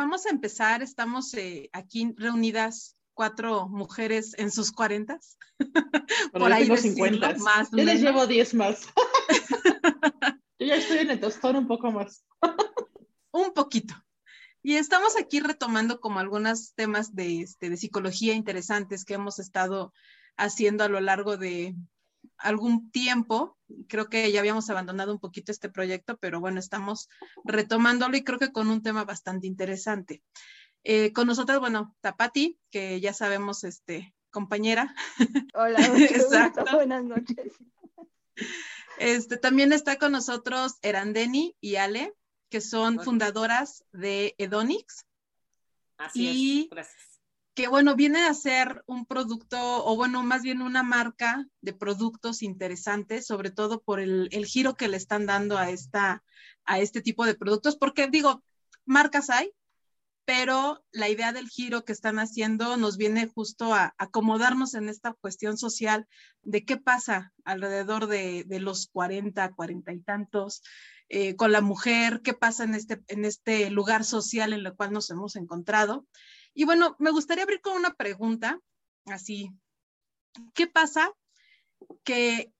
vamos 0.00 0.24
a 0.24 0.30
empezar. 0.30 0.82
Estamos 0.82 1.34
eh, 1.34 1.68
aquí 1.74 2.14
reunidas 2.16 2.96
cuatro 3.12 3.68
mujeres 3.68 4.34
en 4.38 4.50
sus 4.50 4.72
cuarentas. 4.72 5.36
Por, 6.32 6.50
ahí 6.50 6.74
50. 6.74 7.36
Más, 7.36 7.68
Yo 7.70 7.84
les 7.84 8.00
llevo 8.00 8.26
10 8.26 8.54
más. 8.54 8.80
Yo 10.58 10.66
ya 10.66 10.76
estoy 10.76 10.98
en 10.98 11.10
el 11.10 11.20
tostón 11.20 11.56
un 11.56 11.66
poco 11.66 11.92
más. 11.92 12.24
un 13.30 13.52
poquito. 13.52 13.94
Y 14.62 14.76
estamos 14.76 15.18
aquí 15.18 15.40
retomando 15.40 16.00
como 16.00 16.18
algunos 16.18 16.72
temas 16.74 17.14
de, 17.14 17.42
este, 17.42 17.68
de 17.68 17.76
psicología 17.76 18.32
interesantes 18.32 19.04
que 19.04 19.14
hemos 19.14 19.38
estado 19.38 19.92
haciendo 20.38 20.84
a 20.84 20.88
lo 20.88 21.00
largo 21.00 21.36
de 21.36 21.74
algún 22.40 22.90
tiempo. 22.90 23.56
Creo 23.88 24.08
que 24.08 24.30
ya 24.32 24.40
habíamos 24.40 24.68
abandonado 24.70 25.12
un 25.12 25.20
poquito 25.20 25.52
este 25.52 25.68
proyecto, 25.68 26.16
pero 26.18 26.40
bueno, 26.40 26.58
estamos 26.58 27.08
retomándolo 27.44 28.16
y 28.16 28.24
creo 28.24 28.38
que 28.38 28.52
con 28.52 28.68
un 28.68 28.82
tema 28.82 29.04
bastante 29.04 29.46
interesante. 29.46 30.22
Eh, 30.82 31.12
con 31.12 31.26
nosotros, 31.26 31.60
bueno, 31.60 31.94
Tapati, 32.00 32.58
que 32.70 33.00
ya 33.00 33.12
sabemos, 33.12 33.64
este, 33.64 34.14
compañera. 34.30 34.94
Hola, 35.54 35.78
buenas 36.72 37.04
noches. 37.04 37.52
Este, 38.98 39.36
también 39.36 39.72
está 39.72 39.98
con 39.98 40.12
nosotros 40.12 40.76
Erandeni 40.82 41.56
y 41.60 41.76
Ale, 41.76 42.14
que 42.48 42.60
son 42.60 43.00
fundadoras 43.00 43.84
de 43.92 44.34
Edonix. 44.38 45.06
Así 45.96 46.64
es, 46.64 46.70
gracias. 46.70 47.09
Bueno, 47.68 47.96
viene 47.96 48.24
a 48.26 48.34
ser 48.34 48.82
un 48.86 49.06
producto, 49.06 49.84
o 49.84 49.96
bueno, 49.96 50.22
más 50.22 50.42
bien 50.42 50.62
una 50.62 50.82
marca 50.82 51.46
de 51.60 51.72
productos 51.72 52.42
interesantes, 52.42 53.26
sobre 53.26 53.50
todo 53.50 53.82
por 53.82 54.00
el, 54.00 54.28
giro 54.46 54.74
que 54.74 54.88
le 54.88 54.96
están 54.96 55.26
dando 55.26 55.58
a, 55.58 55.70
esta, 55.70 56.22
a 56.64 56.78
este 56.78 57.00
tipo 57.00 57.26
de 57.26 57.34
productos, 57.34 57.76
porque 57.76 58.08
digo, 58.08 58.42
marcas 58.84 59.30
hay, 59.30 59.52
pero 60.24 60.84
la 60.92 61.08
idea 61.08 61.32
del 61.32 61.48
giro 61.48 61.84
que 61.84 61.92
están 61.92 62.18
haciendo 62.18 62.76
nos 62.76 62.96
viene 62.96 63.26
justo 63.26 63.74
a 63.74 63.94
acomodarnos 63.98 64.74
en 64.74 64.88
esta 64.88 65.14
cuestión 65.14 65.58
social 65.58 66.06
de 66.42 66.64
qué 66.64 66.76
pasa 66.76 67.32
alrededor 67.44 68.06
de, 68.06 68.44
de 68.44 68.60
los 68.60 68.86
40, 68.92 69.52
40 69.54 69.92
y 69.92 70.00
tantos, 70.00 70.62
eh, 71.12 71.34
con 71.34 71.50
la 71.50 71.60
mujer, 71.60 72.20
qué 72.22 72.34
pasa 72.34 72.62
en 72.62 72.76
este, 72.76 73.02
en 73.08 73.24
este 73.24 73.68
lugar 73.70 74.04
social 74.04 74.52
en 74.52 74.64
el 74.64 74.74
cual 74.76 74.92
nos 74.92 75.10
hemos 75.10 75.34
encontrado. 75.34 76.06
Y 76.54 76.64
bueno, 76.64 76.96
me 76.98 77.10
gustaría 77.10 77.44
abrir 77.44 77.60
con 77.60 77.76
una 77.76 77.94
pregunta, 77.94 78.60
así, 79.06 79.50
¿qué 80.54 80.66
pasa 80.66 81.12
que 82.04 82.52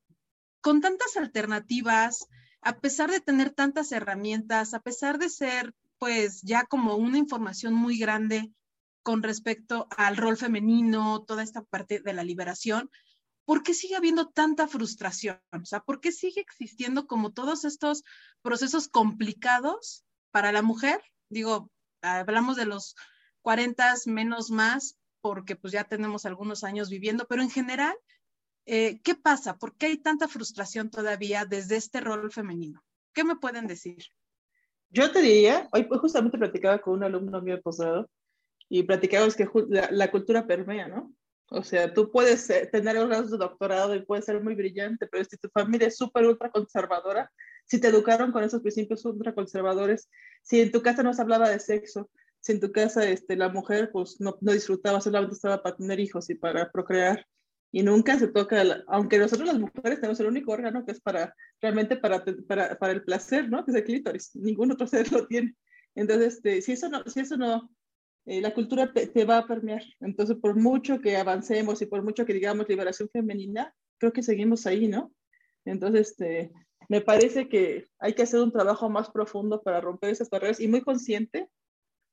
con 0.60 0.80
tantas 0.80 1.16
alternativas, 1.16 2.26
a 2.60 2.78
pesar 2.80 3.10
de 3.10 3.20
tener 3.20 3.50
tantas 3.50 3.92
herramientas, 3.92 4.74
a 4.74 4.80
pesar 4.80 5.18
de 5.18 5.28
ser 5.28 5.74
pues 5.98 6.40
ya 6.42 6.64
como 6.64 6.96
una 6.96 7.18
información 7.18 7.74
muy 7.74 7.98
grande 7.98 8.50
con 9.02 9.22
respecto 9.22 9.86
al 9.96 10.16
rol 10.16 10.36
femenino, 10.36 11.22
toda 11.24 11.42
esta 11.42 11.62
parte 11.62 12.00
de 12.00 12.12
la 12.14 12.24
liberación, 12.24 12.90
¿por 13.44 13.62
qué 13.62 13.74
sigue 13.74 13.96
habiendo 13.96 14.28
tanta 14.28 14.66
frustración? 14.66 15.40
O 15.52 15.64
sea, 15.64 15.80
¿por 15.80 16.00
qué 16.00 16.12
sigue 16.12 16.40
existiendo 16.40 17.06
como 17.06 17.32
todos 17.32 17.64
estos 17.64 18.02
procesos 18.42 18.88
complicados 18.88 20.04
para 20.30 20.52
la 20.52 20.62
mujer? 20.62 21.02
Digo, 21.28 21.70
hablamos 22.02 22.56
de 22.56 22.66
los 22.66 22.94
40 23.42 23.94
menos 24.06 24.50
más, 24.50 24.98
porque 25.20 25.56
pues 25.56 25.72
ya 25.72 25.84
tenemos 25.84 26.26
algunos 26.26 26.64
años 26.64 26.90
viviendo, 26.90 27.26
pero 27.28 27.42
en 27.42 27.50
general, 27.50 27.94
eh, 28.66 29.00
¿qué 29.02 29.14
pasa? 29.14 29.58
¿Por 29.58 29.76
qué 29.76 29.86
hay 29.86 29.98
tanta 29.98 30.28
frustración 30.28 30.90
todavía 30.90 31.44
desde 31.44 31.76
este 31.76 32.00
rol 32.00 32.30
femenino? 32.30 32.82
¿Qué 33.12 33.24
me 33.24 33.36
pueden 33.36 33.66
decir? 33.66 34.04
Yo 34.90 35.12
te 35.12 35.20
diría, 35.20 35.68
hoy 35.72 35.86
justamente 36.00 36.38
platicaba 36.38 36.78
con 36.80 36.94
un 36.94 37.04
alumno 37.04 37.40
mío 37.40 37.56
de 37.56 37.62
posgrado 37.62 38.10
y 38.68 38.82
platicábamos 38.82 39.36
que 39.36 39.48
la, 39.68 40.10
cultura 40.10 40.46
permea, 40.46 40.88
¿no? 40.88 41.12
O 41.50 41.62
sea, 41.64 41.92
tú 41.92 42.10
puedes 42.10 42.46
tener 42.70 42.96
un 42.98 43.08
grado 43.08 43.26
de 43.26 43.36
doctorado 43.36 43.94
y 43.94 44.04
puedes 44.04 44.24
ser 44.24 44.40
muy 44.42 44.54
brillante, 44.54 45.08
pero 45.08 45.24
si 45.24 45.36
tu 45.36 45.48
familia 45.48 45.88
es 45.88 45.96
súper 45.96 46.24
ultra 46.24 46.50
conservadora, 46.50 47.30
si 47.66 47.80
te 47.80 47.88
educaron 47.88 48.30
con 48.30 48.44
esos 48.44 48.62
principios 48.62 49.04
ultra 49.04 49.34
conservadores, 49.34 50.08
si 50.42 50.60
en 50.60 50.70
tu 50.70 50.82
casa 50.82 51.02
no 51.02 51.12
se 51.12 51.22
hablaba 51.22 51.48
de 51.48 51.58
sexo, 51.58 52.08
si 52.40 52.52
en 52.52 52.60
tu 52.60 52.72
casa 52.72 53.08
este, 53.08 53.36
la 53.36 53.48
mujer 53.48 53.90
pues 53.92 54.20
no, 54.20 54.36
no 54.40 54.52
disfrutaba, 54.52 55.00
solamente 55.00 55.34
estaba 55.34 55.62
para 55.62 55.76
tener 55.76 56.00
hijos 56.00 56.30
y 56.30 56.34
para 56.34 56.70
procrear, 56.70 57.26
y 57.72 57.82
nunca 57.82 58.18
se 58.18 58.28
toca, 58.28 58.62
aunque 58.88 59.18
nosotros 59.18 59.46
las 59.46 59.58
mujeres 59.58 60.00
tenemos 60.00 60.18
el 60.20 60.26
único 60.26 60.52
órgano 60.52 60.84
que 60.84 60.92
es 60.92 61.00
para, 61.00 61.34
realmente 61.60 61.96
para, 61.96 62.24
para, 62.48 62.76
para 62.76 62.92
el 62.92 63.04
placer, 63.04 63.48
¿no? 63.48 63.64
Que 63.64 63.70
es 63.70 63.76
el 63.76 63.84
clítoris, 63.84 64.34
ningún 64.34 64.72
otro 64.72 64.86
ser 64.88 65.10
lo 65.12 65.26
tiene. 65.26 65.54
Entonces, 65.94 66.34
este, 66.34 66.62
si 66.62 66.72
eso 66.72 66.88
no, 66.88 67.04
si 67.04 67.20
eso 67.20 67.36
no, 67.36 67.70
eh, 68.26 68.40
la 68.40 68.54
cultura 68.54 68.92
te, 68.92 69.24
va 69.24 69.38
a 69.38 69.46
permear. 69.46 69.82
Entonces, 70.00 70.36
por 70.36 70.56
mucho 70.56 71.00
que 71.00 71.16
avancemos 71.16 71.80
y 71.82 71.86
por 71.86 72.02
mucho 72.02 72.26
que 72.26 72.34
digamos 72.34 72.68
liberación 72.68 73.08
femenina, 73.12 73.74
creo 73.98 74.12
que 74.12 74.22
seguimos 74.22 74.66
ahí, 74.66 74.88
¿no? 74.88 75.12
Entonces, 75.64 76.10
este, 76.10 76.52
me 76.88 77.00
parece 77.00 77.48
que 77.48 77.86
hay 77.98 78.14
que 78.14 78.22
hacer 78.22 78.40
un 78.40 78.52
trabajo 78.52 78.88
más 78.88 79.10
profundo 79.10 79.62
para 79.62 79.80
romper 79.80 80.10
esas 80.10 80.28
barreras 80.28 80.60
y 80.60 80.68
muy 80.68 80.80
consciente 80.80 81.48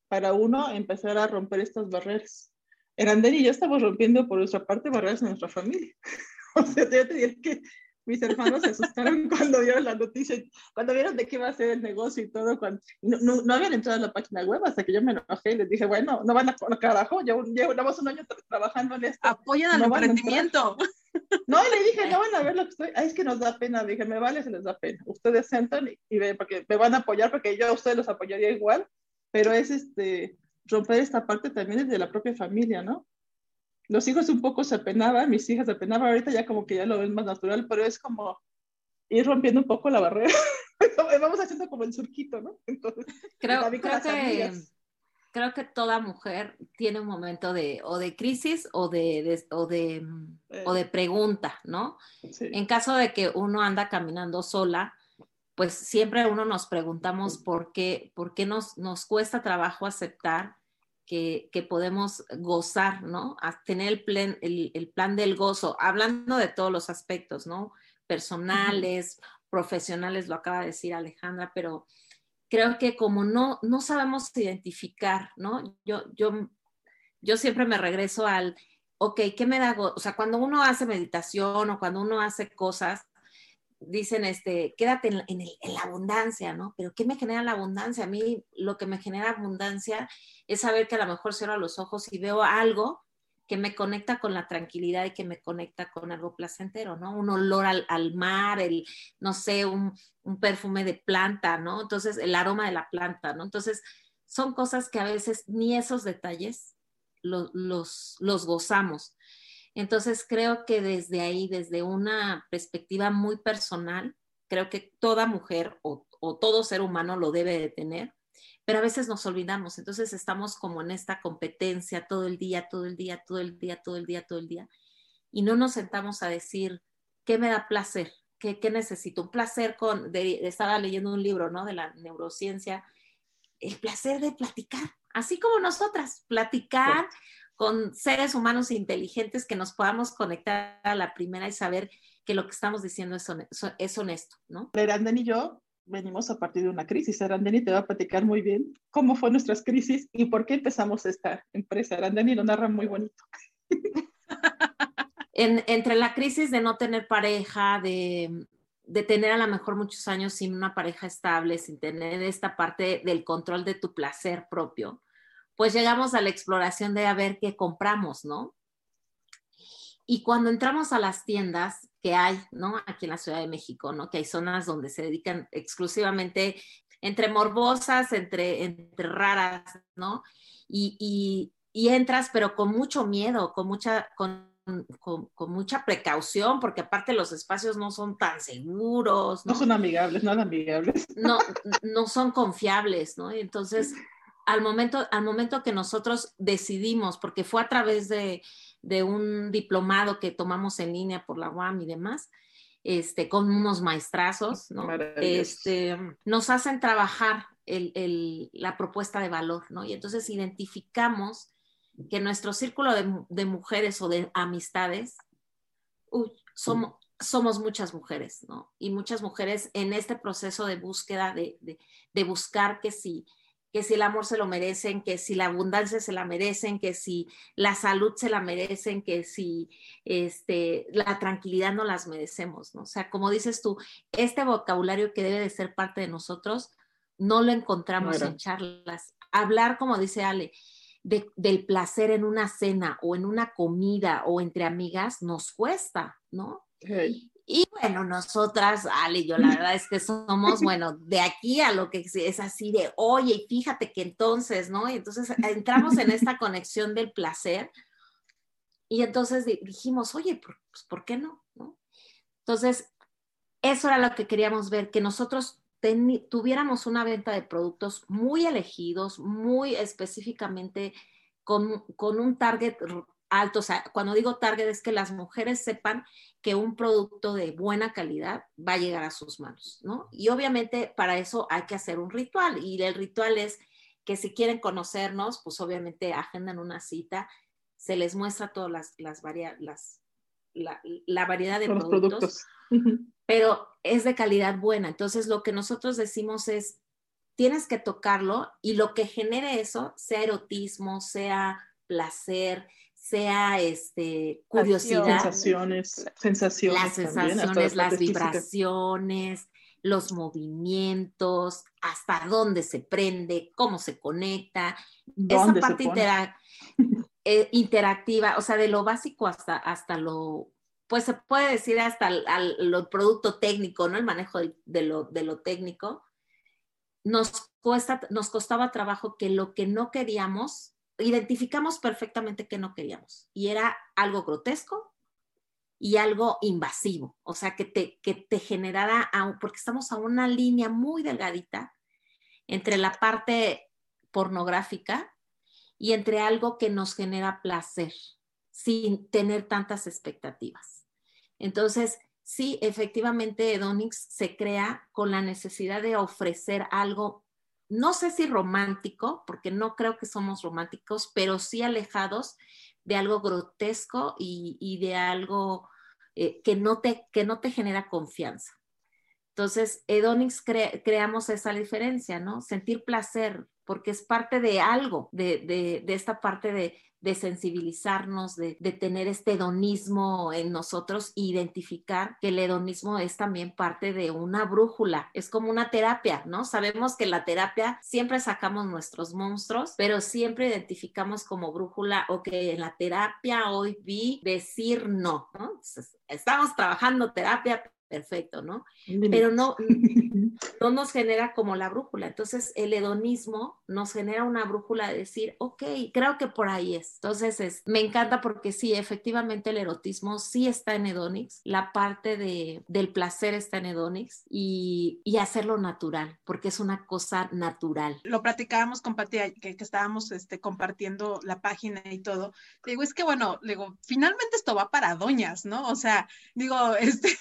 para 0.08 0.34
uno 0.34 0.70
empezar 0.72 1.18
a 1.18 1.28
romper 1.28 1.62
estas 1.62 1.90
barreras. 1.90 2.52
Erander 2.96 3.34
y 3.34 3.44
yo 3.44 3.52
estamos 3.52 3.82
rompiendo 3.82 4.28
por 4.28 4.40
nuestra 4.40 4.66
parte 4.66 4.90
barreras 4.90 5.22
en 5.22 5.30
nuestra 5.30 5.50
familia. 5.50 5.94
o 6.56 6.66
sea, 6.66 6.84
yo 6.84 7.08
te 7.08 7.14
diré 7.14 7.42
que 7.42 7.62
mis 8.08 8.22
hermanos 8.22 8.62
se 8.62 8.70
asustaron 8.70 9.30
cuando 9.30 9.60
vieron 9.62 9.84
la 9.84 9.94
noticia, 9.94 10.42
cuando 10.74 10.94
vieron 10.94 11.16
de 11.16 11.28
qué 11.28 11.36
iba 11.36 11.48
a 11.48 11.54
ser 11.54 11.72
el 11.72 11.82
negocio 11.82 12.24
y 12.24 12.32
todo, 12.32 12.58
cuando 12.58 12.82
no, 13.02 13.18
no, 13.20 13.42
no 13.44 13.54
habían 13.54 13.74
entrado 13.74 14.00
a 14.00 14.08
la 14.08 14.14
página 14.14 14.44
web 14.44 14.62
hasta 14.66 14.84
que 14.84 14.94
yo 14.94 15.02
me 15.02 15.12
enojé 15.12 15.52
y 15.52 15.56
les 15.56 15.70
dije, 15.70 15.86
bueno, 15.86 16.22
no 16.26 16.34
van 16.34 16.50
a 16.50 16.56
carajo, 16.80 17.20
llevamos 17.22 18.00
un 18.00 18.08
año 18.08 18.26
trabajando 18.50 18.96
en 18.96 19.06
esto. 19.06 19.28
Apoyan 19.28 19.72
al 19.72 19.84
emprendimiento. 19.84 20.78
No, 21.48 21.58
y 21.66 21.76
le 21.76 21.84
dije, 21.84 22.12
no 22.12 22.20
van 22.20 22.36
a 22.36 22.44
ver 22.44 22.56
lo 22.56 22.64
que 22.64 22.70
estoy, 22.70 22.90
es 22.96 23.14
que 23.14 23.24
nos 23.24 23.40
da 23.40 23.58
pena, 23.58 23.84
dije, 23.84 24.06
me 24.06 24.20
vale 24.20 24.44
si 24.44 24.52
les 24.52 24.64
da 24.64 24.78
pena, 24.78 25.00
ustedes 25.08 25.48
sentan 25.48 25.88
y, 25.88 25.98
y 26.10 26.20
ven, 26.20 26.38
porque 26.38 26.64
me 26.70 26.76
van 26.76 26.94
a 26.94 27.00
apoyar, 27.00 27.32
porque 27.32 27.58
yo 27.58 27.68
a 27.68 27.72
ustedes 27.72 27.98
los 27.98 28.08
apoyaría 28.08 28.52
igual, 28.52 28.88
pero 29.38 29.52
es 29.54 29.70
este, 29.70 30.36
romper 30.66 31.00
esta 31.00 31.28
parte 31.28 31.52
también 31.52 31.86
desde 31.86 32.00
la 32.00 32.10
propia 32.10 32.34
familia, 32.34 32.82
¿no? 32.82 33.06
los 33.88 34.08
hijos 34.08 34.30
un 34.30 34.42
poco 34.42 34.64
se 34.64 34.74
apenaban, 34.74 35.30
mis 35.30 35.48
hijas 35.48 35.68
se 35.68 35.74
apenaban, 35.74 36.10
ahorita 36.10 36.32
ya 36.32 36.44
como 36.44 36.66
que 36.66 36.76
ya 36.76 36.88
lo 36.88 36.98
ven 36.98 37.14
más 37.14 37.26
natural, 37.26 37.68
pero 37.70 37.86
es 37.86 38.00
como 38.00 38.42
ir 39.10 39.28
rompiendo 39.28 39.62
un 39.62 39.68
poco 39.68 39.92
la 39.92 40.00
barrera. 40.00 40.34
Vamos 41.22 41.40
haciendo 41.40 41.70
como 41.70 41.84
el 41.84 41.94
surquito, 41.94 42.42
¿no? 42.42 42.60
Entonces, 42.66 43.06
creo, 43.38 43.70
que, 43.70 44.52
creo 45.32 45.54
que 45.54 45.64
toda 45.64 46.00
mujer 46.00 46.58
tiene 46.76 47.00
un 47.00 47.08
momento 47.08 47.54
de 47.54 47.80
o 47.84 48.00
de 48.00 48.16
crisis 48.16 48.68
o 48.74 48.90
de, 48.90 49.46
o, 49.52 49.68
de, 49.68 50.04
o 50.66 50.74
de 50.74 50.86
pregunta, 50.86 51.60
¿no? 51.64 52.00
En 52.24 52.66
caso 52.66 52.96
de 52.96 53.14
que 53.14 53.30
uno 53.36 53.62
anda 53.62 53.88
caminando 53.88 54.42
sola, 54.42 54.97
pues 55.58 55.74
siempre 55.74 56.28
uno 56.28 56.46
nos 56.46 56.68
preguntamos 56.68 57.40
por 57.40 57.72
qué, 57.74 58.12
por 58.14 58.36
qué 58.36 58.46
nos, 58.46 58.78
nos 58.78 59.08
cuesta 59.08 59.42
trabajo 59.42 59.88
aceptar 59.88 60.56
que, 61.08 61.50
podemos 61.68 62.24
gozar, 62.38 63.02
¿no? 63.02 63.38
A 63.42 63.64
tener 63.64 63.88
el 63.88 64.04
plan, 64.04 64.38
el, 64.42 64.92
plan 64.94 65.16
del 65.16 65.36
gozo, 65.36 65.76
hablando 65.80 66.38
de 66.38 66.48
todos 66.48 66.72
los 66.72 66.92
aspectos, 66.92 67.48
¿no? 67.48 67.74
Personales, 68.06 69.20
profesionales, 69.50 70.28
lo 70.28 70.36
acaba 70.36 70.60
de 70.60 70.68
decir 70.68 70.94
Alejandra, 70.94 71.52
pero 71.56 71.88
creo 72.52 72.78
que 72.78 72.96
como 72.96 73.24
no, 73.24 73.58
no 73.64 73.82
sabemos 73.82 74.30
identificar, 74.38 75.32
¿no? 75.38 75.76
Yo, 75.84 76.04
yo, 76.14 76.52
yo 77.20 77.36
siempre 77.36 77.66
me 77.66 77.80
regreso 77.80 78.28
al, 78.28 78.56
ok, 79.00 79.22
¿qué 79.36 79.48
me 79.48 79.58
da 79.58 79.74
gozo? 79.74 79.96
O 79.96 80.00
sea, 80.00 80.16
cuando 80.16 80.38
uno 80.38 80.62
hace 80.62 80.86
meditación 80.86 81.72
o 81.72 81.80
cuando 81.80 82.02
uno 82.02 82.22
hace 82.22 82.48
cosas, 82.54 83.08
dicen, 83.80 84.26
este, 84.26 84.74
quédate 84.78 85.10
en, 85.10 85.24
en, 85.28 85.74
la 85.74 85.82
abundancia, 85.82 86.54
¿no? 86.54 86.74
Pero 86.78 86.94
¿qué 86.94 87.06
me 87.06 87.16
genera 87.16 87.44
la 87.44 87.52
abundancia? 87.52 88.06
A 88.06 88.08
mí 88.08 88.44
lo 88.56 88.78
que 88.78 88.86
me 88.86 88.98
genera 88.98 89.32
abundancia 89.32 90.10
es 90.48 90.62
saber 90.62 90.88
que 90.88 90.96
a 90.96 91.06
lo 91.06 91.08
mejor 91.08 91.34
cierro 91.34 91.58
los 91.58 91.80
ojos 91.80 92.12
y 92.12 92.18
veo 92.18 92.42
algo 92.42 93.04
que 93.48 93.58
me 93.58 93.76
conecta 93.76 94.20
con 94.20 94.34
la 94.34 94.48
tranquilidad 94.48 95.06
y 95.06 95.14
que 95.14 95.24
me 95.24 95.42
conecta 95.42 95.90
con 95.90 96.12
algo 96.12 96.36
placentero, 96.36 96.98
¿no? 96.98 97.16
Un 97.16 97.30
olor 97.30 97.66
al, 97.66 97.86
al 97.88 98.14
mar, 98.14 98.60
el, 98.60 98.86
no 99.20 99.34
sé, 99.34 99.66
un, 99.66 99.98
un, 100.24 100.40
perfume 100.40 100.84
de 100.84 100.96
planta, 100.96 101.58
¿no? 101.58 101.82
Entonces, 101.82 102.18
el 102.18 102.36
aroma 102.36 102.66
de 102.66 102.74
la 102.74 102.90
planta, 102.90 103.34
¿no? 103.34 103.46
Entonces, 103.46 103.82
son 104.26 104.54
cosas 104.54 104.90
que 104.90 105.00
a 105.00 105.06
veces 105.06 105.46
ni 105.48 105.78
esos 105.78 106.04
detalles 106.04 106.76
los, 107.22 107.50
los, 107.54 108.18
los 108.20 108.46
gozamos. 108.46 109.16
Entonces 109.78 110.26
creo 110.28 110.66
que 110.66 110.82
desde 110.82 111.22
ahí, 111.22 111.48
desde 111.48 111.84
una 111.84 112.48
perspectiva 112.50 113.12
muy 113.12 113.38
personal, 113.38 114.16
creo 114.48 114.72
que 114.72 114.92
toda 114.98 115.28
mujer 115.28 115.78
o, 115.84 116.08
todo 116.42 116.64
ser 116.64 116.82
humano 116.82 117.16
lo 117.16 117.32
debe 117.32 117.60
de 117.60 117.70
tener, 117.70 118.16
pero 118.66 118.80
a 118.80 118.82
veces 118.82 119.08
nos 119.08 119.24
olvidamos. 119.28 119.78
Entonces 119.78 120.14
estamos 120.14 120.56
como 120.56 120.82
en 120.82 120.90
esta 120.90 121.22
competencia 121.22 122.08
todo 122.08 122.26
el 122.26 122.40
día, 122.40 122.68
todo 122.72 122.88
el 122.88 122.98
día, 122.98 123.24
todo 123.28 123.38
el 123.38 123.60
día, 123.60 123.80
todo 123.84 123.98
el 123.98 124.08
día, 124.08 124.24
todo 124.24 124.40
el 124.40 124.48
día, 124.48 124.68
y 125.32 125.44
no 125.44 125.56
nos 125.56 125.74
sentamos 125.74 126.24
a 126.24 126.28
decir, 126.28 126.82
¿qué 127.24 127.38
me 127.38 127.50
da 127.50 127.68
placer? 127.68 128.12
¿Qué, 128.40 128.58
necesito? 128.72 129.22
Un 129.22 129.30
placer 129.30 129.78
con, 129.78 130.10
estaba 130.12 130.80
leyendo 130.80 131.14
un 131.14 131.22
libro, 131.22 131.52
¿no? 131.52 131.66
De 131.66 131.74
la 131.74 131.94
neurociencia 131.94 132.84
el 133.60 133.76
placer 133.76 134.22
de 134.22 134.32
platicar, 134.32 134.96
así 135.14 135.40
como 135.40 135.60
nosotras, 135.60 136.26
platicar 136.28 137.08
con 137.58 137.94
seres 137.94 138.36
humanos 138.36 138.72
inteligentes 138.72 139.46
que 139.46 139.56
nos 139.56 139.74
podamos 139.74 140.14
conectar 140.14 140.80
a 140.84 140.96
la 140.96 141.14
primera 141.14 141.48
y 141.48 141.52
saber 141.52 141.90
que 142.24 142.36
lo 142.36 142.46
que 142.46 142.52
estamos 142.52 142.84
diciendo 142.84 143.16
es, 143.16 143.28
es 143.80 143.98
honesto, 143.98 144.38
¿no? 144.48 144.70
Arandani 144.74 145.22
y 145.22 145.26
yo 145.26 145.62
venimos 145.86 146.30
a 146.30 146.38
partir 146.38 146.64
de 146.64 146.70
una 146.70 146.86
crisis. 146.86 147.22
Arandani 147.22 147.62
te 147.62 147.72
va 147.72 147.80
a 147.80 147.86
platicar 147.86 148.24
muy 148.24 148.42
bien 148.42 148.74
cómo 148.92 149.16
fue 149.16 149.32
nuestras 149.32 149.64
crisis 149.64 150.08
y 150.14 150.26
por 150.26 150.46
qué 150.46 150.56
empezamos 150.56 151.06
esta 151.06 151.44
empresa. 151.52 151.96
Arandani 151.96 152.36
lo 152.36 152.44
narra 152.44 152.70
muy 152.70 152.86
bonito. 152.86 153.24
entre 155.34 155.96
la 155.96 156.14
crisis 156.14 156.52
de 156.52 156.62
no 156.62 156.78
tener 156.78 157.08
pareja, 157.08 157.80
de, 157.82 158.48
de 158.84 159.04
tener 159.04 159.32
a 159.32 159.38
lo 159.38 159.48
mejor 159.48 159.76
muchos 159.76 160.08
años 160.08 160.34
sin 160.34 160.56
una 160.56 160.74
pareja 160.76 161.08
estable, 161.08 161.58
sin 161.58 161.80
tener 161.80 162.22
esta 162.22 162.56
parte 162.56 163.02
del 163.04 163.24
control 163.24 163.66
de 163.66 163.76
tu 163.76 163.94
placer 163.94 164.48
propio, 164.50 165.02
pues 165.58 165.74
llegamos 165.74 166.14
a 166.14 166.22
la 166.22 166.30
exploración 166.30 166.94
de 166.94 167.08
a 167.08 167.16
ver 167.16 167.40
qué 167.42 167.58
compramos, 167.58 168.24
¿no? 168.24 168.56
Y 170.06 170.24
cuando 170.24 170.50
entramos 170.50 170.94
a 170.94 171.00
las 171.00 171.26
tiendas 171.26 171.90
que 172.02 172.14
hay, 172.16 172.40
¿no? 172.52 172.78
Aquí 172.86 173.08
en 173.08 173.10
la 173.10 173.18
Ciudad 173.18 173.40
de 173.40 173.48
México, 173.48 173.92
¿no? 173.92 174.10
Que 174.10 174.20
hay 174.20 174.26
zonas 174.26 174.68
donde 174.68 174.90
se 174.90 175.02
dedican 175.02 175.50
exclusivamente 175.52 176.62
entre 177.02 177.28
morbosas, 177.28 178.14
entre, 178.14 178.64
entre 178.64 179.10
raras, 179.10 179.64
¿no? 179.96 180.24
Y, 180.70 181.52
y, 181.74 181.90
entras, 181.90 182.30
pero 182.32 182.56
con 182.56 182.72
mucho 182.72 183.06
miedo, 183.06 183.52
con 183.54 183.68
mucha, 183.68 184.08
con, 184.16 184.52
con, 185.00 185.28
con, 185.34 185.52
mucha 185.52 185.86
precaución, 185.86 186.60
porque 186.60 186.82
aparte 186.82 187.14
los 187.14 187.32
espacios 187.32 187.78
no 187.78 187.92
son 187.92 188.18
tan 188.18 188.42
seguros. 188.42 189.46
No, 189.46 189.54
no 189.54 189.60
son 189.60 189.72
amigables, 189.72 190.24
no 190.24 190.32
amigables. 190.32 191.08
No, 191.16 191.40
no 191.82 192.08
son 192.08 192.32
confiables, 192.32 193.18
¿no? 193.18 193.34
Y 193.34 193.40
entonces 193.40 193.94
al 194.48 194.62
momento, 194.62 195.06
al 195.12 195.24
momento 195.26 195.62
que 195.62 195.74
nosotros 195.74 196.34
decidimos, 196.38 197.18
porque 197.18 197.44
fue 197.44 197.62
a 197.62 197.68
través 197.68 198.08
de, 198.08 198.42
un 199.04 199.52
diplomado 199.52 200.22
que 200.22 200.32
tomamos 200.32 200.80
en 200.80 200.94
línea 200.94 201.26
por 201.26 201.38
la 201.38 201.50
UAM 201.50 201.82
y 201.82 201.86
demás, 201.86 202.32
este, 202.86 203.28
con 203.28 203.52
unos 203.52 203.82
maestrazos, 203.82 204.72
¿no? 204.72 204.90
Este, 205.18 205.98
nos 206.24 206.50
hacen 206.50 206.80
trabajar 206.80 207.46
la 207.66 208.78
propuesta 208.78 209.20
de 209.20 209.28
valor, 209.28 209.66
¿no? 209.70 209.84
Y 209.84 209.92
entonces 209.92 210.30
identificamos 210.30 211.54
que 212.10 212.22
nuestro 212.22 212.54
círculo 212.54 212.94
de, 212.94 213.46
mujeres 213.46 214.02
o 214.02 214.08
de 214.08 214.32
amistades, 214.34 215.18
somos, 216.56 216.94
somos 217.20 217.60
muchas 217.60 217.94
mujeres, 217.94 218.46
¿no? 218.48 218.72
Y 218.80 218.92
muchas 218.92 219.22
mujeres 219.22 219.70
en 219.74 219.92
este 219.92 220.16
proceso 220.16 220.66
de 220.66 220.78
búsqueda, 220.78 221.34
de, 221.34 221.58
de 222.14 222.24
buscar 222.24 222.80
que 222.80 222.92
si 222.92 223.26
que 223.78 223.84
si 223.84 223.94
el 223.94 224.02
amor 224.02 224.26
se 224.26 224.40
lo 224.40 224.48
merecen, 224.48 225.04
que 225.04 225.20
si 225.20 225.36
la 225.36 225.46
abundancia 225.46 226.00
se 226.00 226.12
la 226.12 226.26
merecen, 226.26 226.80
que 226.80 226.96
si 226.96 227.28
la 227.56 227.76
salud 227.76 228.14
se 228.16 228.28
la 228.28 228.42
merecen, 228.42 229.04
que 229.04 229.24
si 229.24 229.70
este, 230.04 230.88
la 230.90 231.20
tranquilidad 231.20 231.76
no 231.76 231.84
las 231.84 232.08
merecemos, 232.08 232.74
¿no? 232.74 232.82
O 232.82 232.86
sea, 232.88 233.12
como 233.12 233.30
dices 233.30 233.62
tú, 233.62 233.78
este 234.14 234.44
vocabulario 234.44 235.14
que 235.14 235.22
debe 235.22 235.40
de 235.40 235.52
ser 235.52 235.76
parte 235.76 236.02
de 236.02 236.08
nosotros, 236.08 236.72
no 237.20 237.44
lo 237.44 237.52
encontramos 237.52 238.20
en 238.24 238.38
charlas. 238.38 239.14
Hablar, 239.32 239.78
como 239.78 240.00
dice 240.00 240.24
Ale, 240.24 240.52
del 241.04 241.64
placer 241.68 242.10
en 242.10 242.24
una 242.24 242.48
cena 242.48 242.98
o 243.04 243.16
en 243.16 243.28
una 243.28 243.54
comida 243.54 244.24
o 244.26 244.42
entre 244.42 244.64
amigas 244.64 245.22
nos 245.22 245.52
cuesta, 245.52 246.18
¿no? 246.32 246.66
Y 247.50 247.66
bueno, 247.72 248.04
nosotras, 248.04 248.86
Ale 248.92 249.20
y 249.20 249.28
yo, 249.28 249.38
la 249.38 249.48
verdad 249.48 249.74
es 249.74 249.88
que 249.88 250.02
somos, 250.02 250.62
bueno, 250.62 250.98
de 251.00 251.22
aquí 251.22 251.62
a 251.62 251.72
lo 251.72 251.90
que 251.90 252.06
es 252.14 252.40
así 252.42 252.74
de, 252.74 252.92
oye, 252.98 253.46
fíjate 253.48 253.94
que 253.94 254.02
entonces, 254.02 254.70
¿no? 254.70 254.90
Y 254.90 254.96
entonces 254.98 255.30
entramos 255.42 255.98
en 255.98 256.12
esta 256.12 256.38
conexión 256.38 256.94
del 256.94 257.14
placer 257.14 257.72
y 258.90 259.02
entonces 259.02 259.46
dijimos, 259.46 260.14
oye, 260.14 260.42
pues, 260.44 260.84
¿por 260.90 261.06
qué 261.06 261.18
no? 261.18 261.42
¿no? 261.56 261.78
Entonces, 262.40 262.94
eso 263.62 263.88
era 263.88 263.98
lo 263.98 264.14
que 264.14 264.28
queríamos 264.28 264.70
ver, 264.70 264.92
que 264.92 265.00
nosotros 265.00 265.64
tuviéramos 266.30 266.86
una 266.86 267.06
venta 267.06 267.32
de 267.32 267.44
productos 267.44 268.04
muy 268.10 268.46
elegidos, 268.46 269.20
muy 269.20 269.76
específicamente 269.76 270.94
con, 271.46 271.86
con 271.96 272.20
un 272.20 272.38
target 272.38 272.76
alto. 273.30 273.60
O 273.60 273.62
sea, 273.62 273.84
cuando 273.94 274.14
digo 274.14 274.38
target 274.38 274.68
es 274.68 274.82
que 274.82 274.92
las 274.92 275.12
mujeres 275.12 275.64
sepan 275.64 276.06
que 276.42 276.56
un 276.56 276.76
producto 276.76 277.34
de 277.34 277.52
buena 277.52 277.94
calidad 277.94 278.44
va 278.58 278.74
a 278.74 278.78
llegar 278.78 279.04
a 279.04 279.12
sus 279.12 279.40
manos, 279.40 279.80
¿no? 279.84 280.08
Y 280.12 280.30
obviamente 280.30 280.94
para 280.96 281.18
eso 281.18 281.48
hay 281.50 281.64
que 281.64 281.76
hacer 281.76 282.00
un 282.00 282.10
ritual 282.10 282.64
y 282.64 282.82
el 282.82 282.94
ritual 282.94 283.38
es 283.38 283.60
que 284.06 284.16
si 284.16 284.34
quieren 284.34 284.60
conocernos, 284.60 285.42
pues 285.44 285.60
obviamente 285.60 286.14
agendan 286.14 286.60
una 286.60 286.80
cita, 286.80 287.30
se 287.76 287.98
les 287.98 288.16
muestra 288.16 288.54
todas 288.54 288.72
las, 288.72 288.94
las, 288.98 289.22
las 289.60 290.02
la, 290.54 291.26
variedad 291.26 291.60
de 291.60 291.68
productos, 291.68 292.46
pero 293.26 293.68
es 293.84 294.04
de 294.04 294.16
calidad 294.16 294.58
buena. 294.58 294.88
Entonces 294.88 295.28
lo 295.28 295.44
que 295.44 295.52
nosotros 295.52 295.98
decimos 295.98 296.48
es, 296.48 296.80
tienes 297.36 297.68
que 297.68 297.80
tocarlo 297.80 298.50
y 298.62 298.74
lo 298.74 298.94
que 298.94 299.06
genere 299.06 299.60
eso, 299.60 299.94
sea 299.98 300.24
erotismo, 300.24 301.02
sea 301.02 301.60
placer, 301.86 302.68
sea 302.98 303.62
este, 303.62 304.44
curiosidad. 304.48 305.06
Sensaciones, 305.06 306.06
sensaciones. 306.16 306.84
Las 306.84 306.96
sensaciones, 306.96 307.76
las 307.76 307.98
vibraciones, 307.98 309.50
los 309.82 310.12
movimientos, 310.12 311.64
hasta 311.82 312.26
dónde 312.28 312.64
se 312.64 312.80
prende, 312.80 313.52
cómo 313.56 313.80
se 313.80 314.00
conecta, 314.00 314.76
esa 315.30 315.54
parte 315.54 315.92
eh, 317.24 317.50
interactiva, 317.52 318.36
o 318.38 318.42
sea, 318.42 318.58
de 318.58 318.68
lo 318.68 318.84
básico 318.84 319.28
hasta, 319.28 319.56
hasta 319.56 319.98
lo, 319.98 320.52
pues 320.88 321.04
se 321.04 321.14
puede 321.14 321.52
decir 321.52 321.80
hasta 321.80 322.08
el, 322.08 322.88
producto 322.90 323.40
técnico, 323.40 323.88
¿no? 323.88 323.98
El 323.98 324.06
manejo 324.06 324.40
de, 324.66 324.82
lo, 324.82 325.04
de 325.06 325.24
lo 325.24 325.40
técnico. 325.40 326.04
Nos, 327.04 327.52
cuesta, 327.62 328.02
nos 328.10 328.30
costaba 328.30 328.72
trabajo 328.72 329.18
que 329.18 329.30
lo 329.30 329.54
que 329.54 329.68
no 329.68 329.92
queríamos 329.92 330.77
identificamos 331.00 331.80
perfectamente 331.80 332.48
que 332.48 332.58
no 332.58 332.74
queríamos 332.74 333.30
y 333.34 333.48
era 333.50 333.78
algo 333.96 334.24
grotesco 334.24 334.94
y 335.80 335.98
algo 335.98 336.38
invasivo, 336.42 337.18
o 337.24 337.36
sea, 337.36 337.56
que 337.56 337.66
te, 337.66 338.00
que 338.02 338.16
te 338.16 338.40
generara, 338.40 339.12
porque 339.40 339.58
estamos 339.58 339.92
a 339.92 339.98
una 339.98 340.28
línea 340.28 340.70
muy 340.70 341.04
delgadita 341.04 341.76
entre 342.48 342.78
la 342.78 342.94
parte 342.94 343.70
pornográfica 344.12 345.14
y 345.78 345.94
entre 345.94 346.20
algo 346.20 346.58
que 346.58 346.70
nos 346.70 346.96
genera 346.96 347.42
placer 347.44 347.94
sin 348.50 349.08
tener 349.12 349.48
tantas 349.48 349.86
expectativas. 349.86 350.88
Entonces, 351.38 352.00
sí, 352.24 352.58
efectivamente, 352.64 353.54
Edonix 353.54 354.08
se 354.10 354.36
crea 354.36 354.90
con 354.92 355.12
la 355.12 355.22
necesidad 355.22 355.84
de 355.84 355.96
ofrecer 355.96 356.66
algo 356.72 357.27
no 357.70 357.94
sé 357.94 358.12
si 358.12 358.28
romántico, 358.28 359.24
porque 359.28 359.52
no 359.52 359.76
creo 359.76 359.98
que 359.98 360.06
somos 360.06 360.42
románticos, 360.42 361.12
pero 361.14 361.40
sí 361.40 361.62
alejados 361.62 362.38
de 362.84 362.96
algo 362.96 363.22
grotesco 363.22 364.16
y, 364.18 364.80
de 364.82 364.96
algo 364.96 365.70
eh, 366.16 366.42
que, 366.44 366.56
no 366.56 366.80
te, 366.80 367.06
que 367.12 367.26
no 367.26 367.40
te 367.40 367.52
genera 367.52 367.90
confianza. 367.90 368.54
Entonces, 369.30 369.84
Edonix 369.88 370.42
creamos 370.42 371.30
esa 371.30 371.52
diferencia, 371.52 372.20
¿no? 372.20 372.42
Sentir 372.42 372.84
placer, 372.86 373.46
porque 373.66 373.92
es 373.92 374.02
parte 374.02 374.40
de 374.40 374.62
algo, 374.62 375.10
de 375.12 375.84
esta 375.88 376.22
parte 376.22 376.54
de, 376.54 376.82
de 377.02 377.16
sensibilizarnos, 377.16 378.36
de, 378.36 378.56
tener 378.80 379.08
este 379.08 379.34
hedonismo 379.34 380.34
en 380.34 380.52
nosotros, 380.52 381.14
identificar 381.16 382.18
que 382.22 382.30
el 382.30 382.40
hedonismo 382.40 383.00
es 383.00 383.18
también 383.18 383.56
parte 383.56 383.94
de 383.94 384.12
una 384.12 384.46
brújula, 384.46 385.10
es 385.14 385.30
como 385.30 385.50
una 385.50 385.70
terapia, 385.70 386.24
¿no? 386.26 386.46
Sabemos 386.46 386.96
que 386.96 387.06
la 387.06 387.26
terapia 387.26 387.80
siempre 387.82 388.20
sacamos 388.20 388.66
nuestros 388.66 389.14
monstruos, 389.14 389.74
pero 389.78 390.02
siempre 390.02 390.48
identificamos 390.48 391.24
como 391.24 391.52
brújula, 391.52 392.06
ok, 392.10 392.28
en 392.32 392.60
la 392.60 392.76
terapia 392.78 393.50
hoy 393.52 393.78
vi 393.84 394.22
decir 394.24 394.90
no, 394.90 395.30
¿no? 395.38 395.62
estamos 396.08 396.56
trabajando 396.56 397.12
terapia, 397.12 397.64
perfecto, 397.88 398.42
¿no? 398.42 398.66
Pero 399.12 399.32
no, 399.32 399.56
no 400.62 400.70
nos 400.72 400.92
genera 400.92 401.34
como 401.34 401.56
la 401.56 401.70
brújula. 401.70 402.08
Entonces, 402.08 402.52
el 402.56 402.74
hedonismo 402.74 403.62
nos 403.68 403.94
genera 403.94 404.24
una 404.24 404.46
brújula 404.46 404.90
de 404.90 405.00
decir, 405.00 405.36
ok, 405.40 405.64
creo 405.94 406.18
que 406.18 406.28
por 406.28 406.50
ahí 406.50 406.76
es. 406.76 406.96
Entonces, 406.96 407.40
es, 407.40 407.64
me 407.66 407.80
encanta 407.80 408.22
porque 408.22 408.52
sí, 408.52 408.74
efectivamente 408.74 409.50
el 409.50 409.58
erotismo 409.58 410.20
sí 410.20 410.48
está 410.48 410.76
en 410.76 410.86
Hedonix, 410.86 411.42
la 411.44 411.72
parte 411.72 412.18
de, 412.18 412.64
del 412.68 412.90
placer 412.90 413.34
está 413.34 413.58
en 413.58 413.68
Hedonix 413.68 414.24
y, 414.30 415.02
y, 415.04 415.18
hacerlo 415.18 415.58
natural, 415.58 416.20
porque 416.26 416.50
es 416.50 416.60
una 416.60 416.86
cosa 416.86 417.30
natural. 417.32 418.00
Lo 418.04 418.22
platicábamos 418.22 418.82
con 418.82 418.96
Pati, 418.96 419.18
que, 419.42 419.56
que, 419.56 419.64
estábamos 419.64 420.12
este, 420.12 420.40
compartiendo 420.40 421.20
la 421.24 421.42
página 421.42 421.82
y 421.92 422.00
todo. 422.00 422.34
Digo, 422.66 422.84
es 422.84 422.94
que 422.94 423.04
bueno, 423.04 423.40
digo, 423.44 423.78
finalmente 423.82 424.36
esto 424.36 424.56
va 424.56 424.70
para 424.70 424.96
doñas, 424.96 425.46
¿no? 425.46 425.68
O 425.70 425.76
sea, 425.76 426.08
digo, 426.36 426.76
este... 426.80 427.18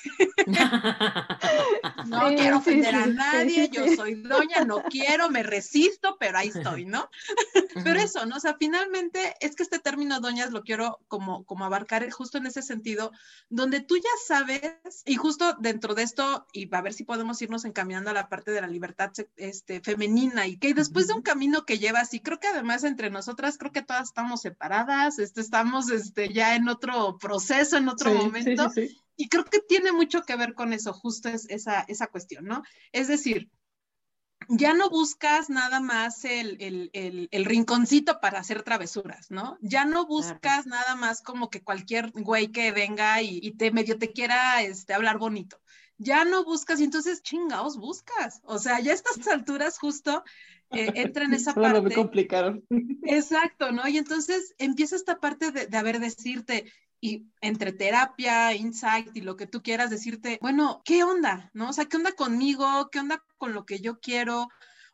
no 2.07 2.29
quiero 2.29 2.59
ofender 2.59 2.95
a 2.95 3.07
nadie, 3.07 3.69
yo 3.71 3.85
soy 3.95 4.15
doña, 4.17 4.65
no 4.65 4.83
quiero, 4.83 5.31
me 5.31 5.43
resisto, 5.43 6.17
pero 6.19 6.39
ahí 6.39 6.49
estoy, 6.49 6.85
¿no? 6.85 7.09
pero 7.85 8.01
eso, 8.01 8.27
¿no? 8.27 8.37
O 8.37 8.41
sea, 8.41 8.57
finalmente 8.59 9.35
es 9.41 9.57
que 9.57 9.63
este 9.63 9.79
término 9.79 10.21
doñas 10.21 10.51
lo 10.51 10.63
quiero 10.63 10.99
como, 11.09 11.45
como 11.45 11.65
abarcar 11.65 12.09
justo 12.11 12.39
en 12.39 12.47
ese 12.47 12.63
sentido, 12.63 13.13
donde 13.49 13.81
tú 13.81 13.97
ya 13.97 14.11
sabes, 14.27 15.03
y 15.05 15.17
justo 15.17 15.57
dentro 15.59 15.95
de 15.95 16.03
esto, 16.03 16.47
y 16.53 16.69
a 16.75 16.83
ver 16.83 16.93
si 16.93 17.05
podemos 17.05 17.41
irnos 17.43 17.65
encaminando 17.65 18.11
a 18.11 18.15
la 18.15 18.29
parte 18.29 18.51
de 18.51 18.61
la 18.61 18.67
libertad 18.67 19.13
este, 19.37 19.81
femenina, 19.81 20.47
y 20.47 20.59
que 20.59 20.75
después 20.75 21.09
de 21.09 21.15
un 21.15 21.23
camino 21.23 21.65
que 21.65 21.79
llevas, 21.79 22.15
y 22.15 22.21
creo 22.21 22.41
que 22.41 22.49
además 22.49 22.85
entre 22.85 23.11
nosotras, 23.11 23.59
creo 23.59 23.73
que 23.73 23.83
todas 23.83 24.09
estamos 24.09 24.43
separadas, 24.43 25.19
este, 25.19 25.41
estamos 25.41 25.91
este, 25.91 26.33
ya 26.33 26.55
en 26.57 26.69
otro 26.69 27.19
proceso, 27.19 27.77
en 27.77 27.89
otro 27.89 28.13
momento. 28.13 28.71
Y 29.17 29.29
creo 29.29 29.45
que 29.45 29.61
tiene 29.61 29.93
mucho 29.93 30.23
que 30.23 30.37
ver 30.37 30.55
con 30.55 30.73
eso, 30.73 30.93
justo 30.93 31.29
es 31.29 31.49
esa, 31.49 31.81
esa 31.89 32.07
cuestión, 32.09 32.45
¿no? 32.45 32.63
Es 32.93 33.09
decir, 33.09 33.51
ya 34.49 34.75
no 34.75 34.91
buscas 34.91 35.51
nada 35.51 35.81
más 35.81 36.25
el, 36.25 36.57
el, 36.61 37.29
el, 37.33 37.45
rinconcito 37.45 38.21
para 38.21 38.39
hacer 38.39 38.63
travesuras, 38.63 39.31
¿no? 39.31 39.59
Ya 39.61 39.85
no 39.85 40.07
buscas 40.07 40.67
nada 40.67 40.95
más 40.95 41.23
como 41.23 41.51
que 41.51 41.63
cualquier 41.63 42.13
güey 42.13 42.49
que 42.49 42.71
venga 42.71 43.23
y, 43.23 43.51
te 43.53 43.71
medio 43.71 43.99
te 43.99 44.13
quiera 44.13 44.63
este, 44.63 44.95
hablar 44.95 45.19
bonito. 45.19 45.61
Ya 45.99 46.25
no 46.25 46.45
buscas 46.45 46.81
y 46.81 46.85
entonces 46.85 47.23
chingaos 47.23 47.79
buscas. 47.79 48.41
O 48.45 48.59
sea, 48.59 48.79
ya 48.81 48.93
a 48.93 48.95
estas 48.95 49.27
alturas 49.29 49.79
justo 49.79 50.23
eh, 50.71 50.93
entra 50.95 51.25
en 51.25 51.35
esa 51.35 51.55
parte. 51.55 51.81
me 51.81 51.95
complicaron. 51.95 52.65
Exacto, 53.05 53.73
¿no? 53.73 53.89
Y 53.89 53.99
entonces 53.99 54.55
empieza 54.59 54.95
esta 54.95 55.19
parte 55.19 55.51
de, 55.51 55.67
de 55.67 55.77
haber 55.77 55.99
decirte, 55.99 56.71
y 57.01 57.27
entre 57.41 57.73
terapia, 57.73 58.55
insight 58.55 59.17
y 59.17 59.21
lo 59.21 59.37
que 59.37 59.47
tú 59.47 59.63
quieras 59.63 59.91
decirte, 59.91 60.39
bueno, 60.41 60.83
¿qué 60.85 61.05
onda? 61.05 61.51
¿No? 61.53 61.71
O 61.71 61.73
sea, 61.73 61.87
¿qué 61.87 61.97
onda 61.97 62.13
conmigo? 62.13 62.89
¿Qué 62.91 63.01
onda 63.01 63.23
con 63.39 63.53
lo 63.53 63.67
que 63.67 63.81
yo 63.81 64.01
quiero? 64.01 64.49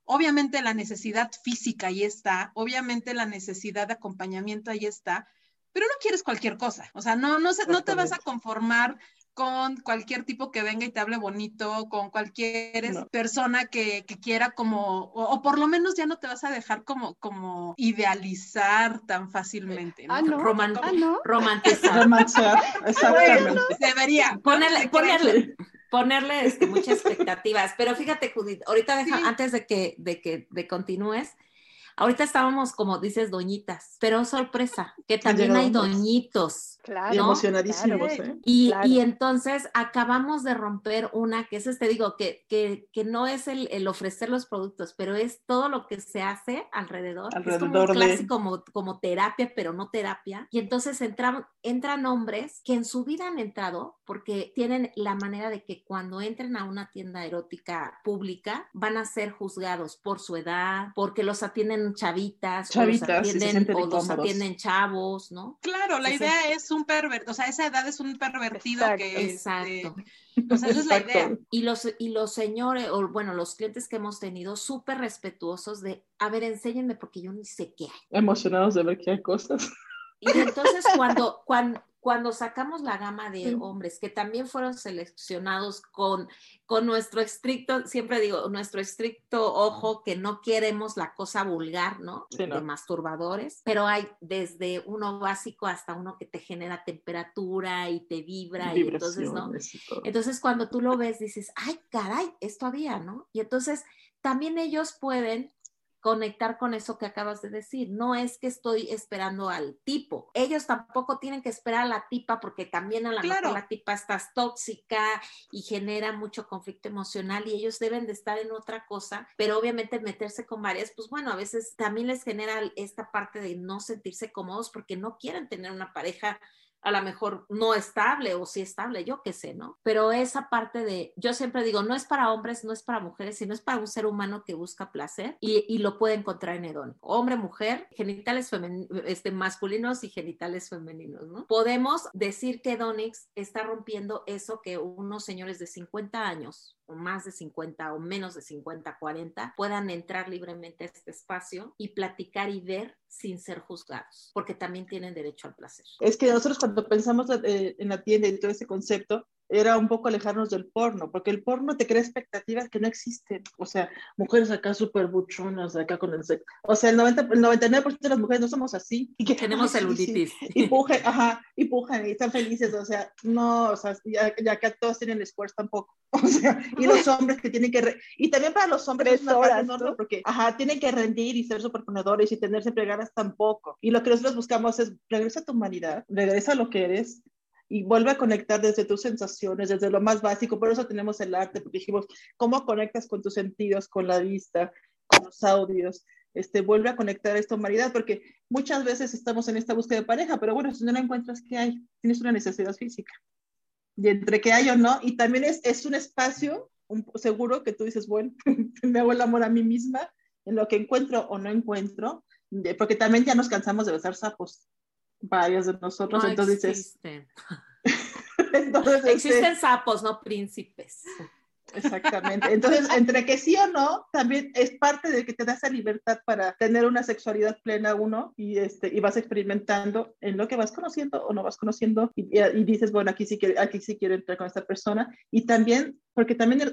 Obviamente 0.05 0.63
la 0.63 0.75
necesidad 0.75 1.31
física 1.45 1.87
ahí 1.89 2.03
está, 2.03 2.51
obviamente 2.55 3.15
la 3.15 3.27
necesidad 3.27 3.87
de 3.87 3.95
acompañamiento 3.95 4.71
ahí 4.71 4.85
está, 4.85 5.29
pero 5.73 5.87
no 5.87 5.93
quieres 6.01 6.23
cualquier 6.23 6.59
cosa, 6.59 6.91
o 6.93 7.01
sea, 7.01 7.17
no, 7.17 7.39
no, 7.39 7.51
no 7.69 7.85
te 7.85 7.95
vas 7.95 8.13
a 8.13 8.19
conformar 8.19 8.99
con 9.35 9.77
cualquier 9.77 10.25
tipo 10.25 10.51
que 10.51 10.63
venga 10.63 10.85
y 10.85 10.91
te 10.91 11.01
hable 11.01 11.17
bonito, 11.17 11.89
con 11.89 12.11
cualquier 12.11 13.07
persona 13.11 13.67
que, 13.67 14.05
quiera 14.21 14.51
como, 14.51 15.11
o, 15.15 15.43
por 15.43 15.59
lo 15.59 15.67
menos 15.67 15.95
ya 15.97 16.07
no 16.07 16.19
te 16.19 16.27
vas 16.27 16.45
a 16.45 16.51
dejar 16.51 16.85
como, 16.85 17.15
como 17.15 17.75
idealizar 17.77 19.01
tan 19.07 19.31
fácilmente. 19.31 20.07
¿no? 20.07 20.15
Ah, 20.15 20.23
no. 20.23 20.37
ah, 20.83 20.93
no. 20.95 21.21
Romantizar. 21.25 22.03
Romantizar, 22.03 22.63
exactamente. 22.87 23.61
debería. 23.81 24.39
Ponerle, 24.43 24.89
ponerle, 24.89 25.57
ponerle 25.91 26.47
este, 26.47 26.67
muchas 26.67 26.99
expectativas. 26.99 27.75
Pero 27.79 27.95
fíjate, 27.97 28.33
Judith, 28.35 28.63
ahorita 28.67 28.97
deja, 28.97 29.27
antes 29.27 29.53
de 29.53 29.67
que, 29.67 29.95
de 29.99 30.21
que 30.21 30.47
de 30.51 30.69
continúes, 30.69 31.37
Ahorita 31.97 32.25
estábamos, 32.25 32.73
como 32.73 32.99
dices, 32.99 33.31
doñitas, 33.31 33.97
pero 34.01 34.25
sorpresa, 34.25 34.95
que 35.07 35.19
también 35.19 35.57
hay 35.57 35.71
doñitos. 35.71 36.79
Claro. 36.83 37.15
Y 37.15 37.19
emocionadísimos, 37.19 38.13
¿eh? 38.13 38.39
Y, 38.45 38.73
y, 38.85 39.01
entonces 39.01 39.69
acabamos 39.73 40.43
de 40.43 40.55
romper 40.55 41.11
una, 41.13 41.45
que 41.45 41.57
es, 41.57 41.79
te 41.79 41.89
digo, 41.89 42.17
que, 42.17 42.45
que, 42.49 42.89
que 42.93 43.05
no 43.05 43.29
es 43.29 43.47
el, 43.47 43.69
el, 43.71 43.87
ofrecer 43.87 44.29
los 44.29 44.47
productos, 44.47 44.95
pero 44.97 45.15
es 45.15 45.45
todo 45.47 45.69
lo 45.69 45.87
que 45.87 46.01
se 46.01 46.23
hace 46.23 46.67
alrededor. 46.73 47.35
alrededor 47.37 47.63
es 47.63 47.71
como 47.71 47.81
un 47.85 47.87
clásico, 47.87 48.35
como, 48.35 48.65
como 48.73 48.99
terapia, 48.99 49.53
pero 49.55 49.73
no 49.73 49.91
terapia. 49.91 50.49
Y 50.51 50.59
entonces 50.59 51.01
entran, 51.01 51.47
entran 51.63 52.05
hombres 52.07 52.63
que 52.65 52.75
en 52.75 52.85
su 52.85 53.05
vida 53.05 53.29
han 53.29 53.39
entrado 53.39 54.01
porque 54.05 54.53
tienen 54.55 54.91
la 54.97 55.15
manera 55.15 55.51
de 55.51 55.65
que 55.65 55.85
cuando 55.85 56.21
entren 56.21 56.57
a 56.57 56.65
una 56.65 56.91
tienda 56.91 57.25
erótica 57.25 58.01
pública 58.05 58.69
van 58.73 58.97
a 58.97 59.05
ser 59.05 59.31
juzgados 59.31 59.97
por 59.97 60.21
su 60.21 60.37
edad, 60.37 60.89
porque 60.95 61.23
los 61.23 61.43
atienden 61.43 61.82
chavitas, 61.95 62.71
chavitas 62.71 63.09
o 63.09 63.13
los 63.13 63.35
atienden, 63.35 63.75
o 63.75 63.87
los 63.87 64.11
atienden 64.11 64.57
chavos, 64.57 65.33
¿no? 65.33 65.59
Claro, 65.61 65.99
la 65.99 66.11
idea 66.11 66.51
es 66.51 66.71
un 66.71 66.85
pervertido, 66.85 67.31
o 67.31 67.35
sea, 67.35 67.47
esa 67.47 67.67
edad 67.67 67.87
es 67.87 68.01
un 68.01 68.17
pervertido 68.19 68.87
que... 68.97 69.31
Exacto. 69.31 69.95
o 70.51 70.57
sea, 70.57 70.71
esa 70.71 70.81
es 70.81 70.87
la 70.87 71.01
idea. 71.01 71.37
Y 71.51 71.63
los, 71.63 71.89
y 71.99 72.11
los 72.11 72.33
señores, 72.33 72.89
o 72.91 73.09
bueno, 73.09 73.35
los 73.35 73.55
clientes 73.55 73.89
que 73.89 73.97
hemos 73.97 74.21
tenido, 74.21 74.57
súper 74.57 74.99
respetuosos 74.99 75.83
de, 75.83 76.05
a 76.19 76.29
ver, 76.29 76.45
enséñenme 76.45 76.95
porque 76.95 77.23
yo 77.23 77.33
ni 77.33 77.45
sé 77.45 77.75
qué 77.77 77.85
hay. 77.85 78.19
Emocionados 78.19 78.75
de 78.75 78.83
ver 78.83 78.99
que 78.99 79.11
hay 79.11 79.23
cosas. 79.23 79.71
Y 80.21 80.31
entonces 80.39 80.85
cuando, 80.97 81.43
cuando, 81.45 81.83
cuando 82.03 82.33
sacamos 82.33 82.81
la 82.81 82.99
gama 82.99 83.31
de 83.31 83.55
hombres 83.61 84.01
que 84.01 84.09
también 84.09 84.49
fueron 84.49 84.75
seleccionados 84.75 85.81
con, 85.81 86.29
con 86.67 86.85
nuestro 86.85 87.21
estricto, 87.21 87.87
siempre 87.87 88.19
digo, 88.19 88.49
nuestro 88.49 88.81
estricto 88.81 89.55
ojo 89.55 90.03
que 90.03 90.17
no 90.17 90.41
queremos 90.41 90.97
la 90.97 91.15
cosa 91.15 91.45
vulgar, 91.45 92.01
¿no? 92.01 92.27
De 92.37 92.61
masturbadores, 92.61 93.63
pero 93.65 93.87
hay 93.87 94.09
desde 94.21 94.83
uno 94.85 95.21
básico 95.21 95.69
hasta 95.69 95.95
uno 95.95 96.17
que 96.19 96.27
te 96.27 96.41
genera 96.41 96.83
temperatura 96.85 97.89
y 97.89 98.01
te 98.01 98.23
vibra 98.23 98.77
y 98.77 98.81
entonces, 98.81 99.33
¿no? 99.33 99.53
Entonces 100.03 100.41
cuando 100.41 100.69
tú 100.69 100.81
lo 100.81 100.97
ves 100.97 101.21
dices, 101.21 101.53
ay, 101.55 101.79
caray, 101.89 102.35
esto 102.41 102.67
había, 102.67 102.99
¿no? 102.99 103.29
Y 103.33 103.39
entonces 103.39 103.85
también 104.21 104.59
ellos 104.59 104.97
pueden 105.01 105.53
conectar 106.03 106.59
con 106.59 106.75
eso 106.75 106.99
que 106.99 107.07
acabas 107.07 107.41
de 107.41 107.49
decir. 107.49 107.89
No 107.91 108.15
es 108.15 108.37
que 108.37 108.49
estoy 108.49 108.91
esperando 108.91 109.49
al 109.49 109.79
tipo. 109.85 110.31
Ellos 110.35 110.67
tampoco 110.67 111.19
tienen 111.19 111.43
que 111.43 111.49
esperar 111.49 111.83
a 111.83 111.89
la 111.89 112.07
tipa 112.11 112.41
porque 112.41 112.67
también 112.67 113.07
a 113.07 113.13
la 113.13 113.23
la 113.23 113.69
tipa 113.69 113.93
estás 113.93 114.35
tóxica 114.35 115.01
y 115.51 115.63
genera 115.63 116.13
mucho 116.13 116.49
conflicto 116.49 116.89
emocional 116.89 117.45
y 117.47 117.53
ellos 117.53 117.79
deben 117.79 118.07
de 118.07 118.13
estar 118.13 118.39
en 118.39 118.51
otra 118.51 118.85
cosa, 118.87 119.29
pero 119.37 119.59
obviamente 119.59 120.01
meterse 120.01 120.45
con 120.45 120.61
varias, 120.61 120.93
pues 120.95 121.09
bueno, 121.09 121.31
a 121.31 121.37
veces 121.37 121.77
también 121.77 122.09
les 122.09 122.25
genera 122.25 122.61
esta 122.77 123.11
parte 123.13 123.41
de 123.41 123.55
no 123.55 123.79
sentirse 123.79 124.33
cómodos 124.33 124.71
porque 124.71 124.97
no 124.97 125.17
quieren 125.19 125.49
tener 125.49 125.71
una 125.71 125.93
pareja 125.93 126.41
a 126.83 126.91
lo 126.91 127.03
mejor 127.03 127.47
no 127.49 127.75
estable 127.75 128.35
o 128.35 128.45
sí 128.47 128.61
estable, 128.61 129.05
yo 129.05 129.23
qué 129.23 129.33
sé, 129.33 129.55
¿no? 129.55 129.79
Pero 129.83 130.13
esa 130.13 130.49
parte 130.49 130.85
de, 130.85 131.13
yo 131.17 131.33
siempre 131.33 131.63
digo, 131.63 131.83
no 131.83 131.95
es 131.95 132.05
para 132.05 132.33
hombres, 132.33 132.65
no 132.65 132.73
es 132.73 132.83
para 132.83 133.01
mujeres, 133.01 133.39
sino 133.39 133.55
es 133.55 133.61
para 133.61 133.79
un 133.79 133.87
ser 133.87 134.07
humano 134.07 134.45
que 134.45 134.55
busca 134.55 134.93
placer 134.93 135.37
y, 135.41 135.65
y 135.69 135.79
lo 135.79 135.99
puede 135.99 136.15
encontrar 136.15 136.57
en 136.57 136.65
Edón. 136.65 136.97
Hombre, 137.01 137.37
mujer, 137.37 137.89
genitales 137.93 138.51
este, 139.07 139.31
masculinos 139.31 140.05
y 140.05 140.11
genitales 140.11 140.69
femeninos, 140.69 141.27
¿no? 141.29 141.47
Podemos 141.47 142.09
decir 142.13 142.63
que 142.63 142.73
Edonix 142.73 143.29
está 143.35 143.63
rompiendo 143.63 144.25
eso 144.27 144.61
que 144.63 144.79
unos 144.79 145.25
señores 145.25 145.59
de 145.59 145.67
50 145.67 146.27
años 146.27 146.77
o 146.93 146.95
más 146.95 147.25
de 147.25 147.33
50 147.33 147.95
o 147.95 147.99
menos 147.99 148.35
de 148.35 148.43
50, 148.43 148.99
40 148.99 149.55
puedan 149.57 149.91
entrar 149.91 150.29
libremente 150.29 150.85
a 150.85 150.87
este 150.89 151.11
espacio 151.11 151.75
y 151.79 151.89
platicar 151.89 152.51
y 152.51 152.61
ver 152.61 152.97
sin 153.09 153.39
ser 153.39 153.61
juzgados, 153.61 154.31
porque 154.35 154.55
también 154.55 154.87
tienen 154.87 155.15
derecho 155.15 155.49
al 155.49 155.55
placer. 155.55 155.85
Es 156.01 156.17
que 156.17 156.27
nosotros 156.27 156.59
cuando 156.59 156.89
pensamos 156.89 157.27
eh, 157.45 157.77
en 157.79 157.89
la 157.89 158.03
tienda 158.03 158.29
y 158.29 158.39
todo 158.39 158.51
ese 158.51 158.67
concepto, 158.67 159.27
era 159.53 159.77
un 159.77 159.87
poco 159.87 160.09
alejarnos 160.09 160.49
del 160.49 160.67
porno, 160.67 161.11
porque 161.11 161.31
el 161.31 161.43
porno 161.43 161.77
te 161.77 161.87
crea 161.87 162.01
expectativas 162.01 162.71
que 162.71 162.81
no 162.81 162.89
existen. 162.89 163.43
O 163.59 163.67
sea, 163.67 163.91
mujeres 164.17 164.51
acá 164.51 164.73
súper 164.73 165.09
buchonas, 165.09 165.77
acá 165.77 165.99
con 165.99 166.15
el 166.15 166.25
sexo. 166.25 166.47
O 166.63 166.75
sea, 166.75 166.89
el, 166.89 166.97
90, 166.97 167.29
el 167.31 167.43
99% 167.43 167.99
de 168.01 168.09
las 168.09 168.19
mujeres 168.19 168.41
no 168.41 168.49
somos 168.49 168.75
así. 168.75 169.15
Y 169.23 169.25
que 169.25 169.35
tenemos 169.35 169.71
celulitis. 169.71 170.33
y 170.41 170.67
pujan, 170.67 170.99
ajá, 171.05 171.45
y 171.55 171.67
pujan 171.67 172.07
y 172.07 172.13
están 172.13 172.33
felices. 172.33 172.73
O 172.75 172.85
sea, 172.85 173.13
no, 173.23 173.71
o 173.71 173.77
sea, 173.77 173.97
ya, 174.05 174.35
ya 174.43 174.53
acá 174.53 174.75
todos 174.81 174.99
tienen 174.99 175.21
esfuerzo 175.21 175.55
tampoco. 175.57 175.95
O 176.25 176.27
sea, 176.27 176.59
y 176.79 176.87
los 176.87 177.07
hombres 177.09 177.41
que 177.41 177.51
tienen 177.51 177.71
que... 177.71 177.97
y 178.19 178.31
también 178.31 178.53
para 178.53 178.67
los 178.67 178.87
hombres 178.89 179.15
es 179.15 179.23
una 179.23 179.39
parte 179.39 179.61
enorme 179.61 179.93
porque, 179.97 180.23
ajá, 180.25 180.57
tienen 180.57 180.79
que 180.79 180.91
rendir 180.91 181.37
y 181.37 181.45
ser 181.45 181.61
superponedores 181.61 182.33
y 182.33 182.37
tenerse 182.37 182.73
plegadas 182.73 183.13
tampoco. 183.15 183.79
Y 183.81 183.91
lo 183.91 184.03
que 184.03 184.11
nosotros 184.11 184.37
buscamos 184.37 184.79
es 184.79 184.93
regresa 185.09 185.41
a 185.41 185.45
tu 185.45 185.53
humanidad, 185.53 186.05
regresa 186.09 186.53
a 186.53 186.55
lo 186.55 186.69
que 186.71 186.85
eres, 186.85 187.23
y 187.69 187.85
vuelve 187.85 188.11
a 188.11 188.19
conectar 188.19 188.61
desde 188.61 188.85
tus 188.85 189.03
sensaciones, 189.03 189.69
desde 189.69 189.91
lo 189.91 190.01
más 190.01 190.21
básico. 190.21 190.59
Por 190.59 190.71
eso 190.71 190.87
tenemos 190.87 191.21
el 191.21 191.35
arte, 191.35 191.61
porque 191.61 191.79
dijimos, 191.79 192.07
¿cómo 192.37 192.65
conectas 192.65 193.09
con 193.09 193.23
tus 193.23 193.35
sentidos, 193.35 193.89
con 193.89 194.07
la 194.07 194.19
vista, 194.19 194.73
con 195.07 195.25
los 195.27 195.43
audios? 195.43 196.05
Este, 196.35 196.61
vuelve 196.61 196.91
a 196.91 196.97
conectar 196.97 197.37
esta 197.37 197.55
humanidad, 197.55 197.93
porque 197.93 198.23
muchas 198.49 198.85
veces 198.85 199.15
estamos 199.15 199.49
en 199.49 199.57
esta 199.57 199.75
búsqueda 199.75 200.01
de 200.01 200.07
pareja, 200.07 200.39
pero 200.39 200.55
bueno, 200.55 200.75
si 200.75 200.85
no 200.85 200.93
la 200.93 201.01
encuentras, 201.01 201.43
¿qué 201.49 201.57
hay? 201.57 201.87
Tienes 202.01 202.21
una 202.21 202.33
necesidad 202.33 202.75
física. 202.75 203.13
Y 203.97 204.09
entre 204.09 204.41
que 204.41 204.53
hay 204.53 204.69
o 204.71 204.77
no, 204.77 204.99
y 205.03 205.17
también 205.17 205.45
es, 205.45 205.61
es 205.65 205.85
un 205.87 205.95
espacio 205.95 206.71
un, 206.89 207.07
seguro 207.15 207.63
que 207.63 207.73
tú 207.73 207.85
dices, 207.85 208.07
bueno, 208.07 208.33
me 208.83 209.01
hago 209.01 209.13
el 209.13 209.21
amor 209.21 209.43
a 209.43 209.49
mí 209.49 209.63
misma 209.63 210.13
en 210.45 210.57
lo 210.57 210.69
que 210.69 210.77
encuentro 210.77 211.27
o 211.29 211.39
no 211.39 211.51
encuentro, 211.51 212.25
porque 212.79 212.97
también 212.97 213.25
ya 213.25 213.35
nos 213.35 213.49
cansamos 213.49 213.87
de 213.87 213.93
besar 213.93 214.15
sapos 214.15 214.69
varios 215.23 215.67
de 215.67 215.75
nosotros, 215.81 216.25
entonces 216.25 216.65
existen. 216.65 217.29
entonces 218.53 218.97
este, 218.97 219.13
existen 219.13 219.57
sapos, 219.57 220.03
no 220.03 220.21
príncipes. 220.21 221.05
Exactamente. 221.75 222.53
Entonces, 222.53 222.89
entre 222.95 223.25
que 223.25 223.39
sí 223.39 223.57
o 223.57 223.67
no, 223.67 224.07
también 224.13 224.53
es 224.55 224.73
parte 224.73 225.11
de 225.11 225.25
que 225.25 225.33
te 225.33 225.45
da 225.45 225.55
esa 225.55 225.69
libertad 225.69 226.19
para 226.25 226.53
tener 226.57 226.85
una 226.85 227.03
sexualidad 227.03 227.59
plena 227.63 227.95
uno 227.95 228.35
y, 228.37 228.59
este, 228.59 228.89
y 228.89 229.01
vas 229.01 229.17
experimentando 229.17 230.15
en 230.21 230.37
lo 230.37 230.49
que 230.49 230.57
vas 230.57 230.73
conociendo 230.73 231.25
o 231.25 231.33
no 231.33 231.43
vas 231.43 231.57
conociendo 231.57 232.13
y, 232.15 232.39
y 232.39 232.65
dices, 232.65 232.93
bueno, 232.93 233.11
aquí 233.11 233.27
sí, 233.27 233.39
quiero, 233.39 233.61
aquí 233.61 233.81
sí 233.81 233.97
quiero 233.97 234.15
entrar 234.15 234.39
con 234.39 234.47
esta 234.47 234.65
persona. 234.65 235.17
Y 235.31 235.47
también, 235.47 235.99
porque 236.15 236.35
también 236.35 236.73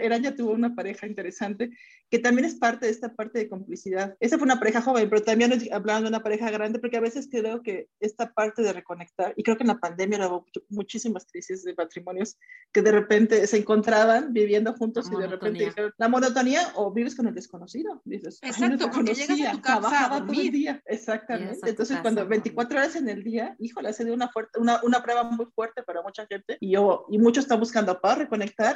Eraña 0.00 0.34
tuvo 0.34 0.52
una 0.52 0.74
pareja 0.74 1.06
interesante 1.06 1.70
que 2.10 2.18
también 2.18 2.44
es 2.44 2.56
parte 2.56 2.86
de 2.86 2.92
esta 2.92 3.14
parte 3.14 3.38
de 3.38 3.48
complicidad. 3.48 4.16
Esa 4.20 4.36
fue 4.36 4.44
una 4.44 4.58
pareja 4.58 4.82
joven, 4.82 5.08
pero 5.08 5.22
también 5.22 5.52
hablando 5.72 6.04
de 6.04 6.08
una 6.08 6.22
pareja 6.22 6.50
grande, 6.50 6.78
porque 6.78 6.96
a 6.96 7.00
veces 7.00 7.28
creo 7.30 7.62
que 7.62 7.88
esta 8.00 8.32
parte 8.32 8.62
de 8.62 8.72
reconectar, 8.72 9.32
y 9.36 9.42
creo 9.42 9.56
que 9.56 9.62
en 9.62 9.68
la 9.68 9.78
pandemia 9.78 10.26
hubo 10.26 10.46
muchísimas 10.68 11.26
crisis 11.26 11.62
de 11.64 11.74
matrimonios 11.74 12.36
que 12.72 12.82
de 12.82 12.92
repente 12.92 13.46
se 13.46 13.58
encontraban 13.58 14.32
viviendo 14.32 14.72
juntos 14.74 15.08
y 15.12 15.16
de 15.16 15.26
repente 15.26 15.64
dijeron, 15.64 15.92
la 15.98 16.08
monotonía 16.08 16.72
o 16.74 16.92
vives 16.92 17.14
con 17.14 17.26
el 17.28 17.34
desconocido. 17.34 18.00
Dices, 18.04 18.38
Exacto, 18.42 18.90
porque 18.90 19.14
llegas 19.14 19.40
a 19.40 19.52
tu 19.52 19.60
casa 19.60 20.06
a 20.06 20.26
todo 20.26 20.32
el 20.32 20.50
día. 20.50 20.82
Exactamente. 20.86 21.68
Entonces, 21.68 21.98
cuando 22.00 22.26
24 22.26 22.78
horas 22.78 22.96
en 22.96 23.08
el 23.08 23.22
día, 23.22 23.54
híjole, 23.58 23.88
ha 23.88 23.92
sido 23.92 24.14
una, 24.14 24.28
fuerte, 24.28 24.58
una, 24.58 24.80
una 24.82 25.02
prueba 25.02 25.22
muy 25.24 25.46
fuerte 25.54 25.82
para 25.82 26.02
mucha 26.02 26.26
gente 26.26 26.56
y, 26.60 26.72
yo, 26.72 27.06
y 27.10 27.18
muchos 27.18 27.44
están 27.44 27.60
buscando 27.60 28.00
para 28.00 28.16
reconectar 28.16 28.69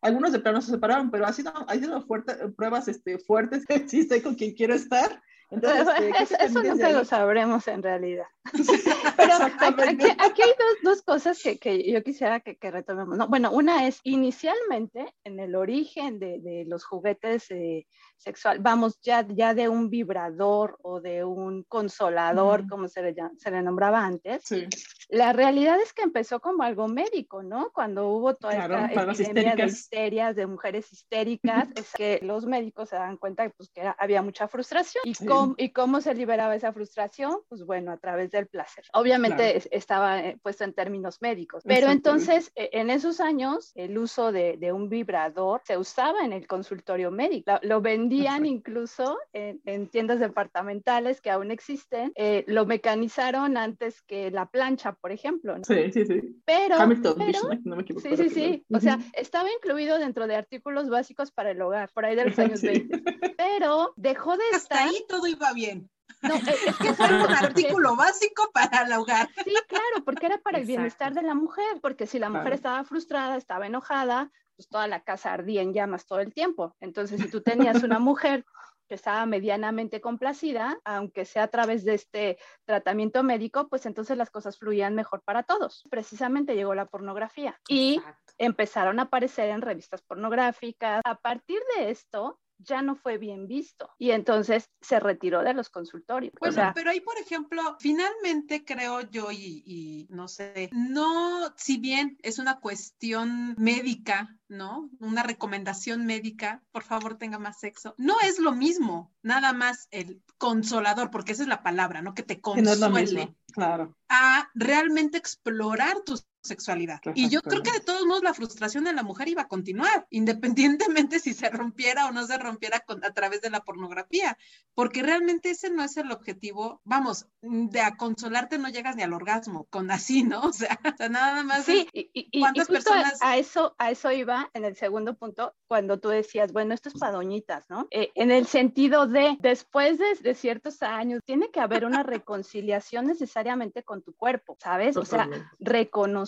algunos 0.00 0.32
de 0.32 0.40
plano 0.40 0.60
se 0.60 0.70
separaron, 0.70 1.10
pero 1.10 1.26
ha 1.26 1.32
sido, 1.32 1.52
ha 1.66 1.74
sido 1.74 2.00
fuerte, 2.02 2.34
pruebas 2.50 2.88
este, 2.88 3.18
fuertes, 3.18 3.64
sí 3.88 4.04
sé 4.04 4.22
con 4.22 4.34
quién 4.34 4.54
quiero 4.54 4.74
estar, 4.74 5.22
entonces, 5.50 5.86
eso 6.40 6.62
nunca 6.62 6.90
lo 6.90 7.04
sabremos 7.04 7.68
en 7.68 7.82
realidad. 7.82 8.26
Pero 9.16 9.34
aquí, 9.34 10.42
hay 10.42 10.54
dos, 10.58 10.76
dos 10.82 11.02
cosas 11.02 11.40
que, 11.42 11.58
que, 11.58 11.90
yo 11.90 12.02
quisiera 12.02 12.40
que, 12.40 12.56
que 12.56 12.70
retomemos. 12.70 13.16
¿no? 13.16 13.28
Bueno, 13.28 13.50
una 13.52 13.86
es 13.86 14.00
inicialmente 14.04 15.14
en 15.24 15.40
el 15.40 15.54
origen 15.54 16.18
de, 16.18 16.38
de 16.40 16.64
los 16.66 16.84
juguetes 16.84 17.50
eh, 17.50 17.86
sexual, 18.18 18.58
vamos, 18.58 19.00
ya, 19.00 19.26
ya 19.28 19.54
de 19.54 19.68
un 19.68 19.88
vibrador 19.90 20.76
o 20.82 21.00
de 21.00 21.24
un 21.24 21.62
consolador, 21.64 22.68
como 22.68 22.88
se 22.88 23.02
le, 23.02 23.14
se 23.36 23.50
le 23.50 23.62
nombraba 23.62 24.04
antes. 24.04 24.42
Sí. 24.44 24.66
La 25.08 25.32
realidad 25.32 25.80
es 25.80 25.94
que 25.94 26.02
empezó 26.02 26.40
como 26.40 26.62
algo 26.62 26.86
médico, 26.88 27.42
¿no? 27.42 27.70
Cuando 27.72 28.08
hubo 28.08 28.34
toda 28.34 28.54
esta 28.54 29.12
epidemia 29.12 29.56
de 29.56 29.64
histerias, 29.64 30.36
de 30.36 30.46
mujeres 30.46 30.92
histéricas, 30.92 31.68
es 31.76 31.92
que 31.92 32.20
los 32.22 32.44
médicos 32.44 32.90
se 32.90 32.96
dan 32.96 33.16
cuenta 33.16 33.44
que, 33.44 33.54
pues, 33.56 33.70
que 33.70 33.90
había 33.98 34.20
mucha 34.20 34.48
frustración. 34.48 35.02
¿Y, 35.06 35.14
cómo, 35.40 35.54
¿Y 35.56 35.70
cómo 35.70 36.00
se 36.00 36.14
liberaba 36.14 36.54
esa 36.54 36.72
frustración? 36.72 37.38
Pues 37.48 37.64
bueno, 37.64 37.92
a 37.92 37.96
través 37.96 38.30
del 38.30 38.46
placer. 38.46 38.84
Obviamente 38.92 39.62
estaba 39.76 40.20
eh, 40.20 40.38
puesto 40.42 40.64
en 40.64 40.72
términos 40.72 41.20
médicos, 41.20 41.62
pero 41.66 41.90
entonces 41.90 42.52
e, 42.54 42.70
en 42.72 42.90
esos 42.90 43.20
años 43.20 43.72
el 43.74 43.96
uso 43.98 44.32
de, 44.32 44.56
de, 44.58 44.72
un 44.72 44.88
vibrador 44.88 45.62
se 45.64 45.76
usaba 45.76 46.24
en 46.24 46.32
el 46.32 46.46
consultorio 46.46 47.10
médico. 47.10 47.52
Lo, 47.62 47.78
lo 47.78 47.80
vendían 47.80 48.44
incluso 48.44 49.18
en, 49.32 49.88
tiendas 49.88 50.18
departamentales 50.18 51.20
que 51.20 51.30
aún 51.30 51.50
existen, 51.50 52.12
eh, 52.16 52.44
lo 52.48 52.66
mecanizaron 52.66 53.56
antes 53.56 54.02
que 54.02 54.30
la 54.30 54.46
plancha, 54.46 54.92
por 54.92 55.12
ejemplo. 55.12 55.56
Sí, 55.62 55.92
sí, 55.92 56.04
sí. 56.06 56.42
Pero, 56.44 56.76
no 56.78 57.76
me 57.76 57.82
equivoco. 57.82 58.00
Sí, 58.00 58.16
sí, 58.16 58.30
sí. 58.30 58.64
O 58.72 58.80
sea, 58.80 58.98
estaba 59.12 59.48
incluido 59.50 59.98
dentro 59.98 60.26
de 60.26 60.34
artículos 60.34 60.88
básicos 60.88 61.30
para 61.30 61.52
el 61.52 61.62
hogar, 61.62 61.90
por 61.94 62.04
ahí 62.04 62.16
de 62.16 62.24
los 62.24 62.38
años 62.38 62.62
20. 62.62 63.02
Pero 63.36 63.92
dejó 63.96 64.36
de 64.36 64.44
Hasta 64.52 64.84
ahí 64.84 65.04
todo 65.08 65.26
iba 65.28 65.52
bien. 65.52 65.90
No, 66.22 66.34
eh, 66.34 66.42
es 66.66 66.76
que 66.76 66.88
es 66.88 66.98
un 66.98 67.32
artículo 67.32 67.96
básico 67.96 68.50
para 68.52 68.82
el 68.82 68.92
hogar. 68.92 69.28
Sí, 69.44 69.54
claro, 69.68 70.04
porque 70.04 70.26
era 70.26 70.38
para 70.38 70.58
el 70.58 70.66
bienestar 70.66 71.14
de 71.14 71.22
la 71.22 71.34
mujer, 71.34 71.80
porque 71.80 72.06
si 72.06 72.18
la 72.18 72.30
mujer 72.30 72.54
estaba 72.54 72.84
frustrada, 72.84 73.36
estaba 73.36 73.66
enojada, 73.66 74.30
pues 74.56 74.68
toda 74.68 74.88
la 74.88 75.00
casa 75.04 75.32
ardía 75.32 75.62
en 75.62 75.72
llamas 75.72 76.06
todo 76.06 76.20
el 76.20 76.34
tiempo. 76.34 76.74
Entonces, 76.80 77.20
si 77.20 77.30
tú 77.30 77.42
tenías 77.42 77.82
una 77.82 77.98
mujer 77.98 78.44
que 78.88 78.94
estaba 78.94 79.26
medianamente 79.26 80.00
complacida, 80.00 80.78
aunque 80.82 81.24
sea 81.24 81.44
a 81.44 81.48
través 81.48 81.84
de 81.84 81.94
este 81.94 82.38
tratamiento 82.64 83.22
médico, 83.22 83.68
pues 83.68 83.86
entonces 83.86 84.16
las 84.16 84.30
cosas 84.30 84.58
fluían 84.58 84.94
mejor 84.94 85.22
para 85.22 85.42
todos. 85.42 85.84
Precisamente 85.90 86.56
llegó 86.56 86.74
la 86.74 86.86
pornografía 86.86 87.60
y 87.68 88.00
empezaron 88.38 88.98
a 88.98 89.02
aparecer 89.02 89.50
en 89.50 89.60
revistas 89.60 90.02
pornográficas. 90.02 91.02
A 91.04 91.14
partir 91.16 91.60
de 91.76 91.90
esto, 91.90 92.40
ya 92.58 92.82
no 92.82 92.96
fue 92.96 93.18
bien 93.18 93.46
visto 93.46 93.90
y 93.98 94.10
entonces 94.10 94.70
se 94.80 95.00
retiró 95.00 95.42
de 95.42 95.54
los 95.54 95.70
consultorios. 95.70 96.34
Bueno, 96.40 96.72
pero 96.74 96.90
ahí, 96.90 97.00
por 97.00 97.18
ejemplo, 97.18 97.76
finalmente 97.78 98.64
creo 98.64 99.00
yo 99.02 99.30
y, 99.30 99.62
y, 99.64 100.06
no 100.10 100.28
sé, 100.28 100.68
no, 100.72 101.52
si 101.56 101.78
bien 101.78 102.18
es 102.22 102.38
una 102.38 102.60
cuestión 102.60 103.54
médica, 103.58 104.36
¿no? 104.48 104.90
Una 104.98 105.22
recomendación 105.22 106.06
médica, 106.06 106.62
por 106.72 106.82
favor 106.82 107.16
tenga 107.16 107.38
más 107.38 107.60
sexo, 107.60 107.94
no 107.98 108.16
es 108.22 108.38
lo 108.38 108.52
mismo, 108.52 109.12
nada 109.22 109.52
más 109.52 109.88
el 109.90 110.22
consolador, 110.38 111.10
porque 111.10 111.32
esa 111.32 111.42
es 111.42 111.48
la 111.48 111.62
palabra, 111.62 112.02
¿no? 112.02 112.14
Que 112.14 112.22
te 112.22 112.40
consuele. 112.40 113.34
claro. 113.52 113.96
A 114.08 114.50
realmente 114.54 115.18
explorar 115.18 116.00
tus 116.00 116.27
sexualidad. 116.42 117.00
Y 117.14 117.28
yo 117.28 117.42
creo 117.42 117.62
que 117.62 117.72
de 117.72 117.80
todos 117.80 118.06
modos 118.06 118.22
la 118.22 118.34
frustración 118.34 118.84
de 118.84 118.92
la 118.92 119.02
mujer 119.02 119.28
iba 119.28 119.42
a 119.42 119.48
continuar, 119.48 120.06
independientemente 120.10 121.18
si 121.18 121.34
se 121.34 121.50
rompiera 121.50 122.06
o 122.06 122.12
no 122.12 122.26
se 122.26 122.38
rompiera 122.38 122.84
a 123.02 123.12
través 123.12 123.40
de 123.40 123.50
la 123.50 123.60
pornografía, 123.60 124.38
porque 124.74 125.02
realmente 125.02 125.50
ese 125.50 125.70
no 125.70 125.82
es 125.82 125.96
el 125.96 126.12
objetivo. 126.12 126.80
Vamos, 126.84 127.26
de 127.42 127.80
a 127.80 127.96
consolarte 127.96 128.58
no 128.58 128.68
llegas 128.68 128.96
ni 128.96 129.02
al 129.02 129.12
orgasmo, 129.12 129.64
con 129.70 129.90
así, 129.90 130.22
¿no? 130.22 130.42
O 130.48 130.52
sea, 130.52 130.78
nada 131.10 131.42
más. 131.42 131.64
Sí, 131.64 131.86
y, 131.92 132.40
cuántas 132.40 132.68
personas. 132.68 133.18
A, 133.20 133.36
eso, 133.36 133.74
a 133.78 133.90
eso 133.90 134.10
iba 134.10 134.50
en 134.54 134.64
el 134.64 134.76
segundo 134.76 135.14
punto, 135.14 135.54
cuando 135.66 135.98
tú 136.00 136.08
decías, 136.08 136.52
bueno, 136.52 136.74
esto 136.74 136.88
es 136.88 136.98
para 136.98 137.12
doñitas, 137.12 137.68
¿no? 137.68 137.86
Eh, 137.90 138.10
en 138.14 138.30
el 138.30 138.46
sentido 138.46 139.06
de, 139.06 139.36
después 139.40 139.98
de, 139.98 140.14
de, 140.20 140.34
ciertos 140.34 140.82
años, 140.82 141.20
tiene 141.24 141.50
que 141.50 141.60
haber 141.60 141.84
una 141.84 142.02
reconciliación 142.02 143.06
necesariamente 143.06 143.82
con 143.82 144.02
tu 144.02 144.14
cuerpo, 144.14 144.56
¿sabes? 144.58 144.96
O 144.96 145.04
sea, 145.04 145.28
reconocer 145.58 146.27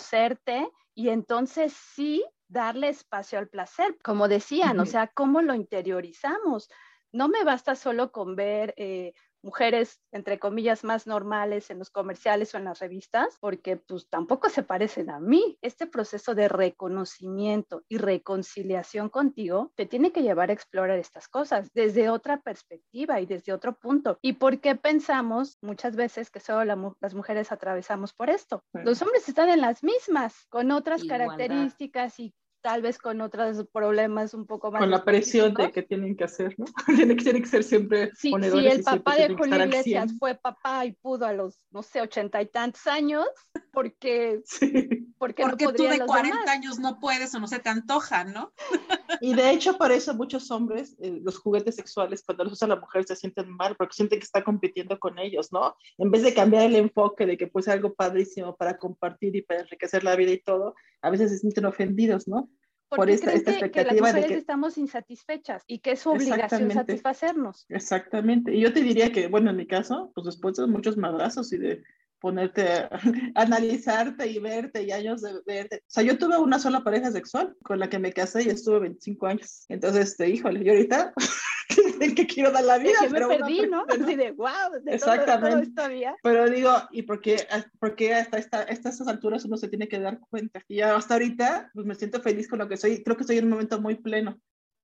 y 0.94 1.08
entonces 1.08 1.72
sí 1.72 2.24
darle 2.48 2.88
espacio 2.88 3.38
al 3.38 3.48
placer, 3.48 3.96
como 4.02 4.28
decían, 4.28 4.80
o 4.80 4.86
sea, 4.86 5.06
cómo 5.06 5.40
lo 5.40 5.54
interiorizamos. 5.54 6.68
No 7.12 7.28
me 7.28 7.44
basta 7.44 7.76
solo 7.76 8.10
con 8.10 8.34
ver 8.34 8.74
eh, 8.76 9.14
mujeres, 9.42 10.00
entre 10.12 10.38
comillas, 10.38 10.84
más 10.84 11.06
normales 11.06 11.70
en 11.70 11.78
los 11.78 11.90
comerciales 11.90 12.54
o 12.54 12.58
en 12.58 12.64
las 12.64 12.78
revistas, 12.78 13.36
porque 13.40 13.76
pues 13.76 14.08
tampoco 14.08 14.48
se 14.48 14.62
parecen 14.62 15.10
a 15.10 15.20
mí. 15.20 15.58
Este 15.62 15.86
proceso 15.86 16.34
de 16.34 16.48
reconocimiento 16.48 17.84
y 17.88 17.98
reconciliación 17.98 19.08
contigo 19.08 19.72
te 19.76 19.86
tiene 19.86 20.12
que 20.12 20.22
llevar 20.22 20.50
a 20.50 20.52
explorar 20.52 20.98
estas 20.98 21.28
cosas 21.28 21.70
desde 21.74 22.10
otra 22.10 22.40
perspectiva 22.40 23.20
y 23.20 23.26
desde 23.26 23.52
otro 23.52 23.74
punto. 23.74 24.18
¿Y 24.22 24.34
por 24.34 24.60
qué 24.60 24.76
pensamos 24.76 25.58
muchas 25.60 25.96
veces 25.96 26.30
que 26.30 26.40
solo 26.40 26.94
las 27.00 27.14
mujeres 27.14 27.52
atravesamos 27.52 28.12
por 28.12 28.30
esto? 28.30 28.62
Los 28.72 29.00
hombres 29.02 29.28
están 29.28 29.48
en 29.48 29.60
las 29.60 29.82
mismas, 29.82 30.46
con 30.48 30.70
otras 30.70 31.04
características 31.04 32.18
y 32.20 32.34
tal 32.60 32.82
vez 32.82 32.98
con 32.98 33.20
otros 33.20 33.66
problemas 33.72 34.34
un 34.34 34.46
poco 34.46 34.70
más. 34.70 34.80
Con 34.80 34.90
la 34.90 35.04
presión 35.04 35.54
de 35.54 35.70
que 35.70 35.82
tienen 35.82 36.16
que 36.16 36.24
hacer, 36.24 36.54
¿no? 36.58 36.66
tiene, 36.86 37.16
que, 37.16 37.24
tiene 37.24 37.40
que 37.40 37.48
ser 37.48 37.64
siempre. 37.64 38.10
Sí, 38.14 38.32
si 38.40 38.66
el 38.66 38.82
papá 38.82 39.16
de 39.16 39.34
Julio 39.34 39.64
Iglesias 39.64 40.12
fue 40.18 40.34
papá 40.34 40.84
y 40.84 40.92
pudo 40.92 41.26
a 41.26 41.32
los, 41.32 41.60
no 41.70 41.82
sé, 41.82 42.00
ochenta 42.00 42.40
y 42.42 42.46
tantos 42.46 42.86
años, 42.86 43.26
porque, 43.72 44.40
sí. 44.44 45.08
porque, 45.18 45.42
porque 45.42 45.64
no 45.64 45.72
tú 45.72 45.84
de 45.84 46.00
40 46.00 46.50
años 46.50 46.78
no 46.78 46.98
puedes 47.00 47.34
o 47.34 47.40
no 47.40 47.48
se 47.48 47.58
te 47.58 47.68
antoja, 47.68 48.24
¿no? 48.24 48.52
Y 49.20 49.34
de 49.34 49.50
hecho, 49.50 49.76
por 49.76 49.92
eso 49.92 50.14
muchos 50.14 50.50
hombres, 50.50 50.96
eh, 51.00 51.20
los 51.22 51.38
juguetes 51.38 51.76
sexuales, 51.76 52.22
cuando 52.24 52.44
los 52.44 52.54
usa 52.54 52.68
la 52.68 52.76
mujer, 52.76 53.04
se 53.04 53.16
sienten 53.16 53.50
mal 53.50 53.76
porque 53.76 53.94
sienten 53.94 54.18
que 54.18 54.24
está 54.24 54.42
compitiendo 54.44 54.98
con 54.98 55.18
ellos, 55.18 55.52
¿no? 55.52 55.76
En 55.98 56.10
vez 56.10 56.22
de 56.22 56.34
cambiar 56.34 56.64
el 56.64 56.76
enfoque 56.76 57.26
de 57.26 57.36
que 57.36 57.46
pues 57.46 57.68
algo 57.68 57.94
padrísimo 57.94 58.56
para 58.56 58.78
compartir 58.78 59.36
y 59.36 59.42
para 59.42 59.60
enriquecer 59.60 60.04
la 60.04 60.16
vida 60.16 60.32
y 60.32 60.42
todo, 60.42 60.74
a 61.02 61.10
veces 61.10 61.30
se 61.30 61.38
sienten 61.38 61.64
ofendidos, 61.64 62.28
¿no? 62.28 62.49
Por 62.96 63.10
esta, 63.10 63.32
esta 63.32 63.52
expectativa 63.52 64.12
de 64.12 64.26
que 64.26 64.34
estamos 64.34 64.76
insatisfechas 64.76 65.62
y 65.66 65.78
que 65.78 65.92
es 65.92 66.00
su 66.00 66.10
obligación 66.10 66.70
satisfacernos. 66.70 67.66
Exactamente. 67.68 68.54
Y 68.54 68.60
yo 68.60 68.72
te 68.72 68.82
diría 68.82 69.12
que, 69.12 69.28
bueno, 69.28 69.50
en 69.50 69.56
mi 69.56 69.66
caso, 69.66 70.10
pues 70.14 70.26
después 70.26 70.56
de 70.56 70.66
muchos 70.66 70.96
madrazos 70.96 71.52
y 71.52 71.58
de 71.58 71.82
ponerte 72.20 72.68
a 72.68 72.90
analizarte 73.34 74.26
y 74.26 74.38
verte 74.38 74.82
y 74.82 74.92
años 74.92 75.22
de 75.22 75.40
verte. 75.46 75.76
O 75.76 75.90
sea, 75.90 76.02
yo 76.02 76.18
tuve 76.18 76.36
una 76.38 76.58
sola 76.58 76.84
pareja 76.84 77.10
sexual 77.10 77.56
con 77.62 77.78
la 77.78 77.88
que 77.88 77.98
me 77.98 78.12
casé 78.12 78.44
y 78.44 78.48
estuve 78.48 78.80
25 78.80 79.26
años. 79.26 79.64
Entonces, 79.68 80.10
este, 80.10 80.28
híjole, 80.28 80.62
yo 80.64 80.72
ahorita 80.72 81.12
que 82.16 82.26
quiero 82.26 82.50
dar 82.50 82.64
la 82.64 82.78
vida. 82.78 82.92
Que 83.00 83.08
me 83.08 83.26
perdí, 83.26 83.66
¿no? 83.68 83.84
Así 83.88 84.16
de, 84.16 84.32
wow, 84.32 84.82
de 84.84 84.94
Exactamente. 84.94 85.70
Todo, 85.74 85.88
todo 85.88 86.16
pero 86.22 86.50
digo, 86.50 86.72
¿y 86.90 87.02
por 87.02 87.20
qué, 87.20 87.46
por 87.78 87.94
qué 87.94 88.14
hasta, 88.14 88.38
esta, 88.38 88.62
estas 88.64 89.00
alturas 89.06 89.44
uno 89.44 89.56
se 89.56 89.68
tiene 89.68 89.88
que 89.88 89.98
dar 89.98 90.20
cuenta? 90.20 90.62
Y 90.68 90.80
hasta 90.80 91.14
ahorita, 91.14 91.70
pues 91.74 91.86
me 91.86 91.94
siento 91.94 92.20
feliz 92.20 92.48
con 92.48 92.58
lo 92.58 92.68
que 92.68 92.76
soy. 92.76 93.02
Creo 93.02 93.16
que 93.16 93.22
estoy 93.22 93.38
en 93.38 93.44
un 93.44 93.50
momento 93.50 93.80
muy 93.80 93.96
pleno 93.96 94.38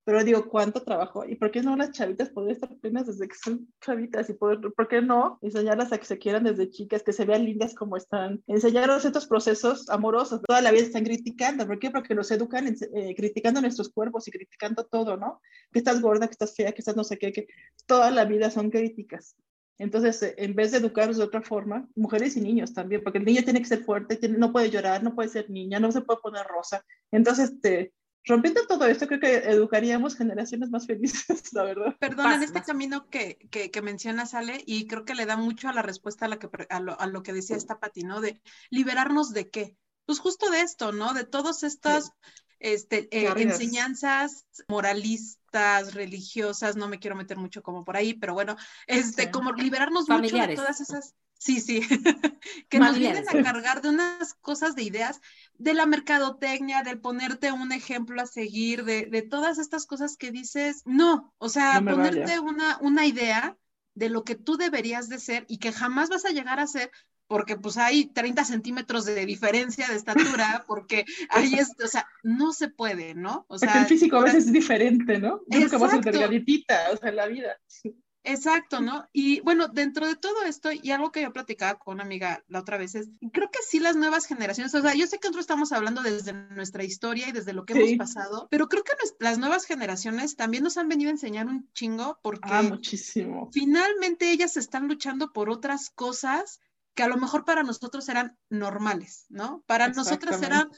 pero 0.07 0.23
digo, 0.23 0.49
¿cuánto 0.49 0.85
trabajo? 0.85 1.25
¿Y 1.27 1.35
por 1.35 1.51
qué 1.51 1.63
no 1.63 1.75
las 1.77 1.91
chavitas 1.91 2.31
pueden 2.31 2.53
estar 2.53 2.73
plenas 2.77 3.09
desde 3.09 3.27
que 3.27 3.35
son 3.35 3.67
chavitas? 3.81 4.31
¿Y 4.31 4.35
poder, 4.35 4.61
por 4.61 4.87
qué 4.87 5.03
no 5.03 5.41
enseñarlas 5.43 5.93
a 5.93 5.99
que 5.99 6.05
se 6.05 6.17
quieran 6.17 6.45
desde 6.45 6.71
chicas, 6.71 7.03
que 7.03 7.13
se 7.13 7.25
vean 7.25 7.45
lindas 7.45 7.75
como 7.75 7.97
están? 7.97 8.41
Enseñarles 8.47 9.05
estos 9.05 9.27
procesos 9.27 9.91
amorosos. 9.91 10.43
Toda 10.47 10.61
la 10.61 10.71
vida 10.71 10.85
están 10.85 11.03
criticando. 11.03 11.67
¿Por 11.67 11.81
qué? 11.81 11.91
Porque 11.91 12.15
nos 12.15 12.31
educan 12.31 12.69
eh, 12.69 13.17
criticando 13.17 13.61
nuestros 13.61 13.89
cuerpos 13.89 14.29
y 14.29 14.31
criticando 14.31 14.85
todo, 14.85 15.17
¿no? 15.17 15.41
Que 15.73 15.81
estás 15.81 16.01
gorda, 16.01 16.29
que 16.29 16.35
estás 16.35 16.55
fea, 16.55 16.71
que 16.71 16.83
estás 16.83 16.95
no 16.95 17.03
sé 17.03 17.19
qué, 17.19 17.33
que 17.33 17.49
toda 17.87 18.13
la 18.13 18.27
vida 18.27 18.49
son 18.53 18.71
críticas. 18.71 19.35
Entonces, 19.77 20.23
eh, 20.23 20.37
en 20.39 20.55
vez 20.55 20.71
de 20.71 20.79
educarlos 20.79 21.17
de 21.17 21.25
otra 21.25 21.43
forma, 21.43 21.89
mujeres 21.97 22.37
y 22.37 22.43
niños 22.43 22.73
también, 22.73 23.03
porque 23.03 23.19
el 23.19 23.25
niño 23.25 23.43
tiene 23.43 23.59
que 23.59 23.67
ser 23.67 23.83
fuerte, 23.83 24.21
no 24.29 24.53
puede 24.53 24.71
llorar, 24.71 25.03
no 25.03 25.17
puede 25.17 25.31
ser 25.31 25.51
niña, 25.51 25.81
no 25.81 25.91
se 25.91 26.03
puede 26.03 26.21
poner 26.21 26.47
rosa. 26.47 26.85
Entonces, 27.11 27.61
te, 27.61 27.93
rompiendo 28.27 28.67
todo 28.67 28.87
esto, 28.87 29.07
creo 29.07 29.21
que 29.21 29.37
educaríamos 29.37 30.17
generaciones 30.17 30.71
más 30.71 30.87
felices, 30.87 31.27
la 31.53 31.63
verdad. 31.63 31.97
Perdón, 31.99 32.33
en 32.33 32.43
este 32.43 32.63
camino 32.63 33.09
que, 33.09 33.39
que, 33.51 33.71
que 33.71 33.83
mencionas, 33.83 34.35
Ale, 34.35 34.63
y 34.67 34.87
creo 34.87 35.05
que 35.05 35.15
le 35.15 35.27
da 35.27 35.37
mucho 35.37 35.69
a 35.69 35.73
la 35.73 35.83
respuesta 35.83 36.27
a, 36.27 36.29
la 36.29 36.39
que, 36.39 36.49
a, 36.69 36.81
lo, 36.81 37.01
a 37.01 37.07
lo 37.07 37.23
que 37.23 37.33
decía 37.33 37.57
esta 37.57 37.79
Pati, 37.79 38.03
¿no? 38.03 38.21
De 38.21 38.41
liberarnos 38.71 39.33
de 39.33 39.49
qué. 39.49 39.77
Pues 40.05 40.19
justo 40.19 40.51
de 40.51 40.61
esto, 40.61 40.93
¿no? 40.93 41.15
De 41.15 41.25
todas 41.25 41.63
estas 41.63 42.13
este, 42.59 43.09
eh, 43.11 43.33
enseñanzas 43.37 44.47
moralistas, 44.69 45.95
religiosas, 45.95 46.77
no 46.77 46.89
me 46.89 46.99
quiero 46.99 47.17
meter 47.17 47.37
mucho 47.37 47.63
como 47.63 47.85
por 47.85 47.97
ahí, 47.97 48.15
pero 48.15 48.35
bueno, 48.35 48.57
este, 48.87 49.31
como 49.31 49.53
liberarnos 49.53 50.09
mucho 50.09 50.39
de 50.39 50.49
todas 50.49 50.81
esas 50.81 51.15
Sí, 51.39 51.61
sí, 51.61 51.81
que 52.71 52.81
nos 52.81 52.97
vienen 52.99 53.29
a 53.29 53.39
cargar 53.43 53.83
de 53.83 53.91
unas 53.91 54.35
cosas 54.35 54.75
de 54.75 54.83
ideas 54.83 55.21
de 55.55 55.75
la 55.75 55.87
mercadotecnia, 55.87 56.83
del 56.83 57.01
ponerte 57.01 57.53
un 57.53 57.73
ejemplo 57.73 58.21
a 58.23 58.27
seguir, 58.27 58.85
de, 58.85 59.07
de 59.07 59.23
todas 59.23 59.59
estas 59.59 59.87
cosas 59.87 60.17
que 60.17 60.31
dices, 60.31 60.83
no, 60.87 61.35
o 61.39 61.49
sea, 61.49 61.85
ponerte 61.87 62.41
una, 62.41 62.79
una 62.81 63.07
idea 63.07 63.57
de 63.95 64.09
lo 64.09 64.25
que 64.25 64.35
tú 64.35 64.57
deberías 64.57 65.09
de 65.09 65.19
ser 65.19 65.45
y 65.49 65.59
que 65.59 65.73
jamás 65.73 66.09
vas 66.09 66.25
a 66.25 66.31
llegar 66.31 66.59
a 66.59 66.67
ser 66.67 66.91
porque 67.29 67.57
pues 67.57 67.77
hay 67.77 68.07
30 68.07 68.45
centímetros 68.45 69.05
de 69.05 69.27
diferencia 69.27 69.89
de 69.89 69.97
estatura, 69.97 70.65
porque 70.67 71.05
ahí 71.31 71.55
es, 71.55 71.73
o 71.83 71.89
sea, 71.89 72.07
no 72.23 72.53
se 72.53 72.69
puede, 72.69 73.15
¿no? 73.15 73.47
O 73.49 73.59
sea, 73.59 73.81
el 73.81 73.87
físico 73.87 74.17
a 74.17 74.25
veces 74.25 74.47
es 74.47 74.53
diferente, 74.53 75.19
¿no? 75.19 75.43
Nunca 75.47 75.79
vas 75.79 75.93
a 75.93 76.03
ser 76.03 76.13
delgaditita, 76.13 76.91
o 76.93 76.97
sea, 76.97 77.11
en 77.11 77.17
la 77.17 77.27
vida. 77.27 77.57
Exacto, 78.27 78.81
¿no? 78.81 79.09
Y 79.13 79.41
bueno, 79.41 79.69
dentro 79.69 80.07
de 80.07 80.17
todo 80.17 80.43
esto, 80.43 80.71
y 80.73 80.91
algo 80.91 81.13
que 81.13 81.23
yo 81.23 81.33
platicaba 81.33 81.79
con 81.79 81.95
una 81.95 82.03
amiga 82.03 82.43
la 82.49 82.59
otra 82.61 82.77
vez 82.77 82.97
es, 82.97 83.09
creo 83.33 83.51
que 83.51 83.61
sí 83.67 83.79
las 83.79 83.95
nuevas 83.95 84.27
generaciones, 84.27 84.75
o 84.75 84.83
sea, 84.83 84.95
yo 84.95 85.07
sé 85.07 85.19
que 85.19 85.29
nosotros 85.29 85.45
estamos 85.45 85.73
hablando 85.73 86.03
desde 86.03 86.33
nuestra 86.33 86.83
historia 86.83 87.29
y 87.29 87.33
desde 87.33 87.53
lo 87.53 87.65
que 87.65 87.75
hemos 87.75 87.97
pasado, 87.97 88.49
pero 88.51 88.69
creo 88.69 88.83
que 88.83 88.93
las 89.21 89.39
nuevas 89.39 89.65
generaciones 89.65 90.35
también 90.35 90.65
nos 90.65 90.77
han 90.77 90.89
venido 90.89 91.09
a 91.09 91.13
enseñar 91.13 91.47
un 91.47 91.71
chingo 91.73 92.19
porque 92.21 92.49
ah, 92.51 92.63
muchísimo. 92.63 93.49
finalmente 93.53 94.33
ellas 94.33 94.57
están 94.57 94.89
luchando 94.89 95.33
por 95.33 95.49
otras 95.49 95.91
cosas 95.91 96.61
que 96.97 97.05
a 97.05 97.09
lo 97.09 97.17
mejor 97.17 97.45
para 97.45 97.63
nosotros 97.63 98.09
eran 98.09 98.37
normales, 98.51 99.27
¿no? 99.29 99.63
Para 99.67 99.89
nosotras 99.89 100.43
eran 100.43 100.69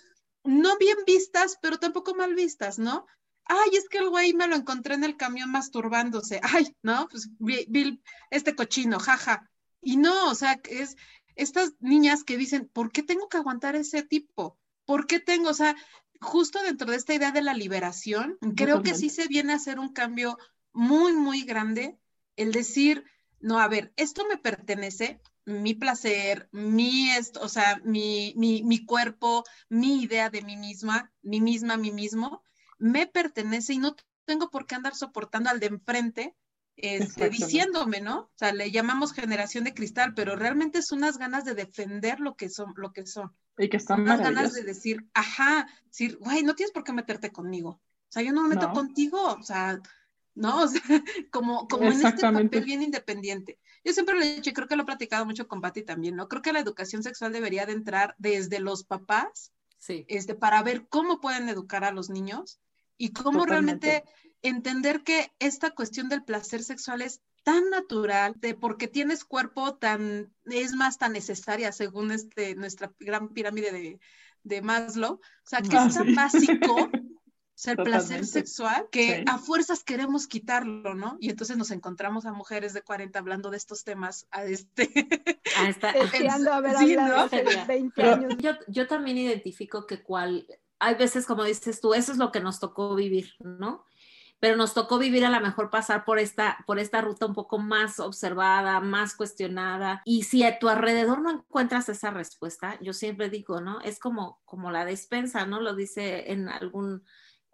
no 0.45 0.77
bien 0.77 0.99
vistas, 1.07 1.59
pero 1.63 1.79
tampoco 1.79 2.15
mal 2.15 2.35
vistas, 2.35 2.79
¿no? 2.79 3.07
ay, 3.49 3.71
es 3.73 3.89
que 3.89 3.99
el 3.99 4.11
güey 4.11 4.35
me 4.35 4.47
lo 4.47 4.55
encontré 4.55 4.95
en 4.95 5.05
el 5.05 5.17
camión 5.17 5.51
masturbándose, 5.51 6.41
ay, 6.43 6.77
¿no? 6.83 7.09
Pues 7.11 7.31
Bill, 7.39 8.03
este 8.31 8.55
cochino, 8.55 9.01
jaja. 9.01 9.51
Y 9.81 9.97
no, 9.97 10.31
o 10.31 10.35
sea, 10.35 10.61
es 10.65 10.97
estas 11.35 11.73
niñas 11.81 12.25
que 12.25 12.37
dicen, 12.37 12.69
¿por 12.73 12.91
qué 12.93 13.03
tengo 13.03 13.29
que 13.29 13.37
aguantar 13.37 13.77
ese 13.77 14.03
tipo? 14.03 14.59
¿Por 14.85 15.07
qué 15.07 15.21
tengo, 15.21 15.51
o 15.51 15.55
sea, 15.55 15.77
justo 16.21 16.61
dentro 16.63 16.91
de 16.91 16.97
esta 16.97 17.15
idea 17.15 17.31
de 17.31 17.43
la 17.43 17.55
liberación, 17.55 18.39
creo 18.57 18.83
que 18.83 18.95
sí 18.95 19.09
se 19.09 19.29
viene 19.29 19.53
a 19.53 19.57
hacer 19.57 19.79
un 19.79 19.93
cambio 19.93 20.37
muy, 20.73 21.13
muy 21.13 21.43
grande, 21.43 21.97
el 22.35 22.51
decir, 22.51 23.05
no, 23.39 23.61
a 23.61 23.69
ver, 23.69 23.93
esto 23.97 24.27
me 24.27 24.37
pertenece, 24.37 25.21
mi 25.49 25.75
placer, 25.75 26.49
mi, 26.53 27.11
o 27.41 27.49
sea, 27.49 27.81
mi, 27.85 28.35
mi, 28.37 28.63
mi 28.63 28.85
cuerpo, 28.85 29.45
mi 29.69 30.03
idea 30.03 30.29
de 30.31 30.43
mí 30.43 30.57
misma, 30.57 31.11
mi 31.23 31.41
misma, 31.41 31.77
mi 31.77 31.91
mismo, 31.91 32.45
me 32.79 33.07
pertenece 33.07 33.73
y 33.73 33.79
no 33.79 33.97
tengo 34.25 34.51
por 34.51 34.67
qué 34.67 34.75
andar 34.75 34.95
soportando 34.95 35.49
al 35.51 35.59
de 35.59 35.67
enfrente 35.67 36.37
este, 36.81 37.29
diciéndome, 37.29 38.01
¿no? 38.01 38.21
O 38.21 38.33
sea, 38.37 38.53
le 38.53 38.71
llamamos 38.71 39.13
generación 39.13 39.65
de 39.65 39.75
cristal, 39.75 40.15
pero 40.15 40.37
realmente 40.37 40.79
es 40.79 40.93
unas 40.93 41.19
ganas 41.19 41.45
de 41.45 41.55
defender 41.55 42.21
lo 42.21 42.37
que 42.37 42.49
son, 42.49 42.73
lo 42.77 42.93
que 42.93 43.05
son. 43.05 43.35
Y 43.59 43.69
que 43.69 43.79
están 43.79 44.03
unas 44.03 44.21
ganas 44.21 44.53
de 44.55 44.63
decir, 44.63 45.05
ajá, 45.13 45.69
decir, 45.87 46.19
güey, 46.19 46.45
no 46.45 46.55
tienes 46.55 46.73
por 46.73 46.85
qué 46.85 46.93
meterte 46.93 47.33
conmigo. 47.33 47.71
O 47.71 48.11
sea, 48.11 48.23
yo 48.23 48.33
no 48.33 48.43
me 48.43 48.55
meto 48.55 48.71
contigo, 48.71 49.21
o 49.21 49.43
sea, 49.43 49.81
¿no? 50.35 50.63
O 50.63 50.69
sea, 50.69 50.83
como, 51.31 51.67
como 51.67 51.91
en 51.91 52.07
este 52.07 52.21
papel 52.21 52.65
bien 52.65 52.83
independiente. 52.83 53.59
Yo 53.85 53.93
siempre 53.93 54.15
lo 54.15 54.23
he 54.23 54.35
dicho 54.37 54.51
y 54.51 54.53
creo 54.53 54.69
que 54.69 54.77
lo 54.77 54.83
he 54.83 54.87
platicado 54.87 55.25
mucho 55.27 55.49
con 55.49 55.61
Patti 55.61 55.83
también, 55.83 56.17
¿no? 56.17 56.29
Creo 56.29 56.43
que 56.43 56.53
la 56.53 56.61
educación 56.61 57.03
sexual 57.03 57.33
debería 57.33 57.67
de 57.67 57.73
entrar 57.73 58.15
desde 58.19 58.61
los 58.61 58.85
papás, 58.85 59.53
sí. 59.79 60.05
este, 60.09 60.35
para 60.35 60.63
ver 60.63 60.87
cómo 60.89 61.21
pueden 61.21 61.49
educar 61.49 61.85
a 61.85 61.93
los 61.93 62.11
niños 62.11 62.61
y 62.97 63.13
cómo 63.13 63.47
realmente 63.47 64.05
entender 64.43 65.03
que 65.03 65.33
esta 65.39 65.71
cuestión 65.71 66.09
del 66.09 66.25
placer 66.25 66.63
sexual 66.63 67.03
es 67.03 67.21
tan 67.45 67.71
natural, 67.71 68.35
de 68.37 68.55
porque 68.55 68.89
tienes 68.89 69.25
cuerpo 69.25 69.77
tan, 69.77 70.33
es 70.45 70.75
más 70.75 70.99
tan 70.99 71.13
necesaria 71.13 71.73
según 71.73 72.11
este, 72.11 72.55
nuestra 72.55 72.93
gran 72.99 73.29
pirámide 73.31 73.73
de, 73.73 74.01
de 74.43 74.63
Maslow, 74.63 75.15
o 75.15 75.21
sea, 75.45 75.63
que 75.63 75.77
es 75.77 75.95
tan 75.95 76.15
básico 76.15 76.91
ser 77.59 77.77
placer 77.77 78.25
sexual 78.25 78.87
que 78.93 79.25
a 79.27 79.37
fuerzas 79.37 79.83
queremos 79.83 80.29
quitarlo, 80.29 80.95
¿no? 80.95 81.17
Y 81.19 81.29
entonces 81.29 81.57
nos 81.57 81.73
encontramos 81.73 82.25
a 82.25 82.33
mujeres 82.33 82.73
de 82.73 82.83
40 82.83 83.19
hablando 83.19 83.51
de 83.51 83.57
estos 83.57 83.83
temas 83.83 84.29
a 84.31 84.45
este 84.45 84.89
a 85.59 85.69
esta, 85.69 85.91
a 85.91 86.61
ver 86.61 86.77
sí, 86.77 86.95
¿no? 86.95 87.29
20 87.67 88.03
años. 88.05 88.35
Yo, 88.39 88.53
yo 88.69 88.87
también 88.87 89.19
identifico 89.19 89.89
que 89.89 90.05
cuál 90.05 90.47
hay 90.79 90.95
veces, 90.95 91.27
como 91.27 91.43
dices 91.43 91.81
tú, 91.81 91.95
eso 91.95 92.13
es 92.13 92.19
lo 92.19 92.31
que 92.31 92.39
nos 92.39 92.61
tocó 92.61 92.95
vivir, 92.95 93.35
¿no? 93.41 93.85
Pero 94.39 94.55
nos 94.55 94.73
tocó 94.73 94.99
vivir 94.99 95.25
a 95.25 95.31
lo 95.31 95.41
mejor 95.41 95.69
pasar 95.69 96.05
por 96.05 96.21
esta, 96.21 96.59
por 96.65 96.79
esta 96.79 97.01
ruta 97.01 97.27
un 97.27 97.35
poco 97.35 97.59
más 97.59 97.99
observada, 97.99 98.79
más 98.79 99.17
cuestionada. 99.17 100.01
Y 100.05 100.23
si 100.23 100.45
a 100.45 100.61
tu 100.61 100.69
alrededor 100.69 101.23
no 101.23 101.33
encuentras 101.33 101.89
esa 101.89 102.13
respuesta, 102.13 102.79
yo 102.81 102.93
siempre 102.93 103.31
digo, 103.31 103.61
¿no? 103.61 103.81
Es 103.81 103.99
como, 103.99 104.41
como 104.45 104.71
la 104.71 104.85
despensa, 104.85 105.45
¿no? 105.45 105.61
Lo 105.61 105.75
dice 105.75 106.31
en 106.31 106.49
algún 106.49 107.03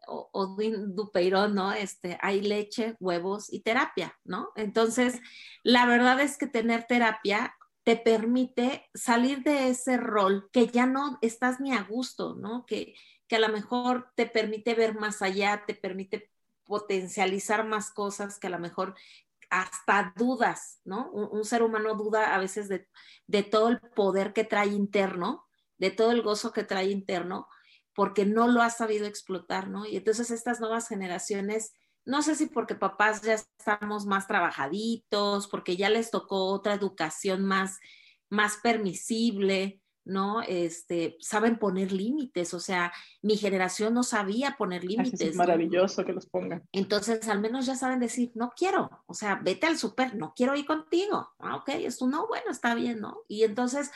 Odín 0.07 0.95
Dupeirón, 0.95 1.55
¿no? 1.55 1.73
Este, 1.73 2.19
hay 2.21 2.41
leche, 2.41 2.97
huevos 3.01 3.53
y 3.53 3.61
terapia, 3.61 4.19
¿no? 4.25 4.51
Entonces, 4.57 5.21
la 5.63 5.87
verdad 5.87 6.21
es 6.21 6.37
que 6.39 6.47
tener 6.47 6.85
terapia 6.85 7.55
te 7.85 7.97
permite 7.97 8.89
salir 8.95 9.43
de 9.43 9.69
ese 9.69 9.97
rol 9.97 10.49
que 10.53 10.69
ya 10.69 10.87
no 10.87 11.19
estás 11.21 11.61
ni 11.61 11.73
a 11.73 11.83
gusto, 11.83 12.35
¿no? 12.35 12.65
Que, 12.67 12.95
que 13.29 13.37
a 13.37 13.41
lo 13.41 13.51
mejor 13.51 14.11
te 14.17 14.27
permite 14.27 14.75
ver 14.75 14.95
más 14.95 15.23
allá, 15.23 15.65
te 15.67 15.75
permite 15.75 16.31
potencializar 16.65 17.67
más 17.67 17.91
cosas 17.91 18.39
que 18.39 18.47
a 18.47 18.51
lo 18.51 18.59
mejor 18.59 18.95
hasta 19.51 20.13
dudas, 20.17 20.81
¿no? 20.85 21.11
Un, 21.11 21.45
ser 21.45 21.63
humano 21.63 21.95
duda 21.95 22.35
a 22.35 22.39
veces 22.39 22.69
de, 22.69 22.89
de, 23.27 23.43
todo 23.43 23.69
el 23.69 23.81
poder 23.81 24.33
que 24.33 24.45
trae 24.45 24.69
interno, 24.69 25.47
de 25.79 25.91
todo 25.91 26.11
el 26.11 26.23
gozo 26.23 26.53
que 26.53 26.65
trae 26.65 26.91
interno, 26.91 27.49
porque 27.95 28.27
no 28.27 28.49
lo 28.49 28.63
ha 28.63 28.71
sabido 28.71 29.07
explotar, 29.07 29.69
¿no? 29.69 29.87
Y 29.87 29.97
entonces 29.97 30.31
estas 30.31 30.61
nuevas 30.61 30.89
generaciones, 30.89 31.73
no 32.05 32.23
sé 32.23 32.35
si 32.35 32.47
porque 32.47 32.75
papás 32.75 33.23
ya 33.23 33.35
estamos 33.35 34.07
más 34.07 34.27
trabajaditos, 34.27 35.49
porque 35.49 35.77
ya 35.77 35.89
les 35.91 36.11
tocó 36.11 36.47
otra 36.47 36.75
educación 36.75 37.45
más, 37.45 37.79
más 38.29 38.59
permisible, 38.63 39.81
¿no? 40.05 40.43
Este, 40.43 41.17
saben 41.21 41.59
poner 41.59 41.93
límites, 41.93 42.53
o 42.53 42.61
sea, 42.61 42.93
mi 43.23 43.37
generación 43.37 43.95
no 43.95 44.03
sabía 44.03 44.57
poner 44.59 44.85
límites. 44.85 45.21
Es 45.21 45.37
maravilloso 45.37 46.05
que 46.05 46.13
los 46.13 46.27
pongan. 46.27 46.69
Entonces, 46.73 47.27
al 47.29 47.41
menos 47.41 47.65
ya 47.65 47.75
saben 47.75 48.01
decir, 48.01 48.33
no 48.35 48.53
quiero, 48.55 48.91
o 49.07 49.15
sea, 49.15 49.41
vete 49.43 49.67
al 49.67 49.79
súper, 49.79 50.15
no 50.15 50.35
quiero 50.37 50.55
ir 50.57 50.67
contigo. 50.67 51.31
Ah, 51.39 51.57
ok, 51.57 51.71
esto 51.71 52.07
no, 52.07 52.27
bueno, 52.27 52.51
está 52.51 52.75
bien, 52.75 53.01
¿no? 53.01 53.23
Y 53.29 53.45
entonces 53.45 53.91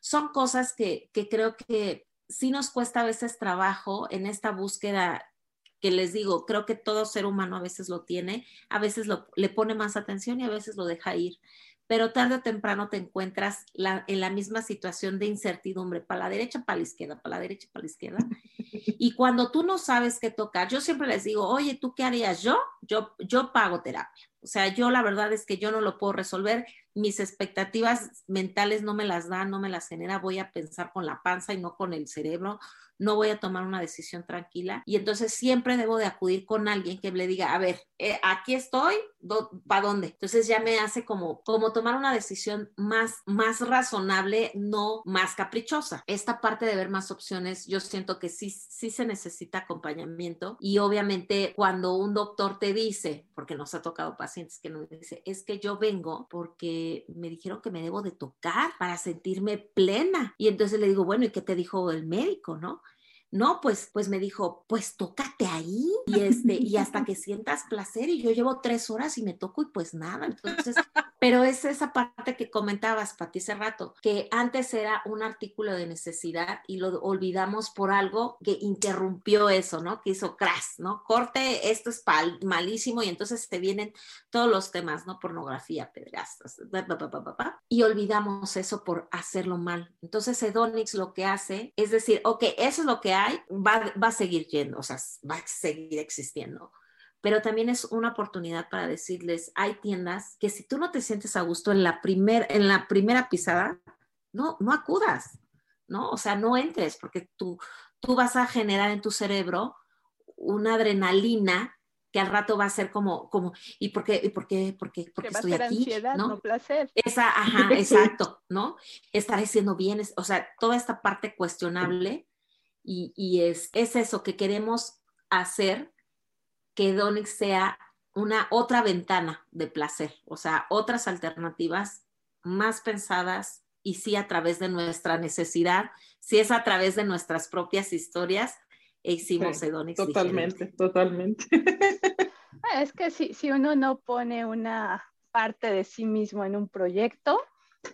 son 0.00 0.28
cosas 0.28 0.74
que, 0.74 1.10
que 1.12 1.28
creo 1.28 1.56
que 1.56 2.07
sí 2.28 2.50
nos 2.50 2.70
cuesta 2.70 3.00
a 3.00 3.04
veces 3.04 3.38
trabajo 3.38 4.06
en 4.10 4.26
esta 4.26 4.50
búsqueda 4.50 5.24
que 5.80 5.90
les 5.90 6.12
digo, 6.12 6.44
creo 6.44 6.66
que 6.66 6.74
todo 6.74 7.04
ser 7.04 7.24
humano 7.24 7.56
a 7.56 7.62
veces 7.62 7.88
lo 7.88 8.02
tiene, 8.02 8.46
a 8.68 8.78
veces 8.80 9.06
lo, 9.06 9.28
le 9.36 9.48
pone 9.48 9.74
más 9.74 9.96
atención 9.96 10.40
y 10.40 10.44
a 10.44 10.50
veces 10.50 10.76
lo 10.76 10.84
deja 10.84 11.14
ir 11.14 11.38
pero 11.88 12.12
tarde 12.12 12.36
o 12.36 12.42
temprano 12.42 12.90
te 12.90 12.98
encuentras 12.98 13.64
en 13.74 14.20
la 14.20 14.30
misma 14.30 14.60
situación 14.60 15.18
de 15.18 15.26
incertidumbre, 15.26 16.02
para 16.02 16.20
la 16.20 16.28
derecha, 16.28 16.62
para 16.64 16.76
la 16.76 16.82
izquierda, 16.82 17.20
para 17.20 17.36
la 17.36 17.40
derecha, 17.40 17.66
para 17.72 17.82
la 17.82 17.90
izquierda. 17.90 18.18
Y 19.00 19.14
cuando 19.14 19.50
tú 19.50 19.62
no 19.62 19.78
sabes 19.78 20.18
qué 20.18 20.30
tocar, 20.30 20.68
yo 20.68 20.80
siempre 20.80 21.06
les 21.06 21.24
digo, 21.24 21.48
oye, 21.48 21.74
¿tú 21.80 21.94
qué 21.94 22.02
harías? 22.02 22.42
Yo, 22.42 22.58
yo, 22.82 23.14
yo 23.18 23.52
pago 23.52 23.80
terapia. 23.80 24.28
O 24.42 24.46
sea, 24.46 24.68
yo 24.74 24.90
la 24.90 25.02
verdad 25.02 25.32
es 25.32 25.46
que 25.46 25.56
yo 25.56 25.70
no 25.70 25.80
lo 25.80 25.98
puedo 25.98 26.12
resolver. 26.12 26.66
Mis 26.94 27.20
expectativas 27.20 28.24
mentales 28.26 28.82
no 28.82 28.94
me 28.94 29.04
las 29.04 29.28
dan, 29.28 29.50
no 29.50 29.60
me 29.60 29.68
las 29.68 29.88
genera, 29.88 30.18
voy 30.18 30.38
a 30.38 30.52
pensar 30.52 30.92
con 30.92 31.06
la 31.06 31.22
panza 31.22 31.52
y 31.52 31.58
no 31.58 31.76
con 31.76 31.92
el 31.92 32.08
cerebro, 32.08 32.58
no 32.98 33.14
voy 33.14 33.30
a 33.30 33.40
tomar 33.40 33.64
una 33.64 33.80
decisión 33.80 34.24
tranquila 34.26 34.82
y 34.84 34.96
entonces 34.96 35.32
siempre 35.32 35.76
debo 35.76 35.96
de 35.98 36.06
acudir 36.06 36.44
con 36.44 36.68
alguien 36.68 36.98
que 37.00 37.12
le 37.12 37.26
diga, 37.26 37.54
a 37.54 37.58
ver, 37.58 37.80
eh, 37.98 38.18
aquí 38.22 38.54
estoy, 38.54 38.94
¿para 39.66 39.86
dónde? 39.86 40.08
Entonces 40.08 40.46
ya 40.46 40.60
me 40.60 40.78
hace 40.78 41.04
como, 41.04 41.42
como 41.42 41.72
tomar 41.72 41.96
una 41.96 42.12
decisión 42.12 42.70
más, 42.76 43.22
más 43.26 43.60
razonable, 43.60 44.50
no 44.54 45.02
más 45.04 45.34
caprichosa. 45.34 46.02
Esta 46.06 46.40
parte 46.40 46.66
de 46.66 46.76
ver 46.76 46.90
más 46.90 47.10
opciones, 47.10 47.66
yo 47.66 47.80
siento 47.80 48.18
que 48.18 48.28
sí, 48.28 48.50
sí 48.50 48.90
se 48.90 49.06
necesita 49.06 49.58
acompañamiento 49.58 50.56
y 50.60 50.78
obviamente 50.78 51.52
cuando 51.54 51.96
un 51.96 52.14
doctor 52.14 52.58
te 52.58 52.72
dice, 52.72 53.28
porque 53.34 53.54
nos 53.54 53.74
ha 53.74 53.82
tocado 53.82 54.16
pacientes 54.16 54.58
que 54.58 54.70
nos 54.70 54.88
dice, 54.88 55.22
es 55.24 55.44
que 55.44 55.58
yo 55.60 55.78
vengo 55.78 56.26
porque 56.28 56.77
me 57.14 57.28
dijeron 57.28 57.60
que 57.62 57.70
me 57.70 57.82
debo 57.82 58.02
de 58.02 58.12
tocar 58.12 58.72
para 58.78 58.96
sentirme 58.96 59.58
plena. 59.58 60.34
Y 60.38 60.48
entonces 60.48 60.80
le 60.80 60.88
digo, 60.88 61.04
bueno, 61.04 61.24
¿y 61.24 61.30
qué 61.30 61.42
te 61.42 61.54
dijo 61.54 61.90
el 61.90 62.06
médico, 62.06 62.56
no? 62.56 62.82
No, 63.30 63.60
pues, 63.60 63.90
pues 63.92 64.08
me 64.08 64.18
dijo, 64.18 64.64
pues 64.68 64.96
tócate 64.96 65.46
ahí 65.46 65.86
y 66.06 66.20
este, 66.20 66.54
y 66.54 66.76
hasta 66.78 67.04
que 67.04 67.14
sientas 67.14 67.64
placer 67.68 68.08
y 68.08 68.22
yo 68.22 68.30
llevo 68.30 68.60
tres 68.60 68.88
horas 68.88 69.18
y 69.18 69.22
me 69.22 69.34
toco 69.34 69.62
y 69.62 69.66
pues 69.66 69.92
nada. 69.92 70.26
Entonces, 70.26 70.76
pero 71.18 71.44
es 71.44 71.64
esa 71.64 71.92
parte 71.92 72.36
que 72.36 72.50
comentabas, 72.50 73.14
Pati, 73.14 73.38
hace 73.38 73.54
rato, 73.54 73.94
que 74.02 74.28
antes 74.30 74.72
era 74.74 75.02
un 75.04 75.22
artículo 75.22 75.72
de 75.72 75.86
necesidad 75.86 76.60
y 76.66 76.78
lo 76.78 77.00
olvidamos 77.00 77.70
por 77.70 77.90
algo 77.90 78.38
que 78.42 78.58
interrumpió 78.60 79.48
eso, 79.48 79.82
¿no? 79.82 80.00
Que 80.00 80.10
hizo 80.10 80.36
crash, 80.36 80.78
¿no? 80.78 81.02
Corte, 81.04 81.70
esto 81.70 81.90
es 81.90 82.02
malísimo 82.42 83.02
y 83.02 83.08
entonces 83.08 83.48
te 83.48 83.58
vienen 83.58 83.92
todos 84.30 84.48
los 84.48 84.70
temas, 84.70 85.06
¿no? 85.06 85.18
Pornografía, 85.18 85.92
pedrastas, 85.92 86.60
y 87.68 87.82
olvidamos 87.82 88.56
eso 88.56 88.84
por 88.84 89.08
hacerlo 89.10 89.58
mal. 89.58 89.94
Entonces, 90.02 90.42
Edonix 90.42 90.94
lo 90.94 91.12
que 91.12 91.24
hace 91.24 91.72
es 91.76 91.90
decir, 91.90 92.20
ok, 92.24 92.44
eso 92.58 92.82
es 92.82 92.86
lo 92.86 93.00
que 93.00 93.14
hay, 93.14 93.40
va, 93.50 93.92
va 94.02 94.08
a 94.08 94.12
seguir 94.12 94.46
yendo, 94.46 94.78
o 94.78 94.82
sea, 94.82 94.98
va 95.28 95.36
a 95.36 95.46
seguir 95.46 95.98
existiendo 95.98 96.72
pero 97.20 97.42
también 97.42 97.68
es 97.68 97.84
una 97.86 98.10
oportunidad 98.10 98.68
para 98.68 98.86
decirles, 98.86 99.50
hay 99.54 99.74
tiendas 99.74 100.36
que 100.38 100.50
si 100.50 100.66
tú 100.66 100.78
no 100.78 100.90
te 100.90 101.00
sientes 101.00 101.36
a 101.36 101.42
gusto 101.42 101.72
en 101.72 101.82
la, 101.82 102.00
primer, 102.00 102.46
en 102.50 102.68
la 102.68 102.86
primera 102.86 103.28
pisada, 103.28 103.80
no, 104.32 104.56
no 104.60 104.72
acudas, 104.72 105.38
¿no? 105.88 106.10
O 106.10 106.16
sea, 106.16 106.36
no 106.36 106.56
entres 106.56 106.96
porque 107.00 107.28
tú, 107.36 107.58
tú 108.00 108.14
vas 108.14 108.36
a 108.36 108.46
generar 108.46 108.90
en 108.90 109.00
tu 109.00 109.10
cerebro 109.10 109.76
una 110.36 110.74
adrenalina 110.74 111.74
que 112.12 112.20
al 112.20 112.28
rato 112.28 112.56
va 112.56 112.66
a 112.66 112.70
ser 112.70 112.90
como, 112.90 113.28
como 113.28 113.52
¿y 113.78 113.90
por 113.90 114.04
qué, 114.04 114.20
y 114.22 114.30
por 114.30 114.46
qué, 114.46 114.74
por 114.78 114.92
qué, 114.92 115.10
por 115.14 115.24
qué 115.24 115.30
estoy 115.30 115.52
aquí? 115.54 115.78
Ansiedad, 115.78 116.16
¿no? 116.16 116.38
placer. 116.38 116.90
Esa, 116.94 117.28
ajá, 117.28 117.68
exacto, 117.72 118.42
¿no? 118.48 118.76
Estaré 119.12 119.46
siendo 119.46 119.76
bien, 119.76 120.00
o 120.16 120.24
sea, 120.24 120.48
toda 120.60 120.76
esta 120.76 121.02
parte 121.02 121.34
cuestionable 121.34 122.26
y, 122.82 123.12
y 123.16 123.42
es, 123.42 123.70
es 123.72 123.96
eso 123.96 124.22
que 124.22 124.36
queremos 124.36 125.02
hacer 125.28 125.92
que 126.78 126.94
Donix 126.94 127.30
sea 127.30 127.76
una 128.14 128.46
otra 128.52 128.82
ventana 128.82 129.44
de 129.50 129.66
placer, 129.66 130.14
o 130.26 130.36
sea, 130.36 130.66
otras 130.70 131.08
alternativas 131.08 132.06
más 132.44 132.82
pensadas 132.82 133.64
y 133.82 133.94
sí 133.94 134.14
a 134.14 134.28
través 134.28 134.60
de 134.60 134.68
nuestra 134.68 135.18
necesidad, 135.18 135.90
si 136.20 136.38
es 136.38 136.52
a 136.52 136.62
través 136.62 136.94
de 136.94 137.02
nuestras 137.02 137.48
propias 137.48 137.92
historias, 137.92 138.56
e 139.02 139.14
hicimos 139.14 139.60
Edonix. 139.60 139.96
Totalmente, 139.96 140.66
totalmente. 140.66 141.46
Ah, 142.62 142.82
es 142.82 142.92
que 142.92 143.10
si, 143.10 143.34
si 143.34 143.50
uno 143.50 143.74
no 143.74 143.98
pone 143.98 144.44
una 144.44 145.04
parte 145.32 145.72
de 145.72 145.82
sí 145.82 146.04
mismo 146.04 146.44
en 146.44 146.54
un 146.54 146.68
proyecto, 146.68 147.40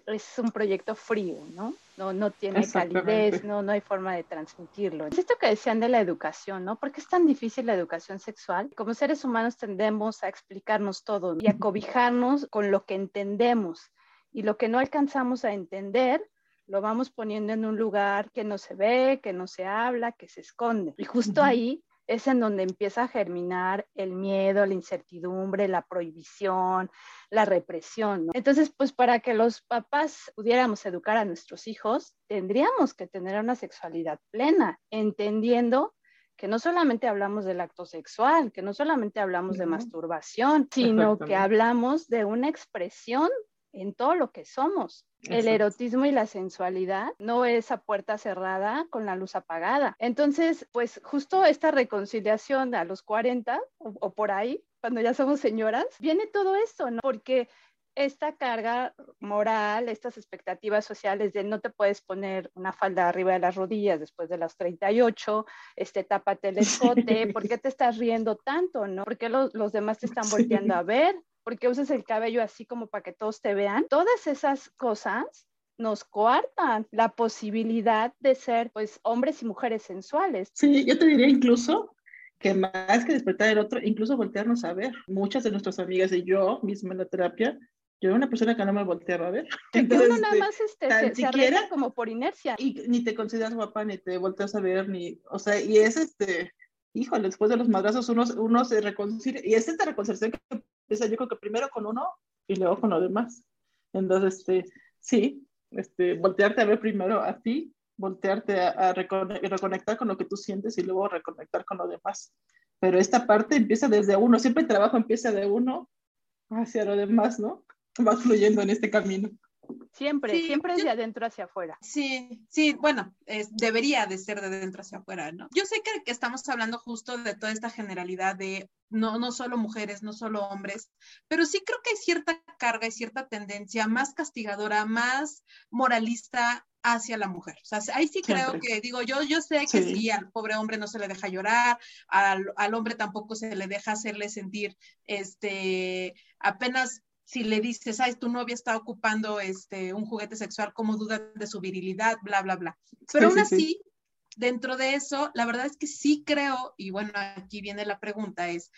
es 0.07 0.38
un 0.38 0.51
proyecto 0.51 0.94
frío, 0.94 1.37
¿no? 1.53 1.75
No, 1.97 2.12
no 2.12 2.31
tiene 2.31 2.68
calidez, 2.68 3.44
no, 3.44 3.62
no 3.62 3.73
hay 3.73 3.81
forma 3.81 4.16
de 4.16 4.25
transmitirlo. 4.25 5.07
Es 5.07 5.18
esto 5.18 5.35
que 5.40 5.49
decían 5.49 5.81
de 5.81 5.88
la 5.88 6.01
educación, 6.01 6.64
¿no? 6.64 6.79
¿Por 6.79 6.92
qué 6.92 7.01
es 7.01 7.09
tan 7.09 7.27
difícil 7.27 7.66
la 7.66 7.75
educación 7.75 8.18
sexual? 8.18 8.70
Como 8.75 8.94
seres 8.94 9.25
humanos 9.25 9.57
tendemos 9.57 10.23
a 10.23 10.29
explicarnos 10.29 11.05
todo 11.05 11.37
y 11.40 11.49
a 11.49 11.59
cobijarnos 11.59 12.49
con 12.51 12.70
lo 12.70 12.85
que 12.85 12.94
entendemos 12.94 13.92
y 14.33 14.42
lo 14.42 14.57
que 14.57 14.68
no 14.68 14.79
alcanzamos 14.79 15.44
a 15.44 15.53
entender 15.53 16.29
lo 16.66 16.81
vamos 16.81 17.11
poniendo 17.11 17.53
en 17.53 17.64
un 17.64 17.77
lugar 17.77 18.31
que 18.33 18.42
no 18.42 18.57
se 18.57 18.75
ve, 18.75 19.20
que 19.23 19.33
no 19.35 19.47
se 19.47 19.66
habla, 19.66 20.12
que 20.12 20.29
se 20.29 20.40
esconde. 20.40 20.94
Y 20.97 21.05
justo 21.05 21.42
ahí 21.42 21.85
es 22.07 22.27
en 22.27 22.40
donde 22.40 22.62
empieza 22.62 23.05
a 23.05 23.09
germinar 23.09 23.87
el 23.95 24.12
miedo, 24.12 24.67
la 24.67 24.75
incertidumbre, 24.75 25.69
la 25.69 25.83
prohibición, 25.83 26.90
la 27.31 27.45
represión. 27.45 28.29
Entonces, 28.33 28.73
pues 28.77 28.93
para 28.93 29.21
que 29.21 29.35
los 29.35 29.62
papás 29.62 30.33
pudiéramos 30.35 30.85
educar 30.87 31.17
a 31.17 31.25
nuestros 31.25 31.67
hijos, 31.67 32.14
tendríamos 32.29 32.95
que 32.95 33.07
tener 33.07 33.40
una 33.40 33.55
sexualidad 33.55 34.21
plena, 34.31 34.79
entendiendo 34.90 35.95
que 36.37 36.49
no 36.49 36.59
solamente 36.59 37.07
hablamos 37.07 37.45
del 37.45 37.61
acto 37.61 37.87
sexual, 37.87 38.51
que 38.53 38.62
no 38.62 38.75
solamente 38.75 39.21
hablamos 39.21 39.57
de 39.57 39.67
masturbación, 39.67 40.69
sino 40.71 41.17
que 41.19 41.37
hablamos 41.37 42.09
de 42.09 42.25
una 42.25 42.49
expresión 42.49 43.29
en 43.75 43.95
todo 43.95 44.15
lo 44.15 44.31
que 44.31 44.45
somos. 44.45 45.07
El 45.23 45.49
erotismo 45.49 46.05
y 46.05 46.13
la 46.13 46.27
sensualidad 46.27 47.13
no 47.19 47.47
es 47.47 47.71
a 47.71 47.79
puerta 47.79 48.19
cerrada 48.19 48.87
con 48.91 49.07
la 49.07 49.17
luz 49.17 49.37
apagada. 49.37 49.97
Entonces, 49.99 50.69
pues 50.71 51.01
justo 51.03 51.45
esta 51.45 51.71
reconciliación 51.71 52.75
a 52.75 52.85
los 52.85 53.03
40 53.03 53.61
o, 53.79 54.13
por 54.13 54.31
ahí, 54.31 54.63
cuando 54.81 55.01
ya 55.01 55.15
somos 55.15 55.41
señoras, 55.41 55.87
viene 55.99 56.27
todo 56.27 56.57
esto, 56.57 56.91
¿no? 56.91 57.01
Porque 57.01 57.49
esta 57.95 58.37
carga 58.37 58.95
moral, 59.21 59.89
estas 59.89 60.19
expectativas 60.19 60.85
sociales 60.85 61.33
de 61.33 61.45
no 61.45 61.61
te 61.61 61.71
puedes 61.71 62.01
poner 62.03 62.51
una 62.55 62.73
falda 62.73 63.09
arriba 63.09 63.33
de 63.33 63.39
las 63.39 63.55
rodillas 63.55 64.01
después 64.01 64.29
de 64.29 64.37
las 64.37 64.57
38, 64.57 65.47
este, 65.77 66.05
tápate 66.05 66.49
el 66.49 66.59
escote, 66.93 67.33
¿por 67.33 67.49
qué 67.49 67.57
te 67.57 67.69
estás 67.69 67.99
riendo 67.99 68.37
tanto, 68.37 68.87
no? 68.87 69.05
¿Por 69.05 69.17
qué 69.17 69.29
los 69.29 69.73
demás 69.73 69.99
te 69.99 70.07
están 70.07 70.29
volteando 70.29 70.75
a 70.75 70.83
ver? 70.83 71.17
Porque 71.45 71.69
usas 71.69 71.91
el 71.91 72.05
cabello 72.05 72.43
así 72.43 72.65
como 72.67 72.89
para 72.89 73.03
que 73.03 73.13
todos 73.13 73.41
te 73.41 73.55
vean. 73.55 73.87
Todas 73.89 74.27
esas 74.27 74.71
cosas 74.71 75.47
nos 75.79 76.05
coartan 76.05 76.87
la 76.91 77.11
posibilidad 77.11 78.15
de 78.21 78.35
ser 78.35 78.71
pues 78.73 79.01
hombres 79.03 79.43
y 79.43 79.47
mujeres 79.47 79.83
sensuales. 79.83 80.51
Sí, 80.55 80.85
yo 80.85 80.99
te 80.99 81.07
diría 81.07 81.29
incluso 81.29 81.95
que 82.39 82.55
más 82.55 83.05
que 83.05 83.13
despertar 83.13 83.51
el 83.51 83.59
otro, 83.59 83.81
incluso 83.83 84.17
voltearnos 84.17 84.65
a 84.65 84.73
ver. 84.73 84.93
Muchas 85.07 85.45
de 85.45 85.51
nuestras 85.51 85.79
amigas 85.79 86.13
y 86.13 86.25
yo 86.25 86.61
misma 86.63 86.93
en 86.93 86.99
la 86.99 87.07
terapia, 87.07 87.59
yo 88.01 88.11
era 88.11 88.17
una 88.17 88.29
persona 88.29 88.57
que 88.57 88.65
no 88.65 88.73
me 88.73 88.85
volteaba 88.85 89.29
a 89.29 89.31
ver. 89.31 89.49
Entonces, 89.73 90.09
uno 90.09 90.19
nada 90.19 90.37
más 90.37 90.61
este, 90.61 90.91
se, 90.91 91.15
se 91.15 91.69
como 91.69 91.95
por 91.95 92.09
inercia. 92.09 92.55
Y 92.59 92.75
ni 92.89 93.03
te 93.03 93.15
consideras 93.15 93.55
guapa, 93.55 93.85
ni 93.85 93.99
te 93.99 94.19
volteas 94.19 94.55
a 94.55 94.61
ver, 94.61 94.89
ni, 94.89 95.21
o 95.31 95.39
sea, 95.39 95.61
y 95.61 95.79
es 95.79 95.97
este, 95.97 96.53
híjole, 96.93 97.25
después 97.25 97.51
de 97.51 97.57
los 97.57 97.69
madrazos 97.69 98.09
uno, 98.09 98.25
uno 98.37 98.65
se 98.65 98.81
reconcilia, 98.81 99.41
y 99.45 99.55
es 99.55 99.69
esta 99.69 99.85
reconciliación 99.85 100.33
que 100.33 100.63
yo 100.88 101.16
creo 101.16 101.29
que 101.29 101.37
primero 101.37 101.68
con 101.70 101.87
uno 101.87 102.09
y 102.47 102.57
luego 102.57 102.81
con 102.81 102.90
los 102.90 103.03
demás. 103.03 103.44
Entonces, 103.92 104.38
este, 104.38 104.64
sí, 105.01 105.47
este, 105.70 106.14
voltearte 106.14 106.62
a 106.62 106.66
ver 106.66 106.81
primero 106.81 107.23
a 107.23 107.40
ti, 107.40 107.75
voltearte 107.97 108.61
a, 108.61 108.92
reconectar 108.92 109.97
con 109.97 110.09
lo 110.09 110.16
que 110.16 110.25
tú 110.25 110.37
sientes 110.37 110.77
y 110.79 110.83
luego 110.83 111.09
reconectar 111.09 111.64
con 111.64 111.79
los 111.79 111.88
demás. 111.88 112.33
Pero 112.81 112.99
esta 112.99 113.27
parte 113.27 113.57
empieza 113.57 113.88
desde 113.88 114.16
uno, 114.16 114.38
siempre 114.38 114.62
el 114.62 114.68
trabajo 114.68 114.97
empieza 114.97 115.33
de 115.33 115.47
uno 115.47 115.88
hacia 116.51 116.85
lo 116.85 116.97
demás, 116.97 117.38
¿no? 117.38 117.64
Vas 117.99 118.23
fluyendo 118.23 118.61
en 118.62 118.70
este 118.70 118.90
camino. 118.90 119.31
Siempre, 119.93 120.41
siempre 120.43 120.75
es 120.75 120.85
de 120.85 120.91
adentro 120.91 121.27
hacia 121.27 121.45
afuera. 121.45 121.79
Sí, 121.81 122.45
sí, 122.49 122.75
bueno, 122.75 123.15
debería 123.51 124.07
de 124.07 124.19
ser 124.19 124.41
de 124.41 124.47
adentro 124.47 124.83
hacia 124.83 124.99
afuera, 124.99 125.33
¿no? 125.33 125.49
Yo 125.55 125.65
sé 125.65 125.77
que, 125.83 126.03
que, 126.05 126.13
estamos 126.13 126.49
hablando 126.49 126.79
justo 126.79 127.19
de 127.19 127.35
toda 127.35 127.53
esta 127.53 127.71
generalidad 127.71 128.37
de 128.37 128.71
no, 128.91 129.19
no 129.19 129.33
solo 129.33 129.57
mujeres, 129.57 130.03
no 130.03 130.13
solo 130.13 130.47
hombres, 130.47 130.91
pero 131.29 131.47
sí 131.47 131.63
creo 131.65 131.79
que 131.83 131.91
hay 131.91 131.97
cierta 131.97 132.43
carga 132.59 132.87
y 132.87 132.93
cierta 132.93 133.27
tendencia 133.29 133.87
más 133.89 134.15
castigadora, 134.15 134.85
más 134.87 135.45
moralista 135.71 136.67
hacia 136.85 137.17
la 137.17 137.29
mujer. 137.29 137.57
O 137.63 137.65
sea, 137.65 137.81
ahí 137.95 138.07
sí 138.07 138.21
creo 138.21 138.61
que, 138.61 138.81
digo, 138.81 139.03
yo, 139.03 139.23
yo 139.23 139.41
sé 139.41 139.67
que 139.71 139.83
sí. 139.83 140.11
al 140.11 140.31
pobre 140.31 140.55
hombre 140.55 140.77
no 140.77 140.87
se 140.87 140.99
le 140.99 141.09
deja 141.09 141.29
llorar, 141.29 141.79
al, 142.09 142.53
al 142.57 142.75
hombre 142.75 142.95
tampoco 142.95 143.35
se 143.35 143.57
le 143.57 143.67
deja 143.67 143.93
hacerle 143.93 144.29
sentir, 144.29 144.77
este, 145.07 146.15
apenas 146.39 147.03
si 147.25 147.43
le 147.43 147.61
dices, 147.61 148.01
ay, 148.01 148.15
tu 148.15 148.29
novia 148.29 148.55
está 148.55 148.77
ocupando 148.77 149.41
este, 149.41 149.95
un 149.95 150.05
juguete 150.05 150.37
sexual, 150.37 150.73
como 150.75 150.97
duda 150.97 151.19
de 151.35 151.47
su 151.47 151.61
virilidad, 151.61 152.17
bla, 152.23 152.43
bla, 152.43 152.57
bla. 152.57 152.79
Pero 153.13 153.29
aún 153.29 153.39
así, 153.39 153.81
dentro 154.37 154.77
de 154.77 154.95
eso, 154.95 155.31
la 155.35 155.47
verdad 155.47 155.67
es 155.67 155.77
que 155.77 155.87
sí 155.87 156.23
creo, 156.27 156.75
y 156.77 156.91
bueno, 156.91 157.13
aquí 157.15 157.63
viene 157.63 157.87
la 157.87 157.99
pregunta, 157.99 158.49
es, 158.49 158.71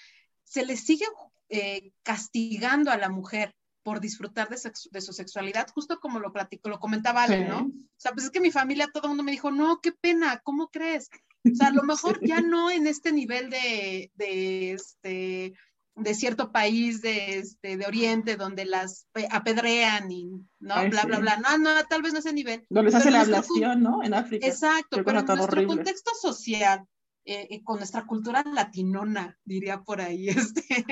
¿se 0.45 0.65
le 0.65 0.77
sigue 0.77 1.07
eh, 1.49 1.93
castigando 2.03 2.91
a 2.91 2.97
la 2.97 3.09
mujer 3.09 3.55
por 3.83 4.01
disfrutar 4.01 4.49
de, 4.49 5.01
su 5.01 5.13
sexualidad? 5.13 5.69
Justo 5.75 5.99
como 5.99 6.21
lo 6.21 6.33
platico, 6.33 6.69
lo 6.69 6.79
comentaba 6.79 7.25
Ale, 7.25 7.49
¿no? 7.49 7.61
O 7.61 7.99
sea, 7.99 8.13
pues 8.13 8.27
es 8.27 8.31
que 8.31 8.41
mi 8.41 8.53
familia, 8.53 8.91
todo 8.93 9.05
el 9.05 9.09
mundo 9.11 9.25
me 9.25 9.33
dijo, 9.33 9.51
no, 9.51 9.81
qué 9.81 9.93
pena, 9.93 10.41
¿cómo 10.45 10.69
crees? 10.69 11.09
O 11.45 11.55
sea, 11.55 11.69
a 11.69 11.73
lo 11.73 11.83
mejor 11.83 12.21
ya 12.25 12.41
no 12.41 12.71
en 12.71 12.87
este 12.87 13.13
nivel 13.13 13.51
de, 13.51 14.13
de 14.15 14.73
este, 14.73 15.55
de 15.97 16.15
cierto 16.15 16.53
país 16.53 17.01
de, 17.01 17.39
este, 17.39 17.77
de 17.79 17.87
Oriente 17.87 18.37
donde 18.37 18.67
las 18.67 19.09
apedrean 19.31 20.13
y 20.13 20.27
no, 20.61 20.89
bla, 20.91 21.05
bla, 21.05 21.19
bla. 21.19 21.37
No, 21.39 21.57
no, 21.57 21.71
tal 21.89 22.03
vez 22.03 22.13
no 22.13 22.19
ese 22.19 22.35
nivel. 22.35 22.67
Donde 22.69 22.91
se 22.91 22.99
hace 22.99 23.11
la 23.11 23.23
ablación, 23.23 23.83
¿no? 23.83 24.03
En 24.03 24.13
África. 24.13 24.47
Exacto, 24.47 25.03
pero 25.05 25.21
en 25.21 25.27
nuestro 25.27 25.67
contexto 25.67 26.13
social, 26.15 26.87
eh, 27.25 27.49
eh, 27.51 27.63
con 27.65 27.79
nuestra 27.79 28.05
cultura 28.05 28.45
latinona, 28.45 29.39
diría 29.45 29.83
por 29.83 30.03
ahí, 30.03 30.29
este, 30.29 30.85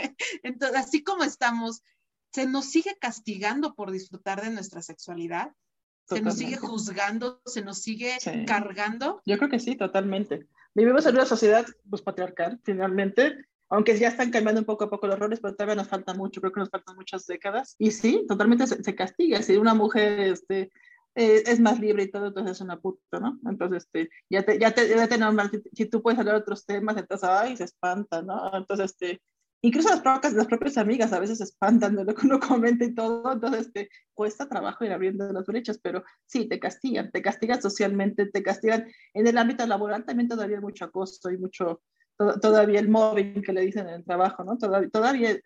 entonces, 0.43 0.79
así 0.79 1.05
como 1.05 1.23
estamos, 1.23 1.83
se 2.33 2.47
nos 2.47 2.65
sigue 2.65 2.97
castigando 2.99 3.75
por 3.75 3.93
disfrutar 3.93 4.43
de 4.43 4.51
nuestra 4.51 4.81
sexualidad, 4.81 5.53
se 6.07 6.21
nos 6.21 6.37
sigue 6.37 6.57
juzgando, 6.57 7.41
se 7.47 7.63
nos 7.63 7.79
sigue 7.79 8.17
cargando. 8.47 9.23
Yo 9.25 9.39
creo 9.39 9.49
que 9.49 9.59
sí, 9.59 9.75
totalmente. 9.75 10.47
Vivimos 10.75 11.07
en 11.07 11.15
una 11.15 11.25
sociedad 11.25 11.65
pues, 11.89 12.03
patriarcal, 12.03 12.61
finalmente, 12.63 13.47
aunque 13.75 13.99
ya 13.99 14.09
están 14.09 14.31
cambiando 14.31 14.61
un 14.61 14.67
poco 14.67 14.85
a 14.85 14.91
poco 14.91 15.07
los 15.07 15.19
roles, 15.19 15.41
pero 15.41 15.55
todavía 15.55 15.75
nos 15.75 15.89
falta 15.89 16.15
mucho, 16.15 16.41
creo 16.41 16.53
que 16.53 16.61
nos 16.61 16.71
faltan 16.71 16.95
muchas 16.95 17.27
décadas. 17.27 17.75
Y 17.79 17.91
sí, 17.91 18.25
totalmente 18.29 18.67
se, 18.67 18.95
castiga. 18.95 19.43
Si 19.43 19.57
una 19.57 19.75
mujer 19.75 20.21
este, 20.21 20.71
eh, 21.17 21.43
es 21.45 21.59
más 21.59 21.81
libre 21.81 22.05
y 22.05 22.11
todo, 22.11 22.29
entonces 22.29 22.53
es 22.57 22.61
una 22.61 22.81
puta, 22.81 23.19
¿no? 23.19 23.39
Entonces, 23.49 23.85
este, 23.85 24.11
ya 24.31 24.45
te, 24.45 24.61
ya 24.61 24.71
te, 24.71 24.89
ya 24.89 25.09
te 25.09 25.19
normal, 25.19 25.51
si, 25.73 25.87
tú 25.87 26.03
puedes 26.03 26.21
hablar 26.21 26.37
de 26.37 26.43
otros 26.43 26.65
temas, 26.65 26.97
entonces, 26.97 27.29
ay, 27.29 27.57
se 27.57 27.65
espanta, 27.65 28.23
¿no? 28.23 28.57
Entonces, 28.57 28.93
este, 28.93 29.21
incluso 29.63 29.89
las 29.89 30.03
propias, 30.03 30.35
las 30.35 30.47
propias 30.47 30.79
amigas 30.79 31.13
a 31.13 31.19
veces 31.19 31.39
se 31.39 31.45
espantan 31.45 31.97
de 31.97 32.05
lo 32.05 32.15
que 32.15 32.27
uno 32.27 32.39
comenta 32.55 32.85
y 32.85 32.95
todo, 32.95 33.33
entonces 33.33 33.67
este, 33.67 33.91
cuesta 34.13 34.49
trabajo 34.49 34.85
ir 34.85 34.93
abriendo 34.93 35.33
las 35.33 35.47
brechas, 35.47 35.79
pero 35.83 36.05
sí, 36.27 36.47
te 36.49 36.61
castigan, 36.61 37.11
te 37.11 37.23
castigan 37.23 37.61
socialmente, 37.61 38.27
te 38.27 38.43
castigan 38.43 38.87
en 39.15 39.27
el 39.27 39.37
ámbito 39.37 39.67
laboral, 39.67 40.05
también 40.05 40.29
todavía 40.29 40.59
hay 40.59 40.63
mucho 40.63 40.85
acoso 40.85 41.31
y 41.31 41.39
mucho, 41.39 41.83
todavía 42.17 42.81
el 42.81 42.89
móvil 42.89 43.43
que 43.43 43.53
le 43.53 43.63
dicen 43.63 43.89
en 43.89 43.95
el 43.95 44.05
trabajo, 44.05 44.45
¿no? 44.45 44.57
Todavía, 44.57 44.89
todavía 44.91 45.39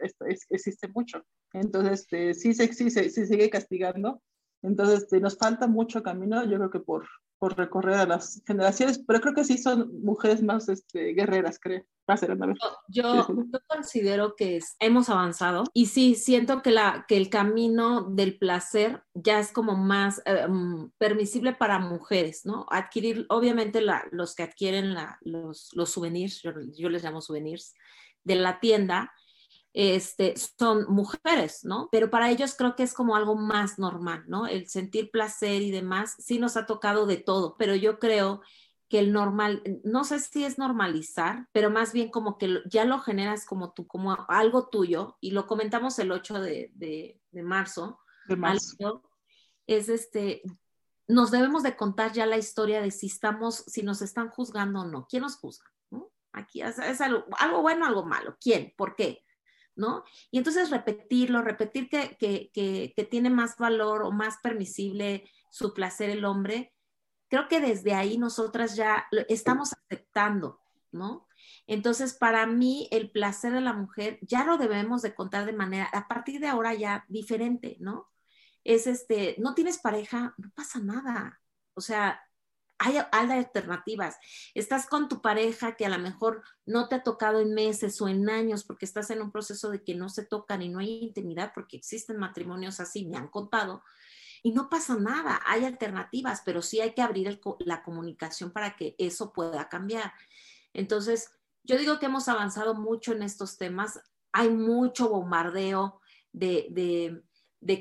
existe 0.50 0.88
mucho. 0.88 1.22
Entonces, 1.52 2.00
este, 2.00 2.34
sí, 2.34 2.54
se, 2.54 2.72
sí, 2.72 2.90
se, 2.90 3.08
sigue 3.10 3.50
castigando. 3.50 4.22
Entonces, 4.62 5.02
este, 5.02 5.20
nos 5.20 5.38
falta 5.38 5.66
mucho 5.66 6.02
camino, 6.02 6.44
yo 6.44 6.58
creo 6.58 6.70
que 6.70 6.80
por, 6.80 7.06
por 7.38 7.56
recorrer 7.56 7.96
a 7.96 8.06
las 8.06 8.42
generaciones, 8.46 8.98
pero 9.06 9.20
creo 9.20 9.34
que 9.34 9.44
sí 9.44 9.58
son 9.58 10.02
mujeres 10.02 10.42
más 10.42 10.68
este, 10.68 11.12
guerreras, 11.12 11.58
creo. 11.60 11.84
Yo, 12.88 13.26
yo, 13.28 13.60
considero 13.66 14.34
que 14.34 14.60
hemos 14.80 15.10
avanzado 15.10 15.64
y 15.74 15.86
sí, 15.86 16.14
siento 16.14 16.62
que, 16.62 16.70
la, 16.70 17.04
que 17.06 17.18
el 17.18 17.28
camino 17.28 18.02
del 18.02 18.38
placer 18.38 19.02
ya 19.12 19.38
es 19.38 19.52
como 19.52 19.76
más 19.76 20.22
eh, 20.24 20.46
mm, 20.48 20.92
permisible 20.96 21.52
para 21.52 21.78
mujeres, 21.78 22.46
¿no? 22.46 22.64
Adquirir, 22.70 23.26
obviamente 23.28 23.82
los 24.10 24.34
que 24.34 24.42
adquieren 24.42 24.96
los, 25.20 25.68
los 25.74 25.90
souvenirs, 25.90 26.40
yo, 26.42 26.88
les 26.88 27.04
llamo 27.04 27.20
souvenirs, 27.20 27.74
de 28.24 28.36
la 28.36 28.58
tienda, 28.58 29.12
este, 29.72 30.34
son 30.36 30.86
mujeres, 30.88 31.64
¿no? 31.64 31.88
Pero 31.92 32.10
para 32.10 32.30
ellos 32.30 32.54
creo 32.56 32.74
que 32.74 32.82
es 32.82 32.94
como 32.94 33.16
algo 33.16 33.36
más 33.36 33.78
normal, 33.78 34.24
¿no? 34.26 34.46
El 34.46 34.68
sentir 34.68 35.10
placer 35.10 35.62
y 35.62 35.70
demás, 35.70 36.14
sí 36.18 36.38
nos 36.38 36.56
ha 36.56 36.66
tocado 36.66 37.06
de 37.06 37.16
todo, 37.16 37.56
pero 37.58 37.74
yo 37.74 37.98
creo 37.98 38.40
que 38.88 38.98
el 38.98 39.12
normal, 39.12 39.62
no 39.84 40.04
sé 40.04 40.18
si 40.18 40.44
es 40.44 40.58
normalizar, 40.58 41.46
pero 41.52 41.70
más 41.70 41.92
bien 41.92 42.10
como 42.10 42.38
que 42.38 42.62
ya 42.70 42.86
lo 42.86 42.98
generas 43.00 43.44
como 43.44 43.72
tú, 43.72 43.86
como 43.86 44.16
algo 44.28 44.68
tuyo, 44.68 45.18
y 45.20 45.32
lo 45.32 45.46
comentamos 45.46 45.98
el 45.98 46.10
8 46.10 46.40
de, 46.40 46.70
de, 46.74 47.42
marzo, 47.42 48.00
de 48.26 48.36
marzo. 48.36 49.02
es 49.66 49.90
este, 49.90 50.42
nos 51.06 51.30
debemos 51.30 51.62
de 51.62 51.76
contar 51.76 52.12
ya 52.12 52.24
la 52.24 52.38
historia 52.38 52.80
de 52.80 52.90
si 52.90 53.06
estamos, 53.06 53.64
si 53.66 53.82
nos 53.82 54.00
están 54.00 54.28
juzgando 54.30 54.80
o 54.80 54.84
no. 54.86 55.06
¿Quién 55.06 55.22
nos 55.22 55.36
juzga? 55.36 55.66
Aquí 56.32 56.62
es, 56.62 57.00
algo, 57.00 57.24
algo, 57.38 57.62
bueno, 57.62 57.86
algo 57.86 58.04
malo. 58.04 58.36
¿Quién? 58.40 58.72
¿Por 58.76 58.94
qué? 58.94 59.24
¿No? 59.78 60.02
Y 60.32 60.38
entonces 60.38 60.70
repetirlo, 60.70 61.40
repetir 61.40 61.88
que, 61.88 62.16
que, 62.18 62.50
que, 62.52 62.92
que 62.96 63.04
tiene 63.04 63.30
más 63.30 63.56
valor 63.58 64.02
o 64.02 64.10
más 64.10 64.38
permisible 64.42 65.30
su 65.52 65.72
placer 65.72 66.10
el 66.10 66.24
hombre, 66.24 66.74
creo 67.28 67.46
que 67.46 67.60
desde 67.60 67.94
ahí 67.94 68.18
nosotras 68.18 68.74
ya 68.74 69.06
estamos 69.28 69.72
aceptando, 69.72 70.60
¿no? 70.90 71.28
Entonces, 71.66 72.14
para 72.14 72.46
mí, 72.46 72.88
el 72.90 73.10
placer 73.10 73.52
de 73.52 73.60
la 73.60 73.72
mujer 73.72 74.18
ya 74.22 74.44
lo 74.44 74.58
debemos 74.58 75.02
de 75.02 75.14
contar 75.14 75.46
de 75.46 75.52
manera, 75.52 75.84
a 75.92 76.08
partir 76.08 76.40
de 76.40 76.48
ahora 76.48 76.74
ya 76.74 77.04
diferente, 77.08 77.76
¿no? 77.80 78.08
Es 78.64 78.86
este, 78.86 79.36
no 79.38 79.54
tienes 79.54 79.78
pareja, 79.78 80.34
no 80.38 80.50
pasa 80.54 80.80
nada. 80.80 81.40
O 81.74 81.80
sea, 81.80 82.20
hay, 82.78 82.96
alternativas. 83.32 84.16
Estás 84.54 84.86
con 84.86 85.08
tu 85.08 85.20
pareja 85.20 85.76
que 85.76 85.86
a 85.86 85.88
lo 85.88 85.98
mejor 85.98 86.42
no 86.64 86.88
te 86.88 86.96
ha 86.96 87.02
tocado 87.02 87.40
en 87.40 87.54
meses 87.54 88.00
o 88.00 88.08
en 88.08 88.28
años 88.30 88.64
porque 88.64 88.84
estás 88.84 89.10
en 89.10 89.20
un 89.20 89.32
proceso 89.32 89.70
de 89.70 89.82
que 89.82 89.94
no 89.94 90.08
se 90.08 90.24
tocan 90.24 90.62
y 90.62 90.68
no 90.68 90.78
hay 90.78 91.02
intimidad 91.02 91.52
porque 91.54 91.76
existen 91.76 92.18
matrimonios 92.18 92.80
así, 92.80 93.04
me 93.06 93.16
han 93.16 93.28
contado. 93.28 93.82
Y 94.42 94.52
no 94.52 94.68
pasa 94.68 94.96
nada, 94.96 95.40
hay 95.44 95.64
alternativas, 95.64 96.42
pero 96.44 96.62
sí 96.62 96.80
hay 96.80 96.94
que 96.94 97.02
abrir 97.02 97.40
la 97.58 97.82
comunicación 97.82 98.52
para 98.52 98.76
que 98.76 98.94
eso 98.98 99.32
pueda 99.32 99.68
cambiar. 99.68 100.12
Entonces, 100.72 101.32
yo 101.64 101.76
digo 101.76 101.98
que 101.98 102.06
hemos 102.06 102.28
avanzado 102.28 102.74
mucho 102.74 103.12
en 103.12 103.22
estos 103.22 103.58
temas, 103.58 104.00
hay 104.32 104.50
mucho 104.50 105.08
bombardeo 105.08 106.00
de, 106.32 107.22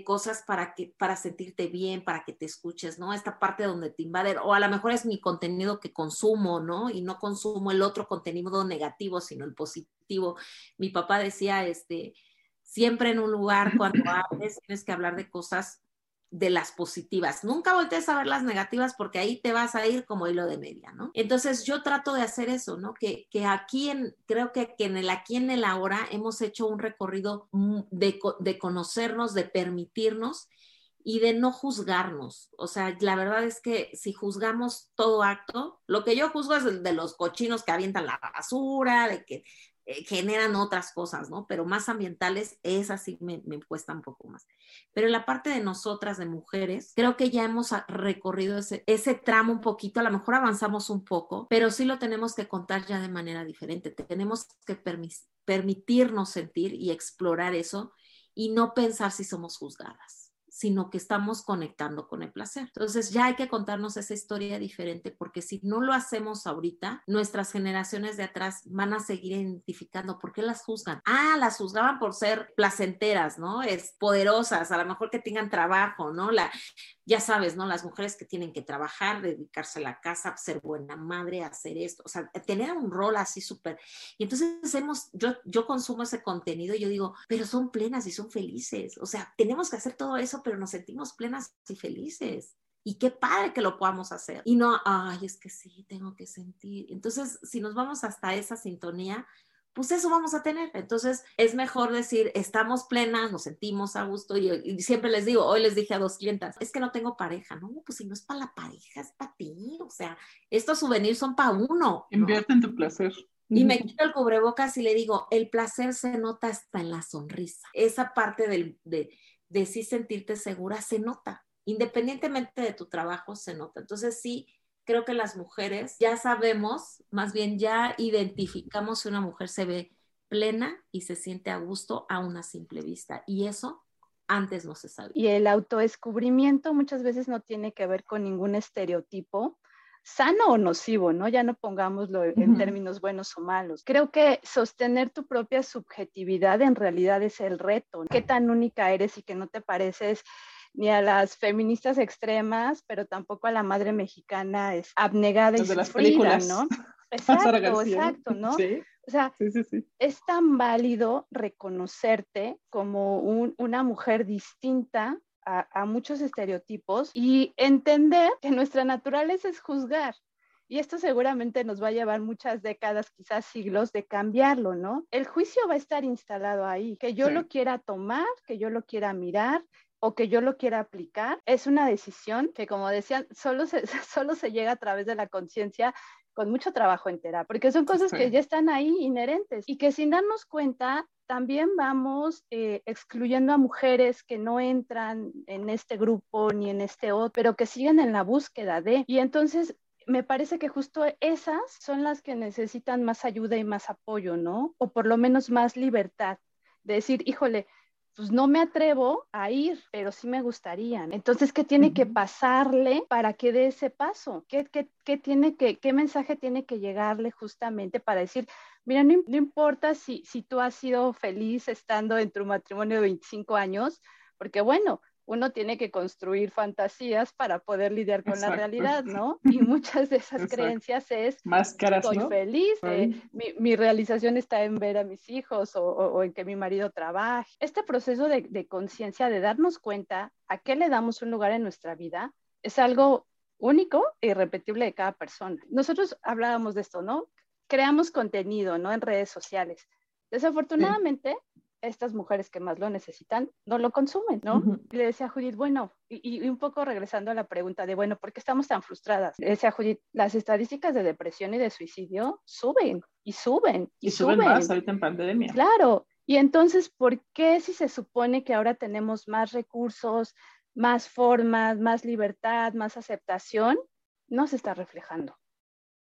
cosas 0.04 0.44
para, 0.46 0.74
que, 0.74 0.94
para 0.98 1.16
sentirte 1.16 1.68
bien, 1.68 2.04
para 2.04 2.24
que 2.24 2.34
te 2.34 2.46
escuches, 2.46 3.00
¿no? 3.00 3.13
Esta 3.13 3.40
parte 3.40 3.63
donde 3.63 3.90
te 3.90 4.04
invaden, 4.04 4.38
o 4.38 4.54
a 4.54 4.60
lo 4.60 4.70
mejor 4.70 4.92
es 4.92 5.06
mi 5.06 5.20
contenido 5.20 5.80
que 5.80 5.94
consumo, 5.94 6.60
¿no? 6.60 6.90
Y 6.90 7.02
no 7.02 7.18
consumo 7.20 7.72
el 7.72 7.82
otro 7.82 8.08
contenido 8.08 8.66
negativo, 8.66 9.22
sino 9.22 9.46
el 9.46 9.54
positivo. 9.54 10.38
Mi 10.78 10.90
papá 10.90 11.20
decía, 11.20 11.66
este, 11.66 12.13
siempre 12.63 13.12
en 13.12 13.20
un 13.20 13.32
lugar 13.32 13.78
cuando 13.78 14.04
hables 14.32 14.60
tienes 14.66 14.84
que 14.84 14.92
hablar 14.92 15.16
de 15.16 15.30
cosas 15.30 15.82
de 16.30 16.50
las 16.50 16.72
positivas. 16.72 17.44
Nunca 17.44 17.74
voltees 17.74 18.10
a 18.10 18.18
ver 18.18 18.28
las 18.28 18.44
negativas 18.44 18.94
porque 18.98 19.20
ahí 19.20 19.40
te 19.42 19.54
vas 19.54 19.76
a 19.76 19.88
ir 19.88 20.06
como 20.06 20.28
hilo 20.28 20.46
de 20.46 20.58
media, 20.58 20.92
¿no? 20.92 21.12
Entonces 21.13 21.63
yo 21.63 21.84
trato 21.84 22.13
de 22.13 22.22
hacer 22.22 22.50
eso, 22.50 22.78
¿no? 22.78 22.94
Que, 22.94 23.28
aquí 23.46 23.90
en, 23.90 24.16
creo 24.26 24.52
que, 24.52 24.76
en 24.80 24.98
el 24.98 25.10
aquí 25.10 25.38
en 25.38 25.50
el 25.50 25.63
ahora 25.63 26.08
hemos 26.12 26.42
hecho 26.42 26.68
un 26.68 26.80
recorrido 26.80 27.50
de, 27.92 28.20
de 28.40 28.60
conocernos, 28.60 29.34
de 29.34 29.46
permitirnos 29.46 30.50
y 31.04 31.20
de 31.20 31.34
no 31.34 31.54
juzgarnos. 31.54 32.50
O 32.58 32.68
sea, 32.68 32.98
la 33.00 33.16
verdad 33.16 33.46
es 33.46 33.62
que 33.62 33.90
si 33.94 34.12
juzgamos 34.12 34.90
todo 34.96 35.24
acto, 35.24 35.80
lo 35.88 36.04
que 36.04 36.18
yo 36.18 36.30
juzgo 36.30 36.56
es 36.56 36.84
de 36.84 36.94
los 36.94 37.16
cochinos 37.16 37.63
que 37.63 37.72
avientan 37.72 38.06
la 38.06 38.20
basura, 38.22 39.08
de 39.08 39.24
que 39.24 39.46
eh, 39.88 40.04
generan 40.04 40.56
otras 40.58 40.91
cosas, 40.91 41.30
¿no? 41.30 41.47
Pero 41.47 41.63
más 41.63 41.88
ambientales, 41.88 42.60
esas 42.62 43.04
sí 43.04 43.17
me, 43.21 43.41
me 43.45 43.62
cuesta 43.62 43.93
un 43.93 44.02
poco 44.02 44.28
más. 44.28 44.45
Pero 44.93 45.08
en 45.08 45.13
la 45.13 45.26
parte 45.26 45.50
de 45.50 45.62
nosotras, 45.62 46.17
de 46.17 46.26
mujeres, 46.26 46.91
creo 46.93 47.15
que 47.15 47.30
ya 47.30 47.45
hemos 47.45 47.71
recorrido 47.88 48.58
ese, 48.58 48.84
ese 48.86 49.15
tramo 49.15 49.54
un 49.54 49.62
poquito, 49.62 50.02
a 50.02 50.04
lo 50.04 50.12
mejor 50.12 50.36
avanzamos 50.36 50.89
un 50.89 51.06
poco, 51.06 51.47
pero 51.50 51.71
sí 51.71 51.86
lo 51.86 52.00
tenemos 52.00 52.36
que 52.36 52.50
contar 52.50 52.86
ya 52.86 53.00
de 53.00 53.08
manera 53.08 53.45
diferente. 53.45 53.89
Tenemos 53.91 54.47
que 54.65 54.76
permitirnos 55.45 56.32
sentir 56.32 56.73
y 56.73 56.91
explorar 56.91 57.56
eso 57.56 57.93
y 58.36 58.50
no 58.50 58.73
pensar 58.73 59.13
si 59.13 59.23
somos 59.23 59.58
juzgadas 59.58 60.27
sino 60.58 60.89
que 60.89 60.98
estamos 60.98 61.43
conectando 61.43 62.08
con 62.08 62.24
el 62.24 62.32
placer. 62.32 62.63
Entonces 62.63 63.12
ya 63.12 63.26
hay 63.26 63.36
que 63.36 63.48
contarnos 63.48 63.96
esa 63.96 64.15
historia 64.15 64.58
diferente 64.58 65.12
porque 65.12 65.43
si 65.43 65.60
no 65.62 65.82
lo 65.82 65.93
hacemos 65.93 66.48
ahorita, 66.48 67.04
nuestras 67.06 67.52
generaciones 67.52 68.17
de 68.17 68.24
atrás 68.24 68.63
van 68.65 68.91
a 68.96 69.00
seguir 69.00 69.34
identificando 69.34 70.17
por 70.17 70.34
qué 70.34 70.41
las 70.41 70.63
juzgan. 70.63 71.00
Ah, 71.06 71.36
las 71.38 71.58
juzgaban 71.58 72.00
por 72.00 72.15
ser 72.15 72.56
placenteras, 72.56 73.38
¿no? 73.38 73.62
Es 73.62 73.93
poderosas, 74.00 74.72
a 74.72 74.78
lo 74.78 74.86
mejor 74.86 75.12
que 75.12 75.20
tengan 75.20 75.52
trabajo, 75.52 76.12
¿no? 76.12 76.32
La, 76.32 76.52
ya 77.06 77.20
sabes, 77.20 77.56
¿no? 77.56 77.67
Las 77.67 77.84
mujeres 77.84 78.15
que 78.15 78.26
tienen 78.26 78.52
que 78.52 78.63
trabajar, 78.63 79.22
dedicarse 79.22 79.78
a 79.78 79.84
la 79.84 80.02
casa, 80.02 80.36
ser 80.38 80.60
buena 80.60 80.96
madre, 80.96 81.43
hacer 81.43 81.78
esto, 81.78 82.02
o 82.04 82.10
sea, 82.10 82.32
tener 82.48 82.72
un 82.72 82.89
rol 82.89 83.15
así 83.15 83.41
súper. 83.41 83.80
Y 84.17 84.24
entonces 84.24 84.74
hemos, 84.74 85.12
yo, 85.13 85.36
yo 85.46 85.67
consumo 85.67 86.02
ese 86.02 86.24
contenido 86.24 86.74
y 86.74 86.80
yo 86.80 86.89
digo, 86.89 87.13
pero 87.28 87.46
son 87.46 87.70
plenas 87.70 88.08
y 88.08 88.12
son 88.12 88.32
felices, 88.32 88.98
o 88.98 89.06
sea, 89.06 89.32
tenemos 89.38 89.70
que 89.70 89.78
hacer 89.78 89.93
todo 89.93 90.17
eso, 90.17 90.41
pero 90.48 90.58
nos 90.58 90.70
sentimos 90.70 91.12
plenas 91.12 91.54
y 91.68 91.76
felices. 91.76 92.56
Y 92.86 92.96
qué 92.96 93.12
padre 93.12 93.52
que 93.52 93.62
lo 93.62 93.78
podamos 93.78 94.14
hacer. 94.14 94.42
Y 94.46 94.56
no, 94.56 94.80
ay, 94.86 95.20
es 95.26 95.38
que 95.38 95.50
sí, 95.50 95.86
tengo 95.90 96.16
que 96.16 96.26
sentir. 96.26 96.86
Entonces, 96.90 97.38
si 97.44 97.60
nos 97.60 97.76
vamos 97.76 98.06
hasta 98.06 98.34
esa 98.34 98.56
sintonía, 98.56 99.28
pues 99.74 99.92
eso 99.92 100.10
vamos 100.10 100.34
a 100.34 100.44
tener. 100.44 100.72
Entonces 100.74 101.26
es 101.36 101.54
mejor 101.54 101.92
decir, 101.92 102.32
estamos 102.34 102.86
plenas, 102.86 103.30
nos 103.34 103.44
sentimos 103.44 103.98
a 103.98 104.06
gusto 104.06 104.38
y, 104.38 104.80
siempre 104.80 105.12
les 105.12 105.26
digo, 105.26 105.44
hoy 105.46 105.62
les 105.62 105.76
dije 105.76 105.94
a 105.96 106.00
dos 106.00 106.18
clientas, 106.18 106.56
es 106.62 106.72
que 106.72 106.80
no 106.80 106.92
tengo 106.92 107.18
pareja, 107.18 107.58
no, 107.58 107.70
pues 107.86 107.98
si 107.98 108.06
no 108.06 108.14
es 108.14 108.22
para 108.22 108.40
la 108.40 108.54
pareja, 108.56 109.02
es 109.02 109.12
para 109.18 109.36
ti, 109.36 109.78
o 109.82 109.90
sea, 109.90 110.18
estos 110.50 110.80
souvenirs 110.80 111.18
son 111.18 111.36
para 111.36 111.52
uno. 111.52 112.08
Invierte 112.10 112.54
en 112.54 112.62
tu 112.62 112.74
placer. 112.74 113.14
Y 113.50 113.66
me 113.66 113.80
quito 113.80 114.04
el 114.04 114.14
cubrebocas 114.14 114.78
y 114.78 114.82
le 114.82 114.94
digo, 114.94 115.28
el 115.30 115.50
placer 115.50 115.94
se 115.94 116.18
nota 116.18 116.48
hasta 116.48 116.80
en 116.80 116.90
la 116.90 117.02
sonrisa. 117.02 117.68
Esa 117.74 118.14
parte 118.14 118.48
del, 118.48 118.80
de, 118.84 119.10
de 119.50 119.66
sí 119.66 119.84
sentirte 119.84 120.36
segura 120.36 120.82
se 120.82 121.00
nota. 121.00 121.45
Independientemente 121.66 122.62
de 122.62 122.74
tu 122.74 122.88
trabajo, 122.88 123.36
se 123.36 123.54
nota. 123.54 123.82
Entonces 123.82 124.22
sí, 124.22 124.48
creo 124.86 125.04
que 125.04 125.14
las 125.14 125.36
mujeres 125.36 125.98
ya 126.00 126.16
sabemos, 126.18 127.04
más 127.12 127.34
bien 127.34 127.60
ya 127.60 127.93
identificamos 127.98 129.02
si 129.02 129.10
una 129.10 129.22
mujer 129.22 129.50
se 129.50 129.66
ve 129.66 129.91
plena 130.30 130.84
y 130.91 131.02
se 131.02 131.16
siente 131.16 131.52
a 131.52 131.58
gusto 131.58 132.06
a 132.10 132.20
una 132.20 132.43
simple 132.43 132.82
vista. 132.82 133.24
Y 133.28 133.48
eso 133.48 133.84
antes 134.28 134.66
no 134.66 134.76
se 134.76 134.89
sabía. 134.89 135.12
Y 135.14 135.28
el 135.28 135.48
autodescubrimiento 135.48 136.74
muchas 136.74 137.04
veces 137.04 137.28
no 137.28 137.41
tiene 137.41 137.74
que 137.74 137.88
ver 137.88 138.04
con 138.04 138.24
ningún 138.24 138.56
estereotipo, 138.56 139.60
sano 140.08 140.47
o 140.47 140.58
nocivo, 140.58 141.12
¿no? 141.12 141.28
Ya 141.28 141.43
no 141.43 141.53
pongámoslo 141.53 142.24
en 142.24 142.58
términos 142.58 143.01
buenos 143.01 143.38
o 143.38 143.41
malos. 143.41 143.84
Creo 143.84 144.10
que 144.10 144.39
sostener 144.41 145.10
tu 145.10 145.28
propia 145.28 145.64
subjetividad 145.64 146.62
en 146.62 146.76
realidad 146.76 147.22
es 147.24 147.41
el 147.41 147.60
reto. 147.60 148.05
¿Qué 148.10 148.22
tan 148.22 148.49
única 148.49 148.91
eres 148.91 149.18
y 149.18 149.24
que 149.24 149.36
no 149.36 149.47
te 149.47 149.60
pareces 149.60 150.24
ni 150.74 150.89
a 150.89 151.01
las 151.01 151.36
feministas 151.36 151.97
extremas, 151.97 152.84
pero 152.88 153.05
tampoco 153.05 153.47
a 153.47 153.51
la 153.51 153.64
madre 153.64 153.91
mexicana 153.91 154.76
es 154.76 154.93
abnegada 154.95 155.58
y 155.58 155.66
sufrida, 155.66 156.38
¿no? 156.47 156.68
Exacto, 157.12 157.82
exacto, 157.82 158.34
¿no? 158.34 158.51
O 158.53 159.12
sea, 159.12 159.34
es 159.99 160.20
tan 160.26 160.58
válido 160.58 161.28
reconocerte 161.32 162.60
como 162.70 163.20
una 163.20 163.84
mujer 163.84 164.26
distinta 164.26 165.18
a, 165.48 165.86
muchos 165.86 166.22
estereotipos 166.22 167.12
y 167.14 167.54
entender 167.58 168.30
que 168.41 168.52
nuestra 168.52 168.84
naturaleza 168.84 169.50
es 169.50 169.62
juzgar. 169.62 170.16
Y 170.70 170.80
esto 170.80 170.98
seguramente 170.98 171.64
nos 171.64 171.82
va 171.82 171.88
a 171.88 171.91
llevar 171.91 172.20
muchas 172.20 172.62
décadas, 172.62 173.10
quizás 173.12 173.45
siglos, 173.45 173.93
de 173.93 174.06
cambiarlo, 174.06 174.76
¿no? 174.76 175.08
El 175.12 175.26
juicio 175.26 175.62
va 175.70 175.76
a 175.76 175.78
estar 175.78 176.04
instalado 176.04 176.66
ahí, 176.66 176.98
que 176.98 177.14
yo 177.14 177.30
lo 177.30 177.48
quiera 177.48 177.80
tomar, 177.80 178.26
que 178.45 178.58
yo 178.58 178.70
lo 178.70 178.84
quiera 178.84 179.14
mirar, 179.14 179.64
o 180.00 180.14
que 180.14 180.28
yo 180.28 180.41
lo 180.41 180.58
quiera 180.58 180.80
aplicar, 180.80 181.41
es 181.45 181.66
una 181.66 181.88
decisión 181.88 182.52
que, 182.54 182.68
como 182.68 182.88
decían, 182.89 183.28
solo 183.32 183.66
se, 183.66 183.84
solo 184.08 184.36
se 184.36 184.52
llega 184.52 184.72
a 184.72 184.76
través 184.76 185.06
de 185.06 185.16
la 185.16 185.28
conciencia 185.28 185.93
con 186.34 186.52
mucho 186.52 186.72
trabajo 186.72 187.10
en 187.10 187.20
terapia, 187.20 187.48
porque 187.48 187.72
son 187.72 187.86
cosas 187.86 188.12
que 188.12 188.30
ya 188.30 188.39
están 188.39 188.70
ahí 188.70 188.95
inherentes 189.00 189.64
y 189.68 189.78
que 189.78 189.91
sin 189.91 190.12
darnos 190.12 190.45
cuenta 190.45 191.08
también 191.28 191.75
vamos 191.75 192.45
eh, 192.49 192.82
excluyendo 192.86 193.53
a 193.53 193.57
mujeres 193.57 194.23
que 194.23 194.38
no 194.38 194.59
entran 194.59 195.32
en 195.45 195.69
este 195.69 195.97
grupo 195.97 196.51
ni 196.51 196.69
en 196.69 196.82
este 196.82 197.11
otro, 197.11 197.32
pero 197.34 197.55
que 197.55 197.65
siguen 197.65 197.99
en 197.99 198.13
la 198.13 198.23
búsqueda 198.23 198.82
de. 198.82 199.03
Y 199.07 199.19
entonces 199.19 199.78
me 200.07 200.23
parece 200.23 200.57
que 200.57 200.69
justo 200.69 201.03
esas 201.19 201.61
son 201.80 202.03
las 202.03 202.21
que 202.21 202.36
necesitan 202.36 203.03
más 203.03 203.25
ayuda 203.25 203.57
y 203.57 203.63
más 203.63 203.89
apoyo, 203.89 204.38
¿no? 204.38 204.73
O 204.78 204.91
por 204.91 205.05
lo 205.05 205.17
menos 205.17 205.49
más 205.49 205.75
libertad. 205.75 206.39
De 206.84 206.95
decir, 206.95 207.21
híjole, 207.25 207.67
pues 208.18 208.32
no 208.32 208.47
me 208.47 208.59
atrevo 208.59 209.28
a 209.32 209.51
ir, 209.51 209.80
pero 209.91 210.11
sí 210.11 210.28
me 210.28 210.41
gustaría. 210.41 211.03
Entonces, 211.11 211.53
¿qué 211.53 211.63
tiene 211.63 211.93
que 211.93 212.07
pasarle 212.07 213.05
para 213.07 213.34
que 213.34 213.51
dé 213.51 213.68
ese 213.68 213.91
paso? 213.91 214.43
¿Qué, 214.47 214.65
qué, 214.65 215.18
tiene 215.18 215.55
que, 215.55 215.78
qué 215.78 215.93
mensaje 215.93 216.36
tiene 216.36 216.65
que 216.65 216.80
llegarle 216.80 217.30
justamente 217.30 217.99
para 217.99 218.22
decir, 218.22 218.47
mira, 218.86 219.03
no, 219.03 219.22
no 219.28 219.38
importa 219.38 219.93
si, 219.93 220.24
si 220.26 220.41
tú 220.41 220.59
has 220.59 220.74
sido 220.74 221.13
feliz 221.13 221.68
estando 221.68 222.18
en 222.18 222.32
tu 222.32 222.43
matrimonio 222.43 222.95
de 222.95 223.01
25 223.01 223.55
años, 223.55 224.01
porque 224.39 224.61
bueno, 224.61 224.99
uno 225.28 225.51
tiene 225.51 225.78
que 225.78 225.91
construir 225.91 226.51
fantasías 226.51 227.34
para 227.34 227.59
poder 227.59 227.91
lidiar 227.91 228.23
con 228.23 228.39
la 228.39 228.49
realidad, 228.49 229.03
¿no? 229.03 229.39
Y 229.43 229.59
muchas 229.59 230.09
de 230.09 230.15
esas 230.17 230.49
creencias 230.49 231.11
es, 231.11 231.45
Máscaras, 231.45 232.05
estoy 232.05 232.28
feliz, 232.30 232.80
eh, 232.84 233.21
mi, 233.59 233.75
realización 233.75 234.38
está 234.38 234.63
en 234.63 234.75
ver 234.75 234.97
a 234.97 235.03
mis 235.03 235.30
hijos 235.30 235.75
o, 235.75 236.23
en 236.23 236.32
que 236.32 236.45
mi 236.45 236.55
marido 236.55 236.91
trabaje. 236.91 237.51
Este 237.59 237.84
proceso 237.84 238.30
de, 238.30 238.41
de 238.41 238.67
conciencia, 238.67 239.30
de 239.30 239.41
darnos 239.41 239.80
cuenta 239.80 240.32
a 240.47 240.57
qué 240.59 240.78
le 240.78 240.88
damos 240.88 241.21
un 241.21 241.30
lugar 241.30 241.51
en 241.51 241.61
nuestra 241.61 241.93
vida, 241.93 242.34
es 242.63 242.80
algo 242.80 243.28
único 243.57 244.05
e 244.21 244.28
irrepetible 244.28 244.86
de 244.86 244.93
cada 244.93 245.11
persona. 245.11 245.61
Nosotros 245.69 246.17
hablábamos 246.21 246.73
de 246.73 246.82
esto, 246.82 247.01
¿no? 247.01 247.28
Creamos 247.67 248.11
contenido, 248.11 248.78
¿no? 248.78 248.93
En 248.93 249.01
redes 249.01 249.30
sociales. 249.30 249.89
Desafortunadamente, 250.32 251.38
estas 251.88 252.14
mujeres 252.14 252.50
que 252.50 252.60
más 252.60 252.80
lo 252.80 252.90
necesitan 252.90 253.50
no 253.66 253.78
lo 253.78 253.92
consumen, 253.92 254.42
¿no? 254.44 254.64
le 254.92 255.06
decía 255.06 255.28
a 255.28 255.30
Judith, 255.30 255.56
bueno, 255.56 255.94
y, 256.10 256.48
un 256.48 256.58
poco 256.58 256.86
regresando 256.86 257.32
a 257.32 257.34
la 257.34 257.48
pregunta 257.48 257.86
de, 257.86 257.96
bueno, 257.96 258.18
¿por 258.18 258.34
qué 258.34 258.40
estamos 258.40 258.68
tan 258.68 258.82
frustradas? 258.82 259.36
Le 259.40 259.50
decía 259.50 259.70
a 259.70 259.72
Judith, 259.72 260.00
las 260.14 260.36
estadísticas 260.36 260.94
de 260.94 261.04
depresión 261.04 261.54
y 261.54 261.58
de 261.58 261.70
suicidio 261.70 262.42
suben 262.46 263.02
y 263.24 263.34
suben 263.34 263.92
y, 264.00 264.12
suben. 264.12 264.38
más 264.40 264.70
ahorita 264.70 264.92
en 264.92 265.00
pandemia. 265.00 265.54
Claro. 265.54 266.08
Y 266.26 266.38
entonces, 266.38 266.90
¿por 266.90 267.22
qué 267.34 267.60
si 267.62 267.74
se 267.74 267.88
supone 267.88 268.44
que 268.44 268.54
ahora 268.54 268.76
tenemos 268.76 269.28
más 269.28 269.54
recursos, 269.54 270.36
más 270.76 271.08
formas, 271.08 271.80
más 271.80 272.04
libertad, 272.04 272.74
más 272.74 272.98
aceptación, 272.98 273.78
no 274.28 274.48
se 274.48 274.58
está 274.58 274.74
reflejando? 274.74 275.38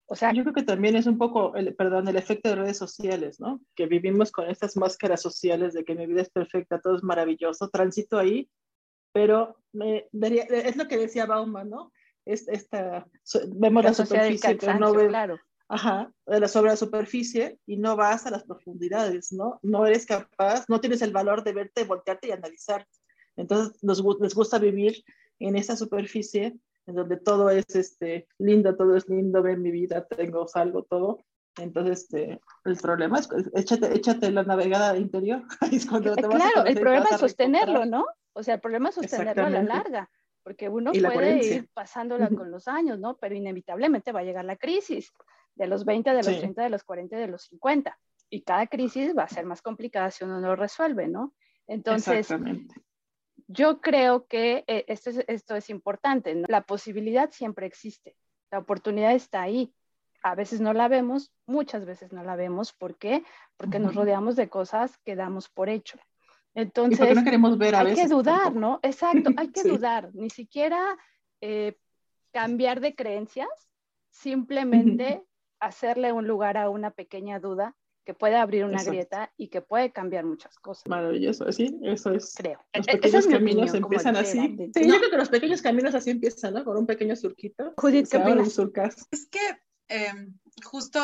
O 0.06 0.16
sea, 0.16 0.32
yo 0.32 0.42
creo 0.42 0.54
que 0.54 0.62
también 0.62 0.96
es 0.96 1.06
un 1.06 1.16
poco, 1.16 1.54
el, 1.54 1.74
perdón, 1.74 2.08
el 2.08 2.16
efecto 2.16 2.48
de 2.48 2.56
redes 2.56 2.76
sociales, 2.76 3.40
¿no? 3.40 3.60
Que 3.74 3.86
vivimos 3.86 4.30
con 4.30 4.50
estas 4.50 4.76
máscaras 4.76 5.22
sociales 5.22 5.72
de 5.72 5.84
que 5.84 5.94
mi 5.94 6.06
vida 6.06 6.22
es 6.22 6.30
perfecta, 6.30 6.80
todo 6.80 6.96
es 6.96 7.02
maravilloso, 7.02 7.70
transito 7.70 8.18
ahí, 8.18 8.50
pero 9.12 9.56
me 9.72 10.08
es 10.12 10.76
lo 10.76 10.88
que 10.88 10.98
decía 10.98 11.26
Bauman, 11.26 11.70
¿no? 11.70 11.92
Es, 12.24 12.46
esta, 12.48 13.06
vemos 13.54 13.84
la, 13.84 13.94
superficie, 13.94 14.56
pero 14.56 14.78
no 14.78 14.92
vemos, 14.92 15.08
claro. 15.08 15.38
ajá, 15.68 16.12
sobre 16.46 16.70
la 16.70 16.76
superficie 16.76 17.58
y 17.66 17.76
no 17.76 17.96
vas 17.96 18.26
a 18.26 18.30
las 18.30 18.44
profundidades, 18.44 19.32
¿no? 19.32 19.58
No 19.62 19.86
eres 19.86 20.06
capaz, 20.06 20.66
no 20.68 20.80
tienes 20.80 21.02
el 21.02 21.12
valor 21.12 21.42
de 21.42 21.52
verte, 21.52 21.84
voltearte 21.84 22.28
y 22.28 22.32
analizar. 22.32 22.86
Entonces, 23.36 23.82
nos, 23.82 24.02
les 24.20 24.34
gusta 24.34 24.58
vivir 24.58 25.02
en 25.38 25.56
esa 25.56 25.76
superficie 25.76 26.54
en 26.86 26.94
donde 26.94 27.16
todo 27.16 27.50
es 27.50 27.64
este, 27.74 28.26
lindo, 28.38 28.76
todo 28.76 28.96
es 28.96 29.08
lindo, 29.08 29.42
ven 29.42 29.62
mi 29.62 29.70
vida, 29.70 30.06
tengo, 30.06 30.46
salgo, 30.48 30.82
todo. 30.84 31.18
Entonces, 31.58 32.02
este, 32.02 32.40
el 32.64 32.76
problema 32.76 33.18
es, 33.18 33.28
échate, 33.54 33.94
échate 33.94 34.30
la 34.30 34.42
navegada 34.42 34.96
interior. 34.96 35.42
es 35.72 35.86
cuando 35.86 36.14
te 36.14 36.22
claro, 36.22 36.64
el 36.64 36.78
problema 36.78 37.06
es 37.10 37.20
sostenerlo, 37.20 37.84
¿no? 37.84 38.06
O 38.32 38.42
sea, 38.42 38.54
el 38.54 38.60
problema 38.60 38.88
es 38.88 38.94
sostenerlo 38.94 39.44
a 39.44 39.50
la 39.50 39.62
larga, 39.62 40.10
porque 40.42 40.68
uno 40.68 40.92
puede 40.92 41.44
ir 41.44 41.68
pasándola 41.74 42.28
con 42.28 42.50
los 42.50 42.68
años, 42.68 42.98
¿no? 42.98 43.16
Pero 43.18 43.34
inevitablemente 43.34 44.12
va 44.12 44.20
a 44.20 44.24
llegar 44.24 44.44
la 44.44 44.56
crisis 44.56 45.12
de 45.54 45.66
los 45.66 45.84
20, 45.84 46.10
de 46.10 46.16
los 46.16 46.38
30, 46.38 46.62
de 46.62 46.70
los 46.70 46.84
40, 46.84 47.16
de 47.16 47.26
los 47.28 47.42
50. 47.42 47.98
Y 48.30 48.42
cada 48.42 48.66
crisis 48.66 49.14
va 49.16 49.24
a 49.24 49.28
ser 49.28 49.44
más 49.44 49.60
complicada 49.60 50.10
si 50.10 50.24
uno 50.24 50.40
no 50.40 50.48
lo 50.48 50.56
resuelve, 50.56 51.06
¿no? 51.06 51.34
Entonces, 51.66 52.28
yo 53.48 53.80
creo 53.80 54.26
que 54.26 54.64
eh, 54.66 54.84
esto, 54.88 55.10
es, 55.10 55.24
esto 55.28 55.56
es 55.56 55.70
importante. 55.70 56.34
La 56.48 56.62
posibilidad 56.62 57.30
siempre 57.30 57.66
existe. 57.66 58.16
La 58.50 58.58
oportunidad 58.58 59.12
está 59.12 59.42
ahí. 59.42 59.74
A 60.22 60.34
veces 60.34 60.60
no 60.60 60.72
la 60.72 60.88
vemos, 60.88 61.32
muchas 61.46 61.84
veces 61.84 62.12
no 62.12 62.22
la 62.22 62.36
vemos. 62.36 62.72
¿Por 62.72 62.96
qué? 62.96 63.24
Porque 63.56 63.80
nos 63.80 63.94
rodeamos 63.94 64.36
de 64.36 64.48
cosas 64.48 64.96
que 64.98 65.16
damos 65.16 65.48
por 65.48 65.68
hecho. 65.68 65.98
Entonces, 66.54 67.14
no 67.14 67.24
queremos 67.24 67.58
ver 67.58 67.74
a 67.74 67.80
hay 67.80 67.94
que 67.94 68.06
dudar, 68.06 68.54
¿no? 68.54 68.78
Exacto, 68.82 69.30
hay 69.36 69.48
que 69.52 69.64
dudar. 69.64 70.10
Ni 70.14 70.30
siquiera 70.30 70.96
eh, 71.40 71.76
cambiar 72.30 72.80
de 72.80 72.94
creencias, 72.94 73.48
simplemente 74.10 75.24
hacerle 75.58 76.12
un 76.12 76.26
lugar 76.26 76.56
a 76.56 76.70
una 76.70 76.90
pequeña 76.90 77.40
duda 77.40 77.74
que 78.04 78.14
puede 78.14 78.36
abrir 78.36 78.64
una 78.64 78.82
grieta 78.82 79.32
y 79.36 79.48
que 79.48 79.60
puede 79.60 79.92
cambiar 79.92 80.24
muchas 80.24 80.58
cosas. 80.58 80.86
Maravilloso, 80.86 81.50
sí, 81.52 81.78
eso 81.82 82.12
es. 82.12 82.34
Creo. 82.36 82.58
Los 82.74 82.88
e-, 82.88 82.92
pequeños 82.92 83.26
caminos 83.26 83.74
empiezan 83.74 84.16
así. 84.16 84.56
Sí, 84.74 84.88
yo 84.88 84.98
creo 84.98 85.10
que 85.10 85.16
los 85.16 85.28
pequeños 85.28 85.62
caminos 85.62 85.94
así 85.94 86.10
empiezan, 86.10 86.54
¿no? 86.54 86.64
Con 86.64 86.76
un 86.76 86.86
pequeño 86.86 87.16
surquito. 87.16 87.74
Judith, 87.76 88.08
¿qué 88.10 88.16
opinas? 88.18 88.58
Es 89.10 89.28
que 89.28 89.40
em, 89.88 90.38
justo 90.64 91.00